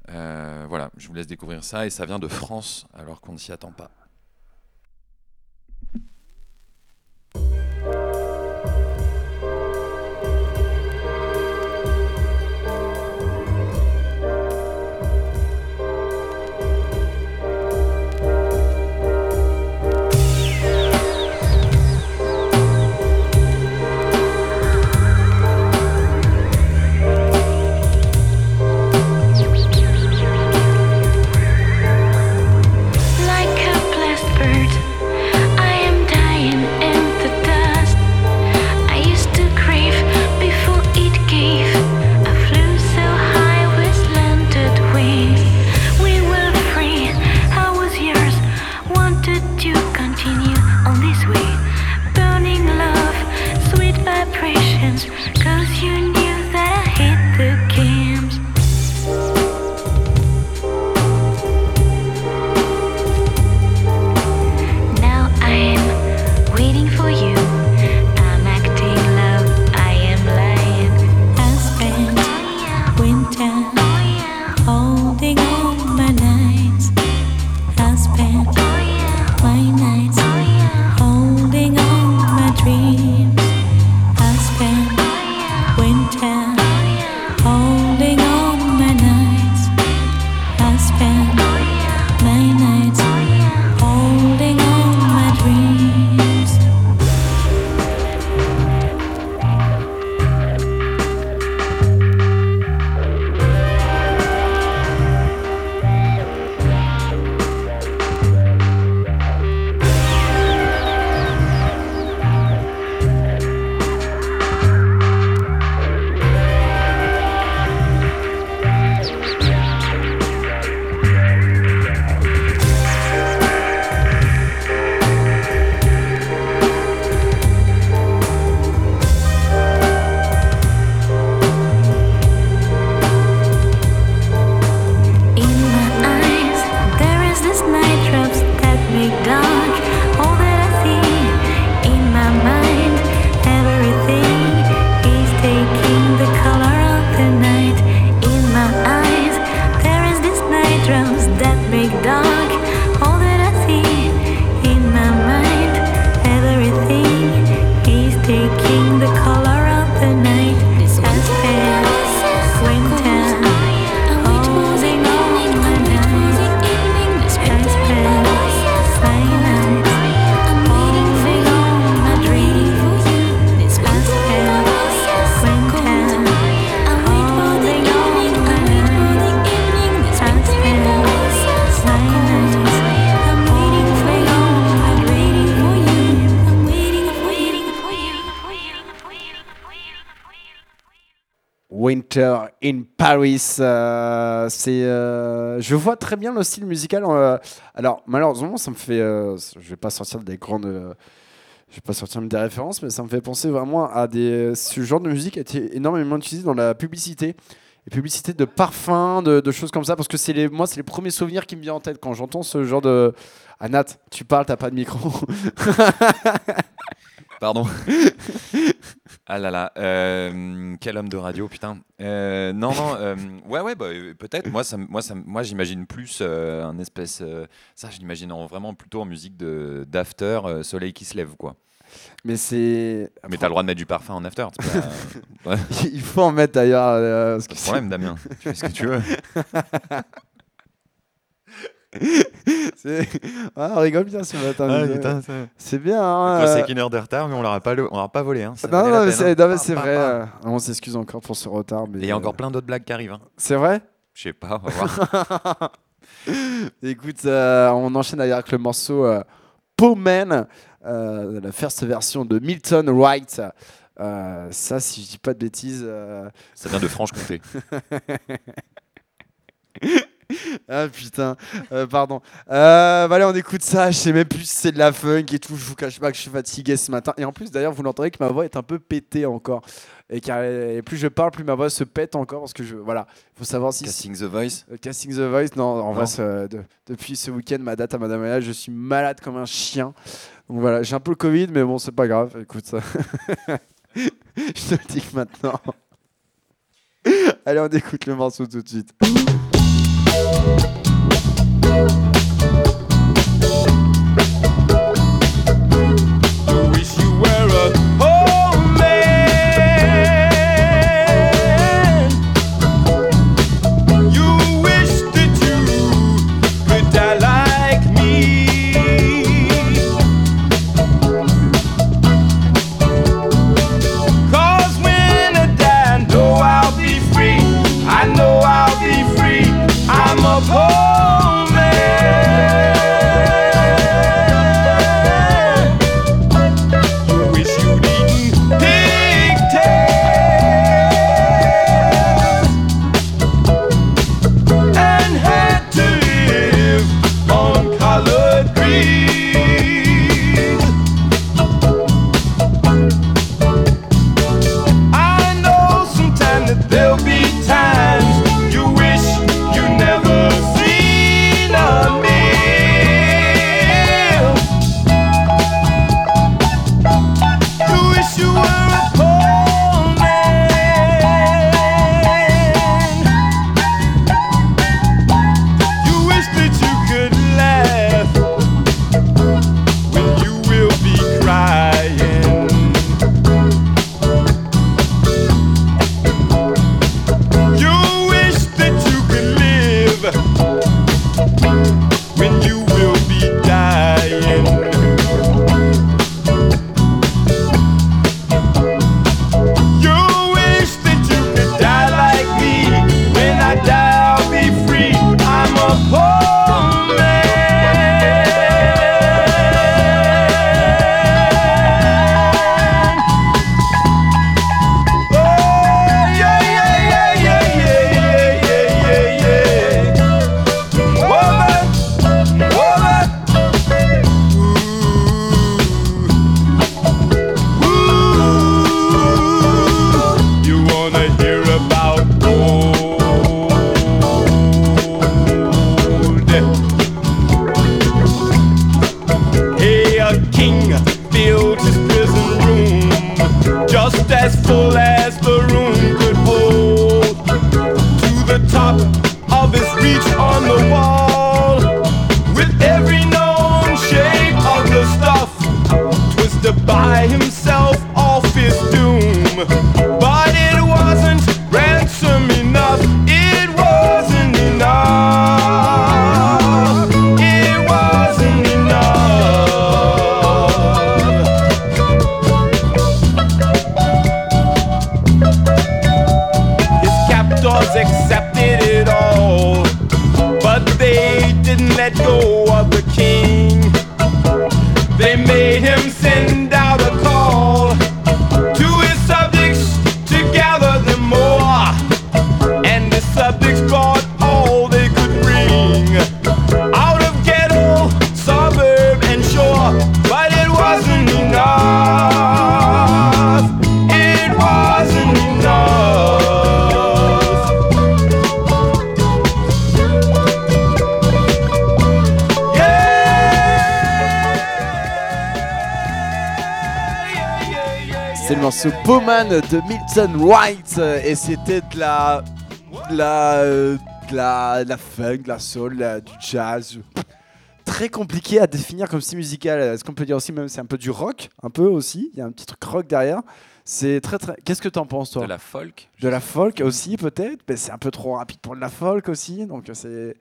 [0.09, 3.39] Euh, voilà, je vous laisse découvrir ça et ça vient de France alors qu'on ne
[3.39, 3.91] s'y attend pas.
[193.17, 193.57] Paris.
[193.61, 197.05] Euh, c'est, euh, je vois très bien le style musical.
[197.07, 197.39] euh,
[197.75, 199.01] alors, malheureusement, ça me fait.
[199.01, 200.65] euh, je vais pas sortir des grandes.
[201.71, 204.55] je vais pas sortir des références, mais ça me fait penser vraiment à des.
[204.55, 207.37] Ce genre de musique a été énormément utilisé dans la publicité.
[207.87, 210.77] Les publicités de parfums, de, de choses comme ça, parce que c'est les, moi, c'est
[210.77, 213.13] les premiers souvenirs qui me viennent en tête quand j'entends ce genre de.
[213.61, 215.11] Ah, Nat, tu parles, t'as pas de micro.
[217.41, 217.67] Pardon.
[219.35, 221.79] ah là là, euh, quel homme de radio, putain.
[222.03, 223.17] Euh, non, non, euh,
[223.49, 223.87] ouais, ouais, bah,
[224.19, 224.51] peut-être.
[224.51, 227.23] Moi, ça, moi, ça, moi, j'imagine plus un espèce.
[227.75, 231.57] ça, je l'imagine en- vraiment plutôt en musique de d'after, soleil qui se lève, quoi.
[232.25, 233.11] mais c'est.
[233.29, 234.47] Mais t'as le droit de mettre du parfum en after.
[234.61, 234.81] c'est
[235.43, 235.57] pas- ouais,
[235.93, 237.39] Il faut en mettre d'ailleurs.
[237.49, 238.17] pas de problème, Damien.
[238.31, 239.01] Tu fais ce que tu veux.
[242.77, 243.09] c'est-
[243.57, 244.69] Ah, on rigole bien ce matin.
[244.71, 245.21] Ah,
[245.57, 246.01] C'est bien.
[246.03, 248.11] hein, Quoi, euh, c'est qu'une heure de retard, mais on l'aura pas, le- on l'aura
[248.11, 248.43] pas volé.
[248.45, 248.55] Hein.
[248.57, 249.35] Ça Non, c'est hein.
[249.49, 249.97] non, c'est vrai.
[249.97, 251.87] euh, On s'excuse encore pour ce retard.
[251.89, 253.13] Mais il y a euh, encore plein d'autres blagues qui arrivent.
[253.13, 253.21] hein.
[253.37, 253.81] C'est vrai?
[254.15, 255.73] Je sais pas, on va voir.
[256.83, 259.23] Écoute, euh, on enchaîne avec le morceau euh,
[259.77, 260.47] Poor Man,
[260.85, 263.41] euh, la first version de Milton Wright.
[264.01, 265.85] Euh, ça, si je dis pas de bêtises.
[265.87, 267.41] euh, Ça vient de Franche-Comté.
[270.69, 271.37] Ah putain,
[271.73, 272.21] Euh, pardon.
[272.51, 273.91] Euh, bah allez, on écoute ça.
[273.91, 275.57] Je sais même plus si c'est de la funk et tout.
[275.57, 277.13] Je vous cache pas que je suis fatigué ce matin.
[277.19, 279.63] Et en plus, d'ailleurs, vous l'entendrez que ma voix est un peu pétée encore.
[280.11, 282.75] Et, car, et plus je parle, plus ma voix se pète encore parce que je
[282.77, 283.07] voilà.
[283.35, 284.65] faut savoir si Casting the Voice.
[284.71, 286.05] Euh, Casting the Voice, non, en vrai,
[286.49, 289.95] de- depuis ce week-end, ma date à Madame Ayala, je suis malade comme un chien.
[290.51, 292.37] Donc voilà, j'ai un peu le Covid, mais bon, c'est pas grave.
[292.43, 292.81] Écoute, ça.
[293.97, 295.59] je te le dis maintenant.
[297.47, 298.91] Allez, on écoute le morceau tout de suite.
[300.43, 302.02] Thank you
[518.65, 522.23] Morceau Bowman de Milton White euh, et c'était de la,
[522.91, 523.77] de la, euh,
[524.09, 526.79] de la, de la funk, de la soul, la- du jazz.
[527.65, 529.59] Très compliqué à définir comme style musical.
[529.61, 532.11] Est-ce qu'on peut dire aussi même c'est un peu du rock, un peu aussi.
[532.13, 533.23] Il y a un petit truc rock derrière.
[533.65, 534.37] C'est très très.
[534.45, 535.23] Qu'est-ce que t'en penses toi?
[535.23, 538.55] De la folk De la folk aussi peut-être, mais c'est un peu trop rapide pour
[538.55, 540.17] de la folk aussi, donc c'est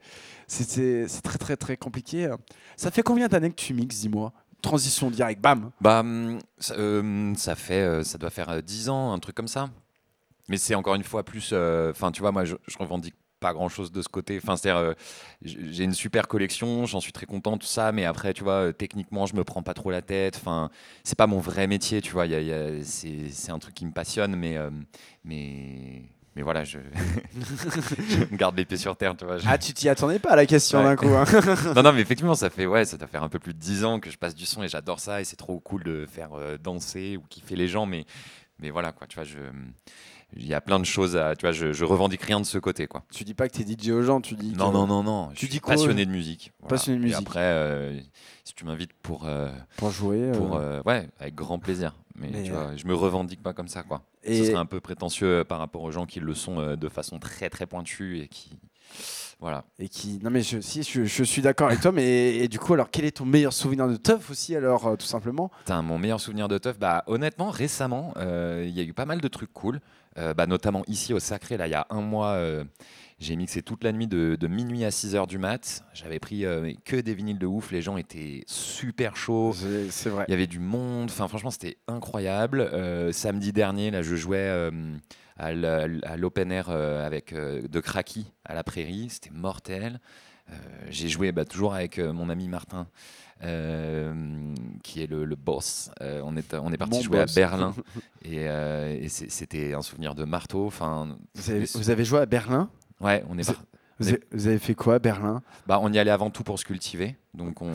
[0.48, 2.28] c'est très très très compliqué.
[2.76, 4.32] Ça fait combien d'années que tu mixes, dis-moi?
[4.62, 5.72] Transition directe, bam.
[5.80, 9.34] Bah, hum, ça, euh, ça fait, euh, ça doit faire euh, 10 ans, un truc
[9.34, 9.70] comme ça.
[10.48, 11.50] Mais c'est encore une fois plus.
[11.52, 14.40] euh, Enfin, tu vois, moi, je, je revendique pas grand chose de ce côté.
[14.42, 14.94] Enfin, euh,
[15.42, 17.92] j- j'ai une super collection, j'en suis très content, tout ça.
[17.92, 20.36] Mais après, tu vois, euh, techniquement, je me prends pas trop la tête.
[20.36, 20.70] Enfin,
[21.04, 22.26] c'est pas mon vrai métier, tu vois.
[22.84, 24.56] c'est c'est un truc qui me passionne, mais.
[24.58, 24.70] euh,
[25.24, 26.02] mais
[26.36, 26.78] mais voilà, je,
[28.08, 29.38] je garde l'épée sur terre, tu vois.
[29.38, 30.84] je- Ah, tu t'y attendais pas à la question Ouais.
[30.84, 31.08] d'un coup.
[31.08, 31.24] hein.
[31.76, 33.84] non, non, mais effectivement, ça fait, ouais, ça doit faire un peu plus de 10
[33.84, 36.30] ans que je passe du son et j'adore ça et c'est trop cool de faire
[36.34, 38.04] euh, danser ou kiffer les gens, mais,
[38.58, 39.38] mais voilà, quoi, tu vois, je,
[40.34, 42.56] il y a plein de choses à, tu vois, je, je revendique rien de ce
[42.58, 43.04] côté, quoi.
[43.12, 44.52] tu dis pas que t'es DJ aux gens, tu dis.
[44.56, 46.52] Non, que- non, non, non, je Tu suis dis quoi, passionné de musique.
[46.68, 47.20] passionné de Et musique.
[47.20, 48.00] après, euh,
[48.44, 50.32] si tu m'invites pour, euh, Pour jouer.
[50.32, 50.52] pour
[50.86, 51.94] ouais, avec grand plaisir.
[52.14, 54.02] Mais, Mais, tu euh, vois, je me revendique pas comme ça, quoi.
[54.22, 56.76] Et- Ce serait un peu prétentieux euh, par rapport aux gens qui le sont euh,
[56.76, 58.58] de façon très, très pointue et qui,
[59.40, 59.64] voilà.
[59.78, 60.20] Et qui.
[60.22, 62.90] Non, mais je, si, je, je suis d'accord avec toi, mais et du coup, alors,
[62.90, 65.50] quel est ton meilleur souvenir de Tough aussi, alors, euh, tout simplement?
[65.60, 69.06] Putain, mon meilleur souvenir de teuf, bah honnêtement, récemment, euh, il y a eu pas
[69.06, 69.80] mal de trucs cool.
[70.18, 72.36] Euh, bah, notamment ici au Sacré, là, il y a un mois,
[73.22, 75.84] j'ai mixé toute la nuit de, de minuit à 6 h du mat.
[75.94, 79.54] J'avais pris euh, que des vinyles de ouf, les gens étaient super chauds.
[79.90, 80.24] C'est vrai.
[80.28, 82.60] Il y avait du monde, enfin franchement c'était incroyable.
[82.60, 84.70] Euh, samedi dernier, là je jouais euh,
[85.38, 85.52] à
[86.16, 90.00] l'open air avec de Kraki à la prairie, c'était mortel.
[90.90, 92.86] J'ai joué bah, toujours avec mon ami Martin,
[93.42, 95.90] euh, qui est le, le boss.
[96.00, 97.30] Euh, on est, on est parti jouer boss.
[97.36, 97.74] à Berlin
[98.24, 100.66] et, euh, c'était un souvenir de marteau.
[100.66, 102.68] Enfin, Vous avez, mais- vous avez joué à Berlin?
[103.02, 103.62] Ouais, on est Vous- par-
[103.98, 105.42] vous Mais- avez, vous avez fait quoi à Berlin?
[105.66, 107.16] Bah, on y allait avant tout pour se cultiver.
[107.34, 107.70] Donc, on,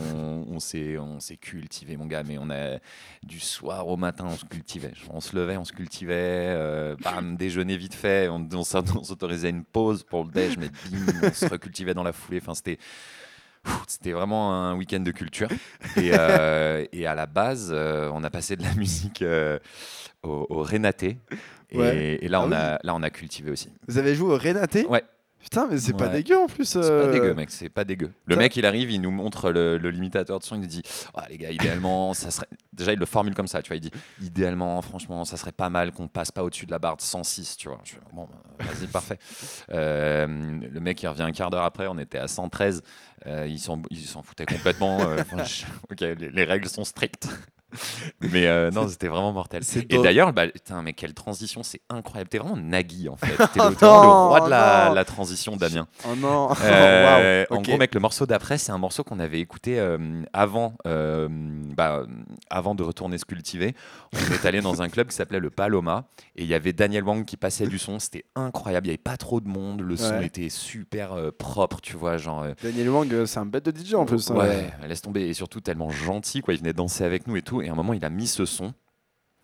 [0.48, 2.22] on s'est on s'est cultivé, mon gars.
[2.22, 2.78] Mais on a
[3.22, 4.92] du soir au matin, on se cultivait.
[5.10, 6.14] On se levait, on se cultivait.
[6.16, 8.28] euh, bam, déjeuner vite fait.
[8.28, 11.94] On, on s'auto- on s'autorisait une pause pour le déj, mais bim, on se recultivait
[11.94, 12.40] dans la foulée.
[12.42, 12.78] Enfin, c'était.
[13.86, 15.48] C'était vraiment un week-end de culture.
[15.96, 19.58] Et, euh, et à la base, euh, on a passé de la musique euh,
[20.22, 21.18] au, au Renaté.
[21.70, 22.18] Et, Ouais.
[22.22, 22.54] et là, Ah on oui.
[22.56, 23.70] a, là, on a cultivé aussi.
[23.86, 24.86] Vous avez joué au Renaté?
[24.86, 25.02] Ouais.
[25.40, 26.64] Putain, mais c'est pas dégueu en plus.
[26.64, 28.12] C'est euh, pas dégueu, mec, c'est pas dégueu.
[28.26, 30.82] Le mec, il arrive, il nous montre le, le limitateur de son, il nous dit
[31.14, 32.48] Ah, les gars, idéalement, ça serait.
[32.72, 33.76] Déjà, il le formule comme ça, tu vois.
[33.76, 33.90] Il dit
[34.20, 37.56] Idéalement, franchement, ça serait pas mal qu'on passe pas au-dessus de la barre de 106,
[37.56, 37.80] tu vois.
[37.84, 38.28] Je fais, bon,
[38.58, 39.18] bah, vas-y, parfait.
[39.70, 42.82] Euh, le mec, il revient un quart d'heure après, on était à 113.
[43.26, 45.00] Euh, il s'en foutait complètement.
[45.08, 47.28] euh, je- ok, les, les règles sont strictes.
[48.20, 49.62] Mais euh, non, c'était vraiment mortel.
[49.90, 52.30] Et d'ailleurs, bah, putain, mais quelle transition, c'est incroyable.
[52.30, 53.36] T'es vraiment Nagui en fait.
[53.52, 53.86] T'es le, le
[54.28, 54.94] roi de la, non.
[54.94, 55.86] la transition, Damien.
[56.06, 59.78] Oh non Euh, En gros, mec, le morceau d'après, c'est un morceau qu'on avait écouté
[59.78, 62.04] euh, avant, euh, bah,
[62.50, 63.74] avant de retourner se cultiver.
[64.14, 66.04] On est allé dans un club qui s'appelait le Paloma
[66.36, 67.98] et il y avait Daniel Wang qui passait du son.
[67.98, 68.86] C'était incroyable.
[68.86, 69.80] Il n'y avait pas trop de monde.
[69.82, 70.26] Le son Ouais.
[70.26, 72.16] était super propre, tu vois.
[72.16, 74.30] Genre, Daniel Wang, c'est un bête de DJ en plus.
[74.30, 74.36] hein.
[74.36, 75.22] Ouais, laisse tomber.
[75.28, 76.54] Et surtout tellement gentil, quoi.
[76.54, 77.57] Il venait danser avec nous et tout.
[77.62, 78.74] Et à un moment, il a mis ce son.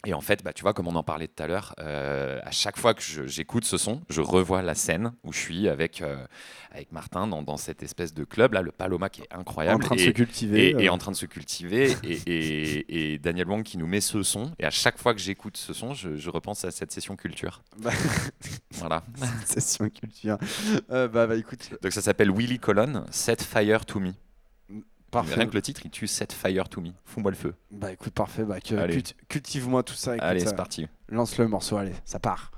[0.07, 2.51] Et en fait, bah, tu vois, comme on en parlait tout à l'heure, euh, à
[2.51, 6.27] chaque fois que j'écoute ce son, je revois la scène où je suis avec, euh,
[6.71, 9.83] avec Martin dans, dans cette espèce de club, là, le Paloma qui est incroyable.
[9.83, 10.69] En train de et, se cultiver.
[10.69, 10.93] et, et euh.
[10.93, 11.97] en train de se cultiver.
[12.27, 14.53] et, Daniel Wang qui nous met ce son.
[14.59, 17.63] Et à chaque fois que j'écoute ce son, je, je repense à cette session culture.
[17.79, 17.91] Bah.
[18.73, 19.03] voilà.
[19.45, 20.39] Session culture.
[20.89, 24.13] Bah, bah écoute, Donc ça s'appelle Willy Colon, Set Fire to Me.
[25.15, 25.35] Parfait.
[25.37, 26.91] Rien que le titre, il tue Set Fire to Me.
[27.05, 27.55] Fous-moi le feu.
[27.71, 28.45] Bah écoute, parfait.
[28.45, 28.59] Bah,
[29.29, 30.17] cultive-moi tout ça.
[30.17, 30.89] écoute, Allez, euh, c'est parti.
[31.09, 32.51] Lance le morceau, allez, ça part.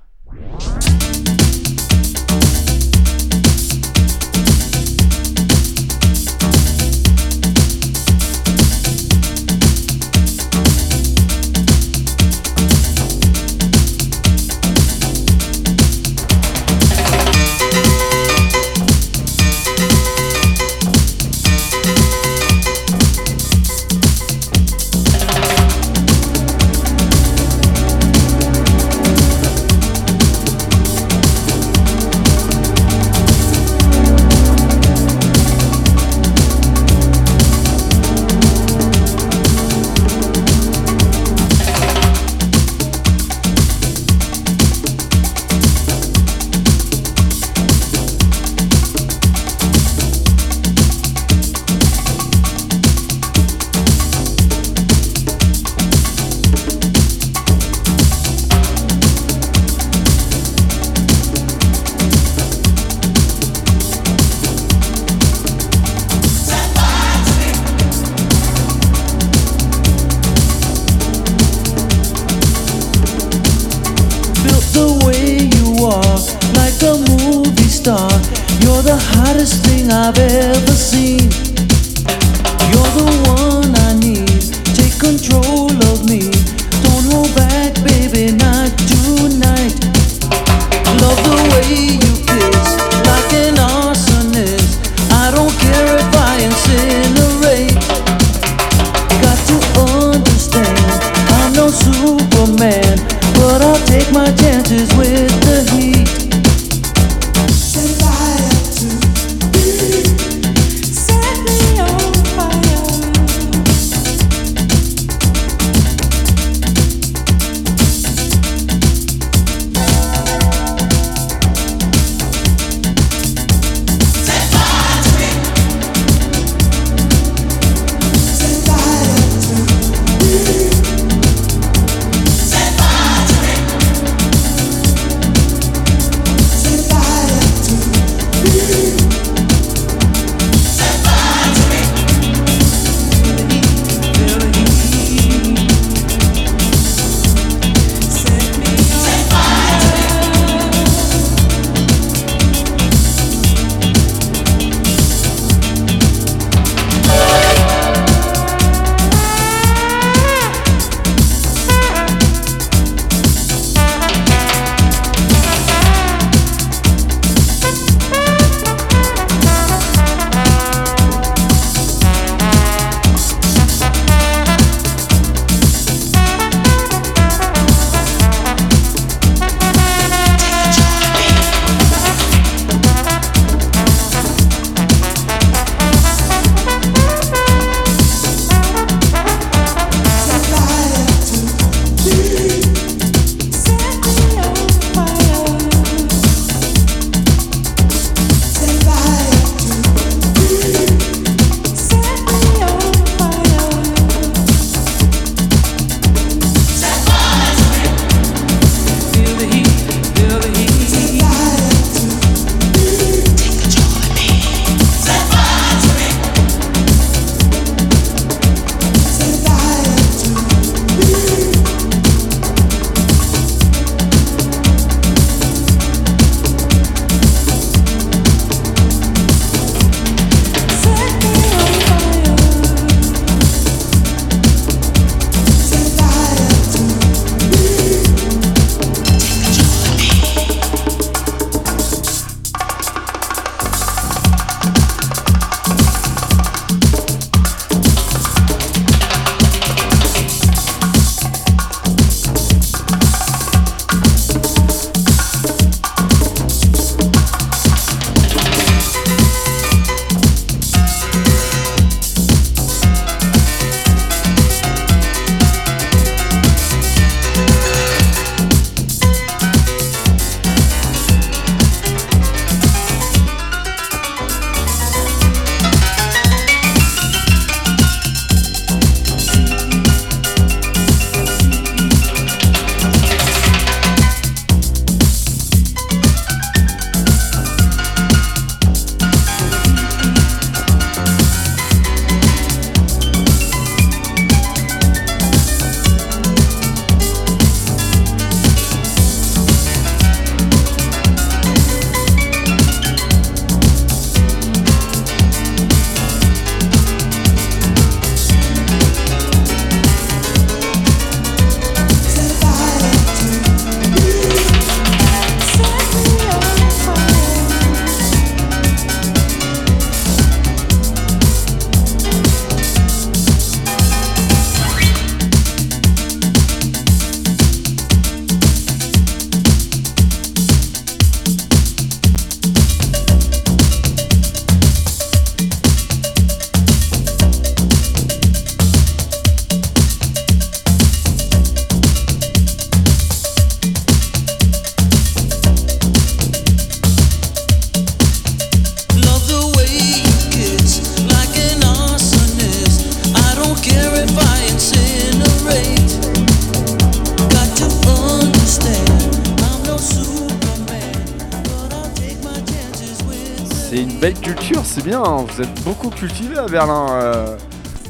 [365.19, 365.25] Hein.
[365.27, 366.87] Vous êtes beaucoup cultivés à Berlin.
[366.91, 367.37] euh,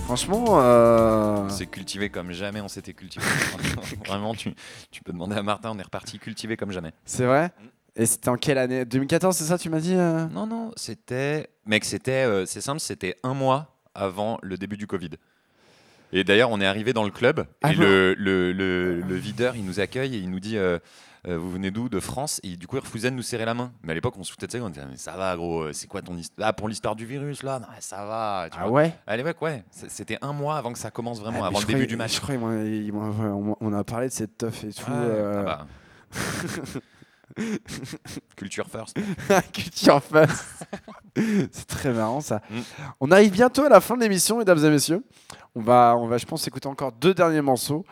[0.05, 3.25] franchement, euh, C'est cultivé comme jamais on s'était cultivé.
[4.07, 4.53] Vraiment, tu,
[4.91, 6.91] tu peux demander à Martin, on est reparti cultivé comme jamais.
[7.05, 7.51] c'est vrai?
[7.95, 8.85] Et c'était en quelle année?
[8.85, 10.27] 2014, c'est ça, tu m'as dit euh?
[10.27, 11.49] Non, non, c'était.
[11.65, 12.25] Mec, c'était.
[12.25, 15.09] euh, c'est simple, c'était un mois avant le début du Covid.
[16.13, 17.81] Et d'ailleurs, on est arrivé dans le club Ah et bon?
[17.81, 20.57] le, le, le- le videur, il nous accueille et il nous dit
[21.27, 23.53] euh, Vous venez d'où De France Et du coup, il refusait de nous serrer la
[23.53, 23.71] main.
[23.83, 24.57] Mais à l'époque, on se foutait de ça.
[24.59, 27.05] On disait Mais ça va, gros, euh, c'est quoi ton histoire Ah, pour l'histoire du
[27.05, 27.59] virus, là?
[27.59, 28.47] Non, ça va.
[28.51, 28.81] tu Ah vois.
[28.83, 28.93] ouais?
[29.07, 29.63] À l'époque, ouais.
[29.71, 32.15] C'était un mois avant que ça commence vraiment, Ah, avant le début du match.
[32.15, 34.83] Je crois, ils ils m'ont- on, on a parlé de cette teuf et tout.
[34.91, 35.67] Euh, ah bah.
[38.35, 38.97] Culture first.
[39.53, 40.65] Culture Fest.
[41.51, 42.41] c'est très marrant ça.
[42.49, 42.59] Mm.
[43.01, 45.03] On arrive bientôt à la fin de l'émission, mesdames et messieurs.
[45.55, 47.85] On va, on va, je pense, écouter encore deux derniers morceaux.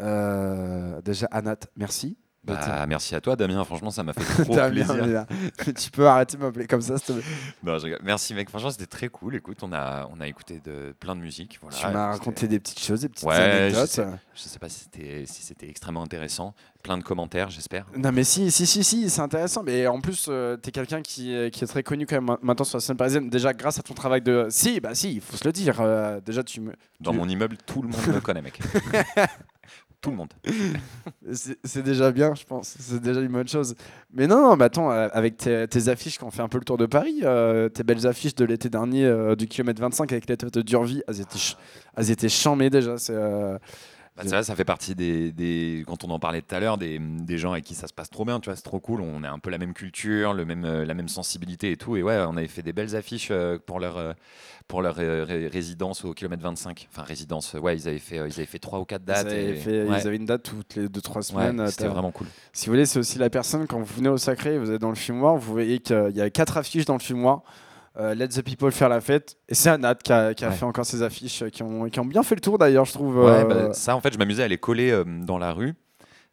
[0.00, 2.16] Euh, déjà, Anat, merci.
[2.44, 3.64] Bah, merci à toi, Damien.
[3.64, 5.26] Franchement, ça m'a fait trop plaisir.
[5.78, 7.22] tu peux arrêter de m'appeler comme ça, s'il te plaît.
[7.62, 8.00] Non, je rigole.
[8.02, 9.36] Merci mec, franchement c'était très cool.
[9.36, 11.58] Écoute, on a, on a écouté de, plein de musique.
[11.62, 11.76] Voilà.
[11.76, 13.40] tu m'as raconté des petites choses, des petites Ouais, je
[13.76, 13.88] anecdotes.
[13.88, 16.52] sais, je sais pas si c'était si extrêmement intéressant.
[16.82, 17.86] Plein de commentaires, j'espère.
[17.96, 19.62] Non mais si, si, si, si, c'est intéressant.
[19.62, 22.64] Mais en plus, euh, t'es quelqu'un qui, est- qui est très connu quand même maintenant
[22.64, 23.30] sur la scène parisienne.
[23.30, 24.48] Déjà grâce à ton travail de...
[24.50, 25.76] Si, bah si, il faut se le dire.
[25.80, 26.72] euh, déjà, tu me...
[27.00, 28.58] Dans tu- mon immeuble, tout le monde me connaît, mec.
[30.02, 30.32] Tout le monde.
[31.32, 32.76] C'est déjà bien, je pense.
[32.78, 33.74] C'est déjà une bonne chose.
[34.12, 36.64] Mais non, non, mais attends, euh, avec tes, affiches qui ont fait un peu le
[36.64, 40.28] tour de Paris, euh, tes belles affiches de l'été dernier euh, du kilomètre 25 avec
[40.28, 41.38] les têtes de Durvie, elles étaient,
[41.96, 42.98] elles étaient déjà.
[42.98, 43.14] C'est
[44.14, 47.38] Bah, ça fait partie des, des- quand on en parlait tout à l'heure, des, des
[47.38, 49.00] gens avec qui ça se passe trop bien, tu vois, c'est trop cool.
[49.00, 51.96] On a un peu la même culture, le même, euh, la même sensibilité et tout.
[51.96, 54.12] Et ouais, on avait fait des belles affiches euh, pour leur, euh,
[54.68, 56.88] pour leur ré- résidence au kilomètre 25.
[56.92, 59.28] Enfin, résidence, ouais, ils avaient fait, ils avaient fait trois ou quatre dates.
[59.30, 59.98] ils, avaient et- fait- ouais.
[60.02, 61.66] ils avaient une date toutes les 2-3 Ouais, semaines.
[61.68, 62.26] c'était vraiment cool.
[62.52, 64.90] Si vous voulez, c'est aussi la personne, quand vous venez au Sacré, vous êtes dans
[64.90, 67.42] le fumoir, vous voyez qu'il y a quatre affiches dans le fumoir.
[67.98, 69.36] Euh, Let the people faire la fête.
[69.48, 70.54] Et c'est Anat qui a, qui a Ouais.
[70.54, 72.92] fait encore ces affiches euh, qui ont, qui ont bien fait le tour d'ailleurs, je
[72.92, 73.18] trouve.
[73.18, 75.74] Ouais, euh, bah, ça, en fait, je m'amusais à les coller dans la rue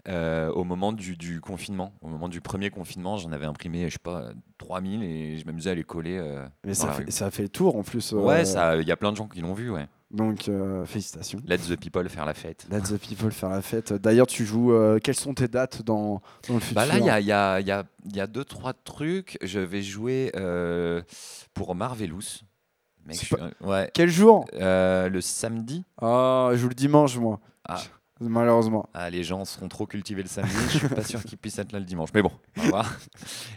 [0.08, 1.94] euh, au moment du, du confinement.
[2.02, 5.72] Au moment du premier confinement, j'en avais imprimé, je sais pas, 3000 et je m'amusais
[5.72, 6.18] à les coller.
[6.18, 8.14] euh, mais ça fait, ça a fait le tour en plus.
[8.14, 8.44] euh, Ouais,
[8.82, 9.88] il y a plein de gens qui l'ont vu, ouais.
[10.12, 11.40] Donc euh, félicitations.
[11.48, 12.66] Let the people faire la fête.
[12.72, 13.94] Let the people faire la fête.
[13.94, 14.74] D'ailleurs, tu joues.
[14.74, 17.72] euh, quelles sont tes dates dans, dans le futur Bah là, il y y,
[18.12, 19.38] y, y a deux, trois trucs.
[19.44, 21.04] Je vais jouer euh,
[21.54, 22.22] pour Marvelous.
[23.06, 23.92] Mec, C'est je suis- pas- ouais.
[23.94, 25.84] Quel jour Le samedi.
[26.02, 27.40] Ah, je joue le dimanche, moi.
[27.68, 27.80] Ah.
[28.20, 28.90] Malheureusement.
[28.94, 30.52] Ah, les gens seront trop cultivés le samedi.
[30.74, 32.10] je suis pas sûr qu'ils puissent être là le dimanche.
[32.14, 32.98] Mais bon, on va voir.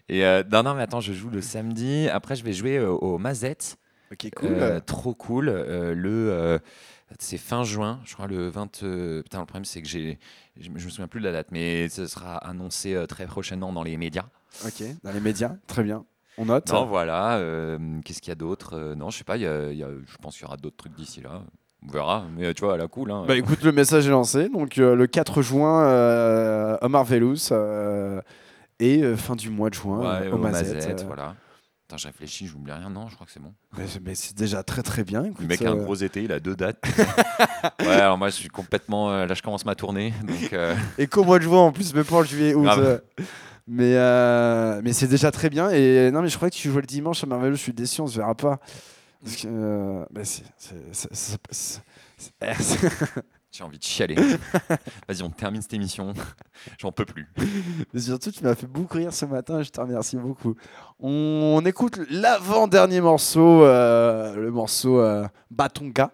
[0.08, 0.22] Et
[0.52, 2.08] non, non, mais attends, je joue le samedi.
[2.10, 3.76] Après, je vais jouer au Mazette.
[4.12, 4.48] Ok, cool.
[4.50, 5.48] Euh, trop cool.
[5.48, 6.58] Euh, le, euh,
[7.18, 8.82] c'est fin juin, je crois le 20.
[8.82, 10.18] euh, putain, le problème c'est que j'ai,
[10.60, 13.72] je me je me souviens plus de la date, mais ce sera annoncé très prochainement
[13.72, 14.26] dans les médias.
[14.66, 15.52] Ok, dans les médias.
[15.66, 16.04] Très bien.
[16.38, 16.70] On note.
[16.72, 17.38] Non, voilà.
[18.04, 19.36] qu'est-ce qu'il y a d'autre Non, je sais pas.
[19.36, 21.42] y a- y a- je pense qu'il y aura d'autres trucs d'ici là.
[21.86, 22.24] On verra.
[22.36, 23.10] Mais tu vois, à la cool.
[23.10, 24.48] Hein, Bah écoute, le message est lancé.
[24.48, 27.50] Donc euh, le 4 juin, euh, à Marvelous.
[27.52, 28.20] euh,
[28.80, 30.74] et fin du mois de juin, Ouais, au Mazette.
[30.74, 31.34] Mazette, voilà.
[31.92, 32.88] Putain, je réfléchis, j'oublie rien.
[32.88, 33.52] Non, je crois que c'est bon.
[33.76, 35.24] Mais, mais c'est déjà très très bien.
[35.38, 36.82] Le mec a un euh, gros été, il a deux dates.
[37.80, 39.10] ouais, alors moi je suis complètement.
[39.10, 40.14] euh, là, je commence ma tournée.
[40.26, 42.66] Donc, euh, Et qu'au mois de juin en plus, même pas en juillet, août.
[42.78, 42.98] Euh.
[43.66, 45.68] Mais, euh, mais c'est déjà très bien.
[45.68, 47.56] Et non, mais je croyais que tu jouais le dimanche à Marvelous.
[47.56, 48.58] Je suis déçu, on se verra pas.
[49.22, 49.48] Parce que.
[49.48, 50.44] euh, bah, c'est-
[53.52, 54.14] j'ai envie de chialer.
[55.08, 56.12] Vas-y, on termine cette émission.
[56.78, 57.28] J'en peux plus.
[57.92, 59.62] Mais surtout, tu m'as fait beaucoup rire ce matin.
[59.62, 60.54] Je te remercie beaucoup.
[60.98, 66.10] On, on écoute l'avant-dernier morceau, euh, le morceau euh, Batonga.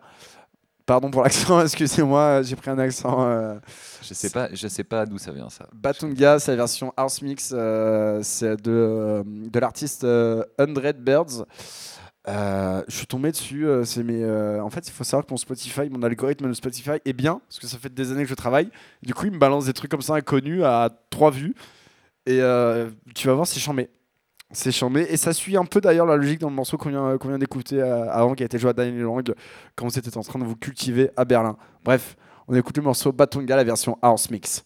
[0.84, 3.22] Pardon pour l'accent, excusez-moi, j'ai pris un accent.
[3.28, 3.56] euh,
[4.02, 5.68] Je sais pas, je sais pas d'où ça vient ça.
[5.74, 11.44] Batonga, c'est la version House Mix, euh, c'est de, de l'artiste euh, 100 Birds.
[12.28, 13.66] Euh, je suis tombé dessus.
[13.66, 16.98] euh, c'est euh, en fait, il faut savoir que mon Spotify, mon algorithme de Spotify
[17.04, 18.70] est bien, parce que ça fait des années que je travaille.
[19.02, 21.54] Du coup, il me balance des trucs comme ça inconnus à trois vues.
[22.26, 22.40] Et
[23.14, 23.88] tu vas voir, c'est chambé.
[24.50, 25.06] C'est chambé.
[25.08, 27.80] Et ça suit un peu d'ailleurs la logique dans le morceau qu'on vient, vient d'écouter
[27.80, 29.34] avant, qui a été joué à Daniel Lang,
[29.74, 31.56] quand vous étiez en train de vous cultiver à Berlin.
[31.84, 34.64] Bref, on écoute le morceau Batonga, la version House Mix.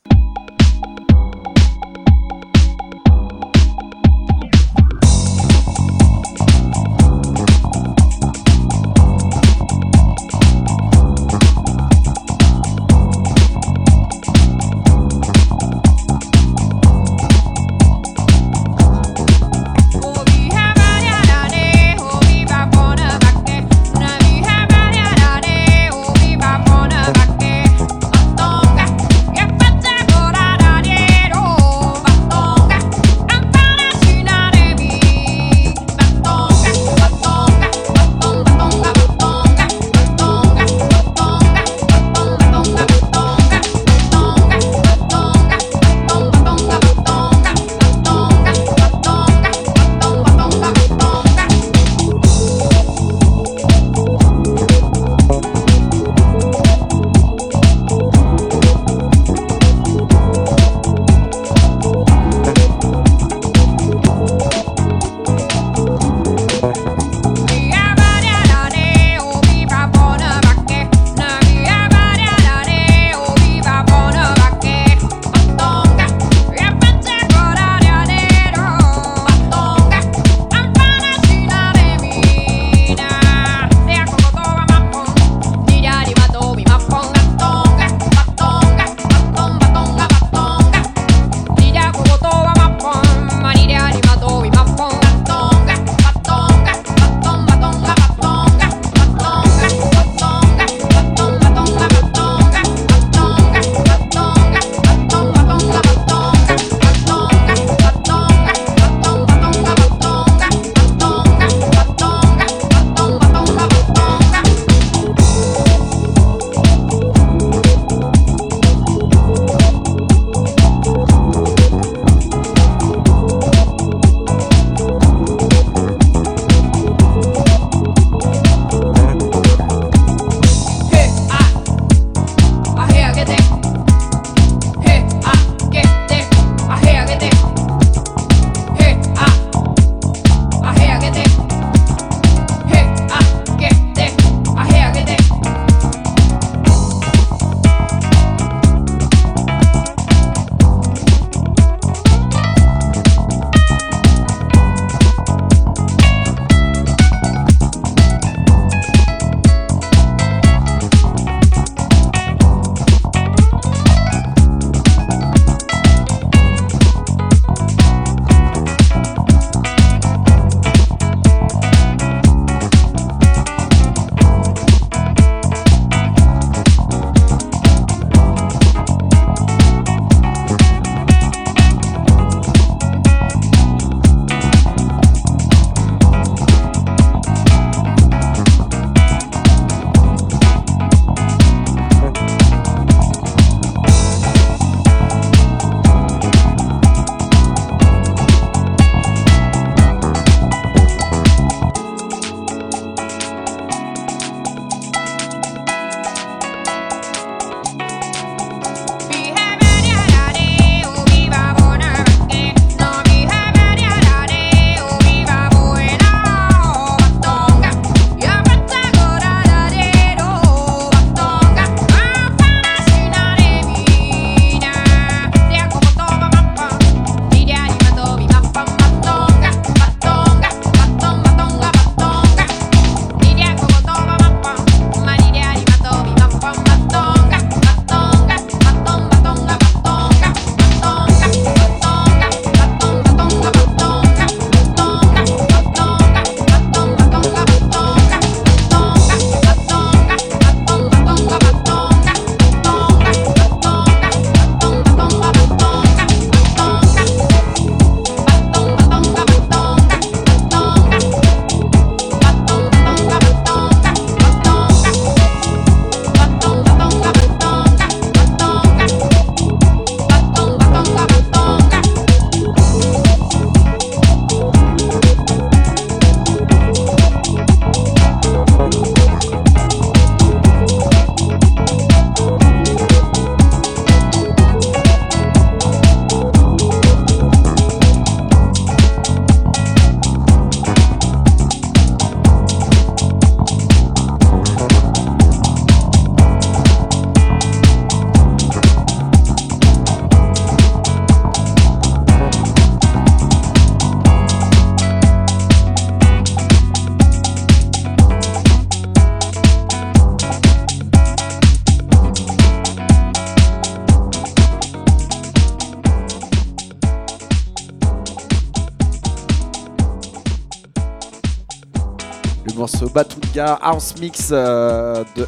[323.45, 325.27] House Mix euh, de.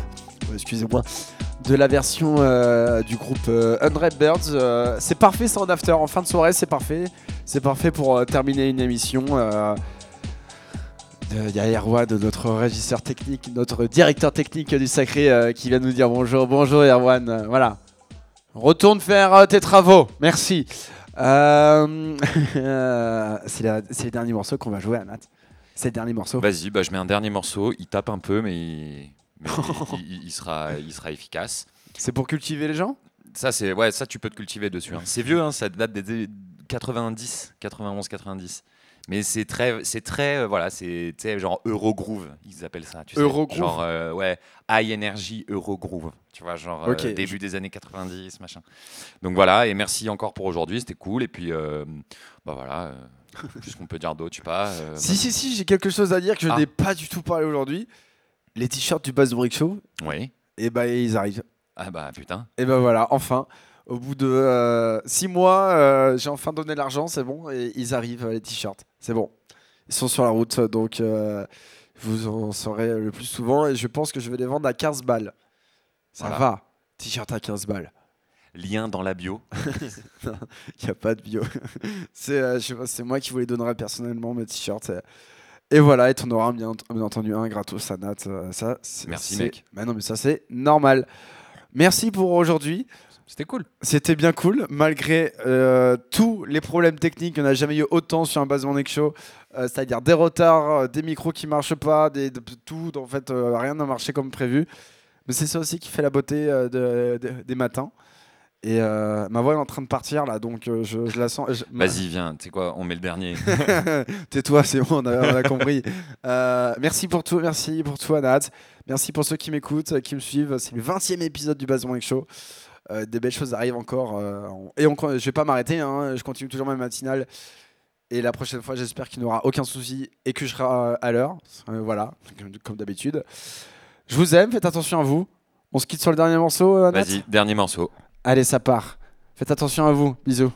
[0.54, 1.02] Excusez-moi.
[1.64, 4.98] De la version euh, du groupe euh, Unread Birds.
[5.00, 5.92] C'est parfait, ça en after.
[5.92, 7.04] En fin de soirée, c'est parfait.
[7.44, 9.24] C'est parfait pour terminer une émission.
[11.32, 15.92] Il y a Erwan, notre régisseur technique, notre directeur technique du Sacré, qui vient nous
[15.92, 16.46] dire bonjour.
[16.46, 17.46] Bonjour Erwan.
[17.48, 17.78] Voilà.
[18.54, 20.06] Retourne faire tes travaux.
[20.20, 20.66] Merci.
[21.16, 21.24] C'est
[23.62, 25.18] le dernier morceau qu'on va jouer à Nat.
[25.76, 26.40] C'est le dernier morceau.
[26.40, 27.72] Vas-y, bah, je mets un dernier morceau.
[27.78, 29.48] Il tape un peu, mais, il, mais
[29.92, 31.66] il- il- il sera, il sera efficace.
[31.96, 32.96] C'est pour cultiver les gens?
[33.34, 34.94] Ça, c'est ouais, ça tu peux te cultiver dessus.
[34.96, 35.02] hein.
[35.04, 36.28] C'est vieux, hein, ça date des
[36.68, 38.64] 90, 91, 90.
[39.08, 43.04] Mais c'est très, c'est très, euh, voilà, c'est genre Eurogroove, ils appellent ça.
[43.04, 44.36] Tu sais, Eurogroove Genre, euh, ouais,
[44.68, 46.10] high energy Eurogroove.
[46.32, 48.62] Tu vois, genre euh, début des années 90, machin.
[49.22, 51.22] Donc voilà, et merci encore pour aujourd'hui, c'était cool.
[51.22, 52.94] Et puis, bah voilà,
[53.62, 54.68] qu'est-ce qu'on peut dire d'autre, je sais pas.
[54.68, 56.58] euh, Si, si, si, j'ai quelque chose à dire que je Ah.
[56.58, 57.86] n'ai pas du tout parlé aujourd'hui.
[58.54, 60.30] Les t-shirts du Bass Brick Show, Oui.
[60.56, 61.42] et bah ils arrivent.
[61.76, 62.46] Ah bah putain.
[62.56, 63.46] Et ben voilà, enfin.
[63.88, 68.26] Au bout de 6 mois, euh, j'ai enfin donné l'argent, c'est bon, et ils arrivent,
[68.26, 68.82] euh, les t-shirts.
[68.98, 69.30] C'est bon.
[69.88, 71.46] Ils sont sur la route, donc euh,
[72.00, 74.72] vous en saurez le plus souvent, et je pense que je vais les vendre à
[74.72, 75.32] 15 balles.
[76.12, 76.38] Ça Voilà.
[76.38, 76.62] va,
[76.98, 77.92] t-shirt à 15 balles.
[78.56, 79.40] Lien dans la bio.
[80.24, 81.42] Il n'y a pas de bio.
[82.12, 82.58] c'est euh,
[83.04, 84.90] moi qui vous les donnerai personnellement, mes t-shirts.
[85.70, 88.14] Et, voilà, et t'en auras bien, bien entendu un gratos à Nat.
[88.26, 88.78] euh, ça,
[89.08, 89.64] Merci, mec.
[89.72, 91.06] Bah non, mais ça, c'est normal.
[91.74, 92.86] Merci pour aujourd'hui.
[93.26, 93.64] C'était cool.
[93.82, 97.36] C'était bien cool, malgré euh, tous les problèmes techniques.
[97.38, 99.14] On n'a jamais eu autant sur un Basement Neck Show.
[99.58, 102.92] Euh, C'est-à-dire des retards, des micros qui marchent pas, des, de- tout.
[102.96, 104.66] En fait, euh, rien n'a marché comme prévu.
[105.26, 107.90] Mais c'est ça aussi qui fait la beauté de- de- des matins.
[108.62, 111.28] Et euh, ma voix est en train de partir là, donc euh, je, je la
[111.28, 111.48] sens.
[111.52, 113.34] je- Vas-y, viens, tu sais quoi, on met le dernier.
[114.30, 115.82] Tais-toi, c'est bon, on a, on a compris.
[116.24, 118.40] Euh, merci pour tout, merci pour tout, Anat.
[118.88, 120.58] Merci pour ceux qui m'écoutent, qui me suivent.
[120.58, 122.26] C'est le 20e épisode du Basement Show.
[123.08, 124.20] Des belles choses arrivent encore.
[124.76, 127.26] et on, je vais pas m'arrêter, hein, je continue toujours ma matinale.
[128.10, 131.12] Et la prochaine fois, j'espère qu'il n'y aura aucun souci et que je serai à
[131.12, 131.36] l'heure.
[131.66, 132.12] Voilà,
[132.64, 133.24] comme, d'habitude.
[134.06, 135.26] Je vous aime, faites attention à vous.
[135.72, 137.90] On se quitte sur le dernier morceau, Nat Vas-y, dernier morceau.
[138.28, 138.98] Allez, ça part.
[139.36, 140.16] Faites attention à vous.
[140.26, 140.50] Bisous.